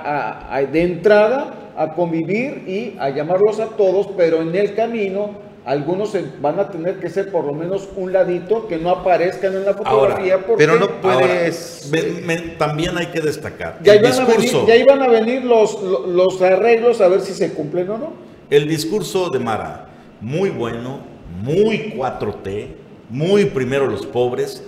a- 0.50 0.56
a- 0.56 0.62
de 0.64 0.82
entrada 0.82 1.54
a 1.78 1.94
convivir 1.94 2.64
y 2.68 2.96
a 3.00 3.10
llamarlos 3.10 3.60
a 3.60 3.68
todos, 3.68 4.10
pero 4.18 4.42
en 4.42 4.56
el 4.56 4.74
camino 4.76 5.52
algunos 5.64 6.10
se 6.12 6.24
van 6.42 6.60
a 6.60 6.70
tener 6.72 6.96
que 7.00 7.08
ser 7.10 7.30
por 7.32 7.46
lo 7.46 7.54
menos 7.54 7.88
un 7.96 8.12
ladito 8.12 8.68
que 8.68 8.78
no 8.78 8.90
aparezcan 8.90 9.54
en 9.54 9.64
la 9.66 9.76
fotografía 9.76 10.34
Ahora, 10.34 10.46
porque 10.48 10.66
pero 10.66 10.80
no 10.80 10.90
Ahora, 11.04 11.28
puedes... 11.28 11.90
me- 11.92 12.22
me- 12.26 12.42
también 12.58 12.98
hay 12.98 13.06
que 13.08 13.22
destacar 13.22 13.78
ya, 13.84 13.94
el 13.94 14.00
iban 14.00 14.14
a 14.20 14.26
venir, 14.26 14.40
discurso, 14.42 14.68
ya 14.68 14.76
iban 14.76 15.02
a 15.04 15.08
venir 15.08 15.46
los, 15.46 15.80
los, 15.84 16.08
los 16.08 16.42
arreglos 16.42 17.00
a 17.02 17.08
ver 17.08 17.22
si 17.22 17.34
se 17.34 17.54
cumplen 17.54 17.88
o 17.92 17.98
no. 18.00 18.31
El 18.52 18.68
discurso 18.68 19.30
de 19.30 19.40
Mara, 19.40 19.88
muy 20.20 20.50
bueno, 20.50 21.00
muy 21.42 21.94
4T, 21.96 22.68
muy 23.10 23.46
primero 23.46 23.88
los 23.88 24.06
pobres, 24.06 24.62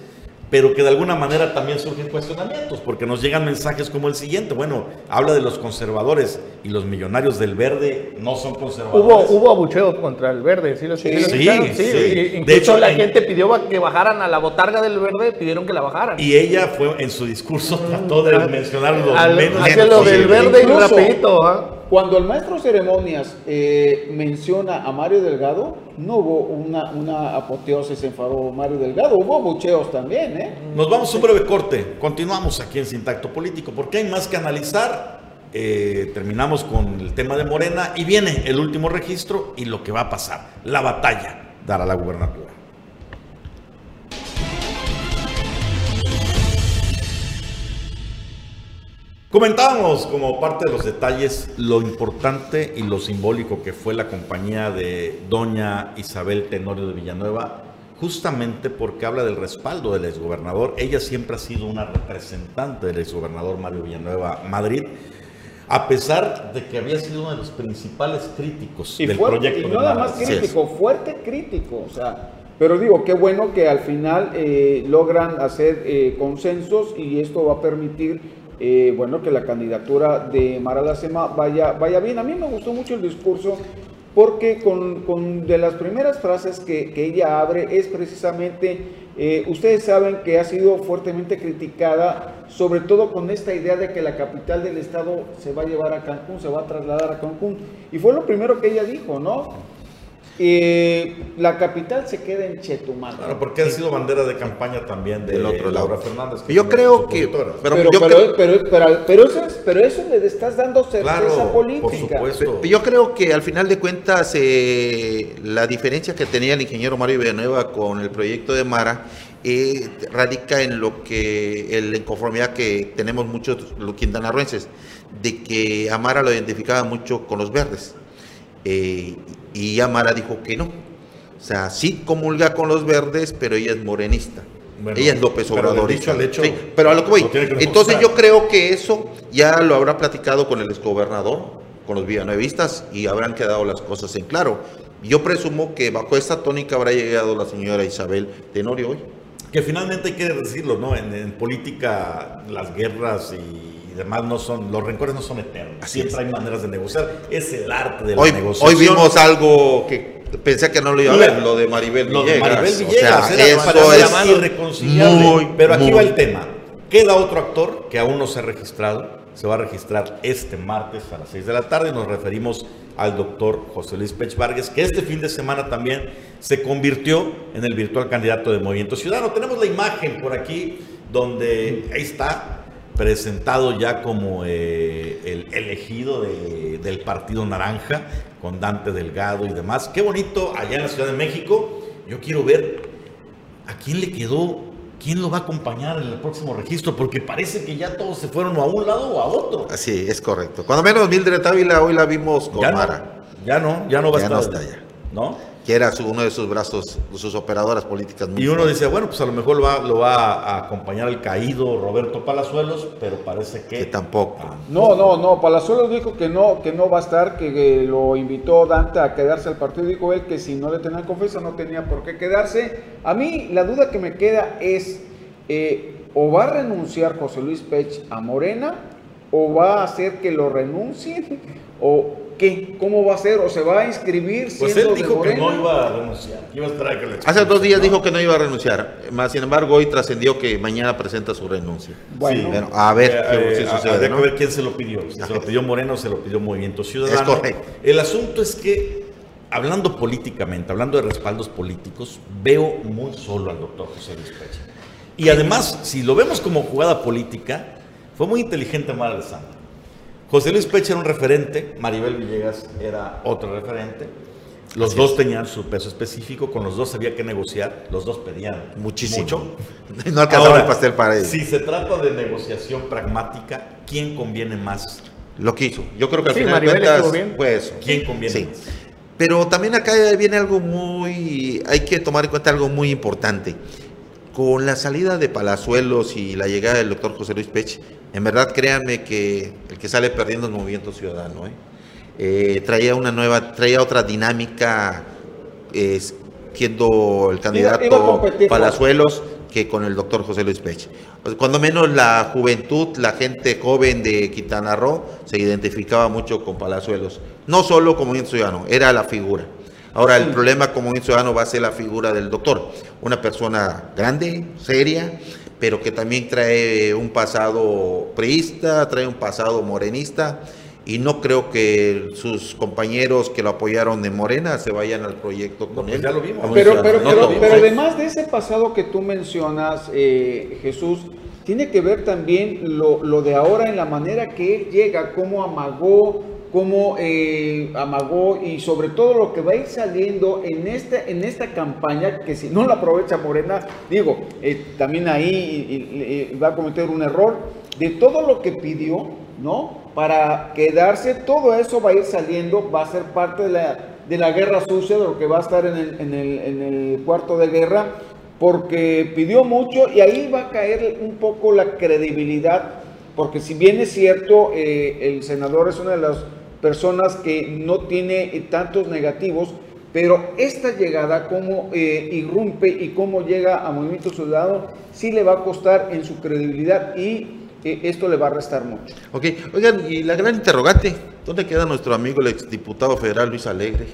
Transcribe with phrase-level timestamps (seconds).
[0.53, 4.53] pero que de alguna manera también surgen cuestionamientos, porque nos llegan mensajes como el siguiente,
[4.53, 9.31] bueno, habla de los conservadores y los millonarios del verde no son Hubo, conservadores.
[9.31, 11.69] hubo abucheos contra el verde, ¿sí lo, sí, Sí, escucharon?
[11.73, 11.81] sí.
[11.83, 15.31] y- De Incluso hecho, la en- gente pidió que bajaran a la botarga del verde,
[15.31, 16.19] pidieron que la bajaran.
[16.19, 20.59] Y ella fue en su discurso trató de mencionar lo Al- menos lo del verde
[20.59, 21.69] y Incluso- rapidito, ¿ah?
[21.89, 28.13] Cuando el maestro ceremonias eh, menciona a Mario Delgado, no hubo una, una apoteosis en
[28.13, 30.55] favor de Mario Delgado, hubo bucheos también, ¿eh?
[30.75, 31.95] Nos vamos a un breve corte.
[31.99, 35.21] Continuamos aquí en Sin Tacto Político porque hay más que analizar.
[35.55, 39.91] Eh, terminamos con el tema de Morena y viene el último registro y lo que
[39.91, 40.47] va a pasar.
[40.63, 42.52] La batalla dará la gubernatura.
[49.33, 54.69] Comentábamos como parte de los detalles lo importante y lo simbólico que fue la compañía
[54.69, 57.63] de doña Isabel Tenorio de Villanueva,
[57.99, 60.75] justamente porque habla del respaldo del exgobernador.
[60.77, 64.83] Ella siempre ha sido una representante del exgobernador Mario Villanueva Madrid,
[65.67, 69.67] a pesar de que había sido uno de los principales críticos Y del fuerte, proyecto.
[69.67, 74.29] y nada más crítico, fuerte crítico, o sea, pero digo, qué bueno que al final
[74.35, 80.19] eh, logran hacer eh, consensos y esto va a permitir, eh, bueno, que la candidatura
[80.19, 82.19] de Mara Lacema vaya, vaya bien.
[82.19, 83.57] A mí me gustó mucho el discurso
[84.15, 88.79] porque con, con de las primeras frases que, que ella abre es precisamente,
[89.17, 94.01] eh, ustedes saben que ha sido fuertemente criticada, sobre todo con esta idea de que
[94.01, 97.19] la capital del estado se va a llevar a Cancún, se va a trasladar a
[97.19, 97.57] Cancún.
[97.91, 99.53] Y fue lo primero que ella dijo, ¿no?
[100.39, 103.15] Eh, la capital se queda en Chetumal.
[103.17, 105.87] Claro, porque ha sido bandera de campaña también de Del otro lado.
[105.89, 106.41] Laura Fernández.
[106.41, 109.79] que Yo creo que- pero- Pero, yo pero, creo- pero, pero, pero eso es- pero
[109.81, 111.87] eso le estás dando certeza Claro, política.
[112.19, 112.61] por supuesto.
[112.63, 117.19] Yo creo que al final de cuentas eh, la diferencia que tenía el ingeniero Mario
[117.19, 119.05] Villanueva con el proyecto de Mara
[119.43, 124.67] eh, radica en lo que en la inconformidad que tenemos muchos los quintanarroenses
[125.21, 127.93] de que a Mara lo identificaba mucho con los verdes
[128.65, 129.15] Eh,
[129.53, 130.65] y Amara dijo que no.
[130.65, 134.43] O sea, sí comulga con los verdes, pero ella es morenista.
[134.81, 135.91] Bueno, ella es López pero Obrador.
[135.91, 136.41] al hecho,
[136.75, 137.21] pero a lo que voy.
[137.21, 141.95] lo que Entonces yo creo que eso ya lo habrá platicado con el exgobernador, con
[141.95, 144.59] los villanuevistas y habrán quedado las cosas en claro.
[145.03, 148.97] Yo presumo que bajo esta tónica habrá llegado la señora Isabel Tenorio hoy.
[149.51, 150.95] Que finalmente hay que decirlo, ¿no?
[150.95, 155.77] En, en política las guerras y demás no son, los rencores no son eternos.
[155.81, 156.19] Así Siempre es.
[156.19, 157.11] hay maneras de negociar.
[157.29, 158.69] Es el arte de la Hoy, negociación.
[158.81, 162.23] hoy vimos algo que pensé que no lo iba a ver, lo de Maribel Lo
[162.23, 162.49] de Villegas.
[162.61, 165.15] Maribel O Villegas, sea, eso es irreconciliable.
[165.27, 166.47] muy, Pero aquí muy- va el tema.
[166.89, 169.21] Queda otro actor que aún no se ha registrado.
[169.33, 171.91] Se va a registrar este martes a las 6 de la tarde.
[171.91, 172.67] Nos referimos
[172.97, 177.65] al doctor José Luis Pech Vargas, que este fin de semana también se convirtió en
[177.65, 179.31] el virtual candidato de Movimiento Ciudadano.
[179.31, 180.77] Tenemos la imagen por aquí
[181.11, 182.52] donde ahí está
[182.97, 188.01] presentado ya como eh, el elegido de- del Partido Naranja,
[188.41, 189.89] con Dante Delgado y demás.
[189.93, 191.79] Qué bonito allá en la Ciudad de México.
[192.07, 192.89] Yo quiero ver
[193.67, 194.59] a quién le quedó,
[195.01, 198.27] quién lo va a acompañar en el próximo registro, porque parece que ya todos se
[198.27, 199.67] fueron a un lado o a otro.
[199.71, 200.65] Así, es correcto.
[200.65, 202.77] Cuando menos Mildred Ávila hoy la vimos con Ya no,
[203.45, 204.31] ya no, ya no va a Ya estar.
[204.31, 204.83] no está ya.
[205.13, 205.37] ¿No?
[205.65, 208.27] Que era su- uno de sus brazos, sus operadoras políticas.
[208.35, 211.21] Y uno dice, bueno, pues a lo mejor lo va, lo va a acompañar el
[211.21, 213.77] caído Roberto Palazuelos, pero parece que...
[213.79, 214.39] Que tampoco.
[214.69, 218.65] No, no, no, Palazuelos dijo que no, que no va a estar, que lo invitó
[218.65, 221.85] Dante a quedarse al partido, dijo él que si no le tenían confianza no tenía
[221.85, 222.81] por qué quedarse.
[223.03, 225.01] A mí la duda que me queda es,
[225.47, 228.75] eh, o va a renunciar José Luis Pech a Morena,
[229.31, 231.39] o va a hacer que lo renuncien,
[231.81, 235.21] o qué, cómo va a ser, o se va a inscribir Pues él de dijo
[235.21, 237.81] que no iba a renunciar, que iba a esperar a que le Hace dos días
[237.81, 241.47] dijo que no iba a renunciar, más sin embargo hoy trascendió que mañana presenta su
[241.47, 241.95] renuncia.
[242.15, 244.15] Bueno, Bueno, a ver qué, Eh, qué eh, sucede, habría ¿no?
[244.17, 245.01] que ver quién se lo pidió.
[245.09, 247.19] Si se lo pidió Moreno o se lo pidió Movimiento Ciudadano.
[247.19, 247.61] Es correcto.
[247.83, 249.05] El asunto es que,
[249.49, 254.61] hablando políticamente, hablando de respaldos políticos, veo muy solo al doctor José Luis Pecha.
[255.15, 257.75] Y además, si lo vemos como jugada política,
[258.17, 259.52] fue muy inteligente Mara Alessandra.
[260.33, 264.07] José Luis Pecha era un referente, Maribel Villegas era otro referente.
[264.73, 265.17] Los Así dos es.
[265.17, 269.21] tenían su peso específico, con los dos había que negociar, los dos pedían Muchísimo.
[269.21, 269.55] mucho.
[270.11, 271.27] No alcanzaba Ahora, el pastel para ellos.
[271.27, 275.03] Si se trata de negociación pragmática, ¿quién conviene más?
[275.37, 275.83] Lo quiso.
[275.99, 277.33] Yo creo que al Sí, final Maribel cuentas bien.
[277.37, 277.75] fue eso.
[277.83, 278.45] ¿Quién conviene Sí.
[278.45, 278.57] más?
[279.19, 283.55] Pero también acá viene algo muy, hay que tomar en cuenta algo muy importante.
[284.33, 287.79] Con la salida de Palazuelos y la llegada del doctor José Luis Pech,
[288.13, 291.47] en verdad créanme que el que sale perdiendo es Movimiento Ciudadano.
[291.47, 291.51] ¿eh?
[292.19, 295.03] Eh, traía una nueva, traía otra dinámica,
[295.73, 295.99] eh,
[296.53, 300.89] siendo el candidato iba Palazuelos que con el doctor José Luis Pech.
[301.21, 306.57] Pues, Cuando menos la juventud, la gente joven de Quintana Roo se identificaba mucho con
[306.57, 307.19] Palazuelos.
[307.47, 309.45] No solo como Movimiento Ciudadano, era la figura.
[309.95, 312.71] Ahora, el problema como Movimiento Ciudadano va a ser la figura del doctor.
[313.01, 315.19] Una persona grande, seria,
[315.63, 320.41] pero que también trae un pasado priista, trae un pasado morenista.
[320.85, 325.69] Y no creo que sus compañeros que lo apoyaron de Morena se vayan al proyecto
[325.69, 326.01] con pues él.
[326.01, 326.45] ya lo vimos.
[326.45, 326.81] No pero
[327.53, 330.99] además de ese pasado que tú mencionas, eh, Jesús,
[331.45, 335.45] tiene que ver también lo, lo de ahora en la manera que él llega, cómo
[335.45, 341.03] amagó, cómo eh, amagó y sobre todo lo que va a ir saliendo en esta,
[341.03, 346.55] en esta campaña, que si no la aprovecha Morena, digo, eh, también ahí va a
[346.55, 347.37] cometer un error,
[347.79, 349.07] de todo lo que pidió,
[349.41, 349.81] ¿no?
[349.95, 354.17] Para quedarse, todo eso va a ir saliendo, va a ser parte de la, de
[354.19, 357.01] la guerra sucia, de lo que va a estar en el, en el, en el
[357.03, 357.87] cuarto de guerra,
[358.39, 362.75] porque pidió mucho y ahí va a caer un poco la credibilidad,
[363.15, 366.25] porque si bien es cierto, eh, el senador es una de las
[366.63, 369.49] personas que no tiene eh, tantos negativos,
[369.91, 375.33] pero esta llegada, cómo eh, irrumpe y cómo llega a Movimiento Ciudadano, sí le va
[375.33, 378.95] a costar en su credibilidad y eh, esto le va a restar mucho.
[379.11, 380.95] Ok, oigan, y la gran interrogante,
[381.25, 383.85] ¿dónde queda nuestro amigo el exdiputado federal Luis Alegre?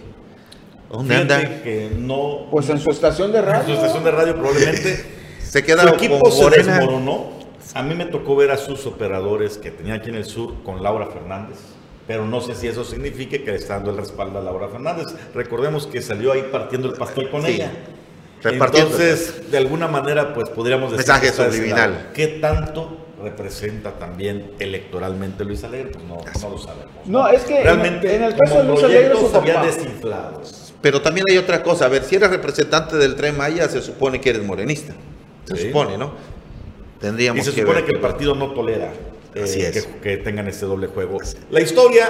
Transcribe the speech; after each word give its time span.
¿Dónde 0.91 1.15
Fíjate 1.15 1.33
anda? 1.33 1.63
que 1.63 1.89
no. 1.97 2.47
Pues 2.51 2.69
en 2.69 2.79
su 2.79 2.91
estación 2.91 3.31
de 3.31 3.39
en 3.39 3.45
su 3.45 3.49
radio. 3.51 3.73
estación 3.73 4.03
de 4.03 4.11
radio 4.11 4.35
probablemente. 4.35 5.05
Se 5.43 5.63
queda 5.63 5.81
Su 5.81 5.95
equipo 5.95 6.19
con 6.19 6.31
se 6.31 6.43
Morena. 6.43 6.75
desmoronó. 6.77 7.31
A 7.73 7.81
mí 7.81 7.95
me 7.95 8.05
tocó 8.05 8.35
ver 8.35 8.51
a 8.51 8.57
sus 8.57 8.85
operadores 8.85 9.57
que 9.57 9.71
tenía 9.71 9.95
aquí 9.95 10.09
en 10.09 10.15
el 10.15 10.25
sur 10.25 10.53
con 10.63 10.83
Laura 10.83 11.07
Fernández. 11.07 11.57
Pero 12.09 12.25
no 12.25 12.41
sé 12.41 12.55
si 12.55 12.67
eso 12.67 12.83
signifique 12.83 13.43
que 13.43 13.51
le 13.51 13.57
está 13.57 13.75
dando 13.75 13.91
el 13.91 13.97
respaldo 13.97 14.39
a 14.39 14.41
Laura 14.41 14.67
Fernández. 14.67 15.05
Recordemos 15.35 15.85
que 15.85 16.01
salió 16.01 16.31
ahí 16.31 16.49
partiendo 16.51 16.89
el 16.89 16.95
pastel 16.95 17.29
con 17.29 17.43
Sí. 17.43 17.51
ella. 17.51 17.71
Entonces, 18.43 19.51
de 19.51 19.57
alguna 19.59 19.87
manera, 19.87 20.33
pues 20.33 20.49
podríamos 20.49 20.91
decir. 20.91 21.07
Mensaje 21.07 21.31
subliminal. 21.31 22.09
¿Qué 22.15 22.27
tanto 22.41 22.97
representa 23.21 23.91
también 23.99 24.53
electoralmente 24.59 25.43
Luis 25.45 25.63
Alegre? 25.63 25.91
Pues 25.91 26.03
no, 26.05 26.15
no 26.15 26.49
lo 26.49 26.57
sabemos. 26.57 26.87
No, 27.05 27.27
es 27.27 27.43
que 27.43 27.57
en- 27.59 27.63
realmente 27.63 28.15
en 28.15 28.23
el 28.23 28.35
caso 28.35 28.55
como 28.55 28.63
de 28.63 28.69
Luis 28.69 28.83
Alegre, 28.85 29.15
se 29.29 29.37
había 29.37 29.61
desinflado. 29.61 30.41
Pero 30.81 31.01
también 31.03 31.25
hay 31.29 31.37
otra 31.37 31.61
cosa, 31.61 31.85
a 31.85 31.89
ver, 31.89 32.03
si 32.05 32.15
eres 32.15 32.29
representante 32.31 32.95
del 32.97 33.15
Tren 33.15 33.37
Maya, 33.37 33.69
se 33.69 33.81
supone 33.83 34.19
que 34.19 34.31
eres 34.31 34.43
morenista. 34.43 34.93
Se 35.45 35.55
Sí. 35.57 35.67
supone, 35.67 35.95
¿no? 35.97 36.13
Tendríamos 36.99 37.41
Y 37.45 37.49
se 37.49 37.53
que 37.55 37.61
supone 37.61 37.81
ver. 37.81 37.85
que 37.85 37.91
el 37.95 37.99
partido 38.01 38.33
no 38.33 38.51
tolera 38.53 38.91
eh, 39.35 39.43
es. 39.43 39.85
Que, 39.85 39.99
que 39.99 40.17
tengan 40.17 40.47
este 40.47 40.65
doble 40.65 40.87
juego. 40.87 41.17
La 41.51 41.61
historia 41.61 42.07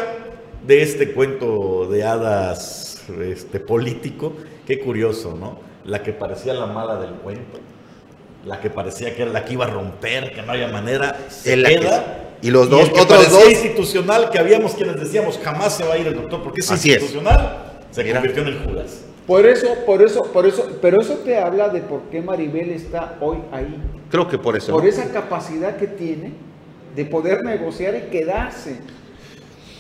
de 0.66 0.82
este 0.82 1.14
cuento 1.14 1.88
de 1.90 2.04
hadas 2.04 3.02
este, 3.22 3.60
político, 3.60 4.34
qué 4.68 4.80
curioso, 4.80 5.36
¿no? 5.40 5.60
La 5.86 6.04
que 6.04 6.14
parecía 6.14 6.54
la 6.54 6.66
mala 6.68 7.00
del 7.00 7.12
cuento, 7.16 7.60
la 8.46 8.60
que 8.60 8.70
parecía 8.70 9.16
que 9.16 9.24
era 9.24 9.32
la 9.32 9.46
que 9.46 9.54
iba 9.54 9.66
a 9.66 9.70
romper, 9.70 10.32
que 10.34 10.42
no 10.42 10.52
había 10.52 10.68
manera, 10.68 11.18
se 11.30 11.54
Es 11.54 11.60
la 11.60 11.70
que- 11.70 11.80
queda. 11.80 12.30
y 12.42 12.52
los 12.52 12.66
el 12.66 12.70
dos- 12.70 12.90
que 12.90 13.02
otros 13.02 13.32
dos- 13.32 13.50
institucional, 13.50 14.30
que 14.30 14.38
habíamos 14.40 14.74
quienes 14.74 15.00
decíamos 15.00 15.40
jamás 15.44 15.76
se 15.76 15.84
va 15.86 15.94
a 15.96 15.98
ir 15.98 16.08
el 16.08 16.16
doctor 16.16 16.44
porque 16.44 16.62
es 16.62 16.70
Así 16.72 16.90
es. 16.92 17.02
institucional, 17.02 17.82
se 17.92 18.04
Mira. 18.04 18.16
convirtió 18.20 18.44
en 18.44 18.48
el 18.50 18.60
Judas. 18.60 19.02
Por 19.26 19.46
eso, 19.46 19.68
por 19.86 20.02
eso, 20.02 20.22
por 20.34 20.46
eso, 20.48 20.68
pero 20.82 21.00
eso 21.02 21.14
te 21.24 21.38
habla 21.38 21.70
de 21.70 21.82
por 21.82 22.02
qué 22.12 22.20
Maribel 22.22 22.72
está 22.72 23.16
hoy 23.22 23.38
ahí. 23.52 23.76
Creo 24.10 24.28
que 24.28 24.38
por 24.40 24.58
eso. 24.58 24.72
Por 24.72 24.86
esa 24.88 25.12
capacidad 25.12 25.78
que 25.78 25.86
tiene 25.88 26.34
de 26.96 27.06
poder 27.06 27.44
negociar 27.44 27.96
y 27.96 28.10
quedarse, 28.10 28.80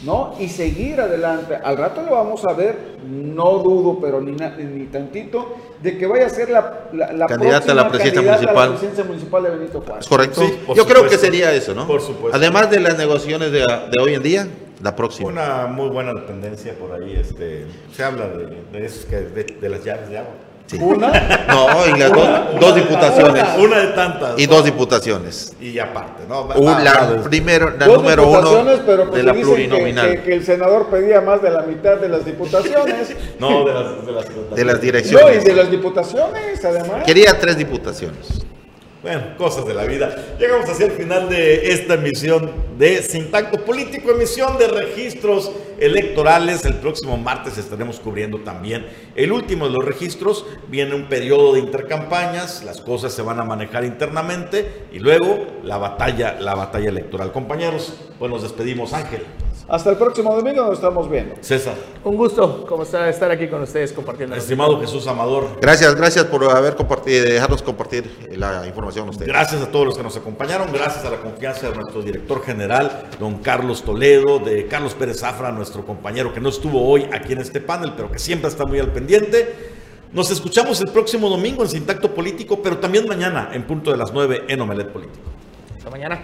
¿no? 0.03 0.33
Y 0.39 0.47
seguir 0.47 1.01
adelante. 1.01 1.55
Al 1.61 1.77
rato 1.77 2.01
lo 2.01 2.11
vamos 2.11 2.45
a 2.45 2.53
ver, 2.53 2.75
no 3.05 3.59
dudo, 3.59 3.99
pero 3.99 4.21
ni, 4.21 4.31
na- 4.31 4.55
ni 4.55 4.85
tantito, 4.85 5.55
de 5.81 5.97
que 5.97 6.07
vaya 6.07 6.25
a 6.27 6.29
ser 6.29 6.49
la, 6.49 6.87
la, 6.93 7.11
la 7.13 7.25
Candidata 7.27 7.71
a 7.71 7.75
la 7.75 7.89
próxima 7.89 8.13
presidencia 8.13 8.31
a 8.31 8.35
municipal. 8.35 8.55
la 8.55 8.69
presidencia 8.75 9.03
municipal 9.03 9.43
de 9.43 9.49
Benito 9.49 9.81
Juárez. 9.81 10.05
¿Es 10.05 10.07
correcto? 10.09 10.41
Sí, 10.41 10.53
Yo 10.75 10.85
creo 10.85 11.07
que 11.07 11.17
sería 11.17 11.53
eso, 11.53 11.73
¿no? 11.75 11.85
Por 11.87 12.01
supuesto. 12.01 12.35
Además 12.37 12.69
de 12.69 12.79
las 12.79 12.97
negociaciones 12.97 13.51
de, 13.51 13.59
de 13.59 14.01
hoy 14.01 14.13
en 14.13 14.23
día, 14.23 14.47
la 14.81 14.95
próxima. 14.95 15.29
Una 15.29 15.67
muy 15.67 15.89
buena 15.89 16.13
dependencia 16.13 16.73
por 16.75 16.93
ahí, 16.93 17.13
este, 17.19 17.65
se 17.93 18.03
habla 18.03 18.27
de, 18.29 18.61
de, 18.71 18.85
esos 18.85 19.03
que- 19.05 19.17
de, 19.17 19.43
de 19.43 19.69
las 19.69 19.83
llaves 19.83 20.09
de 20.09 20.17
agua. 20.19 20.31
Sí. 20.69 20.77
Una, 20.79 21.07
No, 21.47 21.67
y 21.95 21.99
las 21.99 22.11
dos, 22.13 22.29
dos 22.59 22.75
diputaciones. 22.75 23.43
Una 23.57 23.79
de 23.79 23.87
tantas. 23.87 24.37
Y 24.39 24.45
dos 24.45 24.63
diputaciones. 24.65 25.53
Y 25.59 25.79
aparte, 25.79 26.23
¿no? 26.29 26.43
Un- 26.43 26.67
Va- 26.67 26.79
la 26.83 27.21
primero, 27.23 27.71
la 27.77 27.87
dos 27.87 27.97
número 27.97 28.27
uno 28.29 28.63
pero 28.85 29.09
pues 29.09 29.15
de 29.21 29.23
la 29.23 29.33
que- 29.33 29.39
plurinominal. 29.41 30.09
Que, 30.11 30.21
que 30.21 30.33
el 30.35 30.45
senador 30.45 30.87
pedía 30.87 31.21
más 31.21 31.41
de 31.41 31.49
la 31.49 31.63
mitad 31.63 31.97
de 31.97 32.09
las 32.09 32.23
diputaciones. 32.23 33.15
No, 33.39 33.63
de 33.65 33.73
las, 33.73 34.05
de 34.05 34.11
las, 34.11 34.25
De 34.55 34.65
las 34.65 34.75
no, 34.75 34.81
y 34.81 34.85
direcciones. 34.85 35.43
de 35.45 35.53
las 35.53 35.71
diputaciones, 35.71 36.63
además. 36.65 37.03
Quería 37.05 37.39
tres 37.39 37.57
diputaciones. 37.57 38.27
Bueno, 39.01 39.37
cosas 39.37 39.65
de 39.65 39.73
la 39.73 39.85
vida. 39.85 40.13
Llegamos 40.37 40.69
hacia 40.69 40.87
el 40.87 40.91
final 40.91 41.29
de 41.29 41.71
esta 41.71 41.93
emisión 41.93 42.51
de 42.77 43.01
Sin 43.01 43.31
Tacto 43.31 43.63
Político, 43.63 44.11
emisión 44.11 44.57
de 44.57 44.67
registros 44.67 45.53
electorales. 45.79 46.65
El 46.65 46.75
próximo 46.75 47.15
martes 47.15 47.57
estaremos 47.57 47.97
cubriendo 48.01 48.39
también 48.39 48.85
el 49.15 49.31
último 49.31 49.69
de 49.69 49.71
los 49.71 49.85
registros. 49.85 50.45
Viene 50.67 50.95
un 50.95 51.07
periodo 51.07 51.53
de 51.53 51.61
intercampañas, 51.61 52.61
las 52.65 52.81
cosas 52.81 53.13
se 53.13 53.21
van 53.21 53.39
a 53.39 53.45
manejar 53.45 53.85
internamente 53.85 54.87
y 54.91 54.99
luego 54.99 55.47
la 55.63 55.77
batalla, 55.77 56.37
la 56.37 56.55
batalla 56.55 56.89
electoral. 56.89 57.31
Compañeros, 57.31 57.93
pues 58.19 58.29
nos 58.29 58.43
despedimos, 58.43 58.91
Ángel. 58.91 59.23
Hasta 59.69 59.91
el 59.91 59.97
próximo 59.97 60.35
domingo 60.35 60.63
nos 60.63 60.73
estamos 60.73 61.07
viendo. 61.07 61.35
César, 61.41 61.75
Un 62.03 62.17
gusto 62.17 62.65
como 62.65 62.81
está, 62.83 63.07
estar 63.07 63.29
aquí 63.29 63.47
con 63.47 63.61
ustedes 63.61 63.93
compartiendo. 63.93 64.35
estimado 64.35 64.79
Jesús 64.79 65.05
Amador, 65.05 65.59
Gracias, 65.61 65.93
gracias 65.95 66.25
por 66.25 66.43
haber 66.49 66.75
compartido, 66.75 67.23
dejarnos 67.23 67.61
compartir 67.61 68.29
la 68.35 68.65
información 68.65 69.07
a 69.07 69.11
ustedes. 69.11 69.27
Gracias 69.27 69.61
a 69.61 69.69
todos 69.69 69.85
los 69.85 69.97
que 69.97 70.01
nos 70.01 70.17
acompañaron, 70.17 70.73
gracias 70.73 71.05
a 71.05 71.11
la 71.11 71.17
confianza 71.17 71.69
de 71.69 71.75
nuestro 71.75 72.01
director 72.01 72.43
general, 72.43 73.09
don 73.19 73.37
Carlos 73.39 73.83
Toledo, 73.83 74.39
de 74.39 74.65
Carlos 74.65 74.95
Pérez 74.95 75.19
Zafra, 75.19 75.51
nuestro 75.51 75.85
compañero 75.85 76.33
que 76.33 76.39
no 76.39 76.49
estuvo 76.49 76.83
hoy 76.89 77.07
aquí 77.13 77.33
en 77.33 77.39
este 77.41 77.61
panel, 77.61 77.93
pero 77.95 78.11
que 78.11 78.17
siempre 78.17 78.49
está 78.49 78.65
muy 78.65 78.79
al 78.79 78.91
pendiente. 78.91 79.77
Nos 80.11 80.31
escuchamos 80.31 80.81
el 80.81 80.87
próximo 80.89 81.29
domingo 81.29 81.61
en 81.61 81.69
Sintacto 81.69 82.15
Político, 82.15 82.59
pero 82.63 82.79
también 82.79 83.07
mañana 83.07 83.51
en 83.53 83.67
punto 83.67 83.91
de 83.91 83.97
las 83.97 84.11
9 84.11 84.45
en 84.47 84.61
Omelet 84.61 84.91
Político. 84.91 85.25
Hasta 85.77 85.91
mañana. 85.91 86.19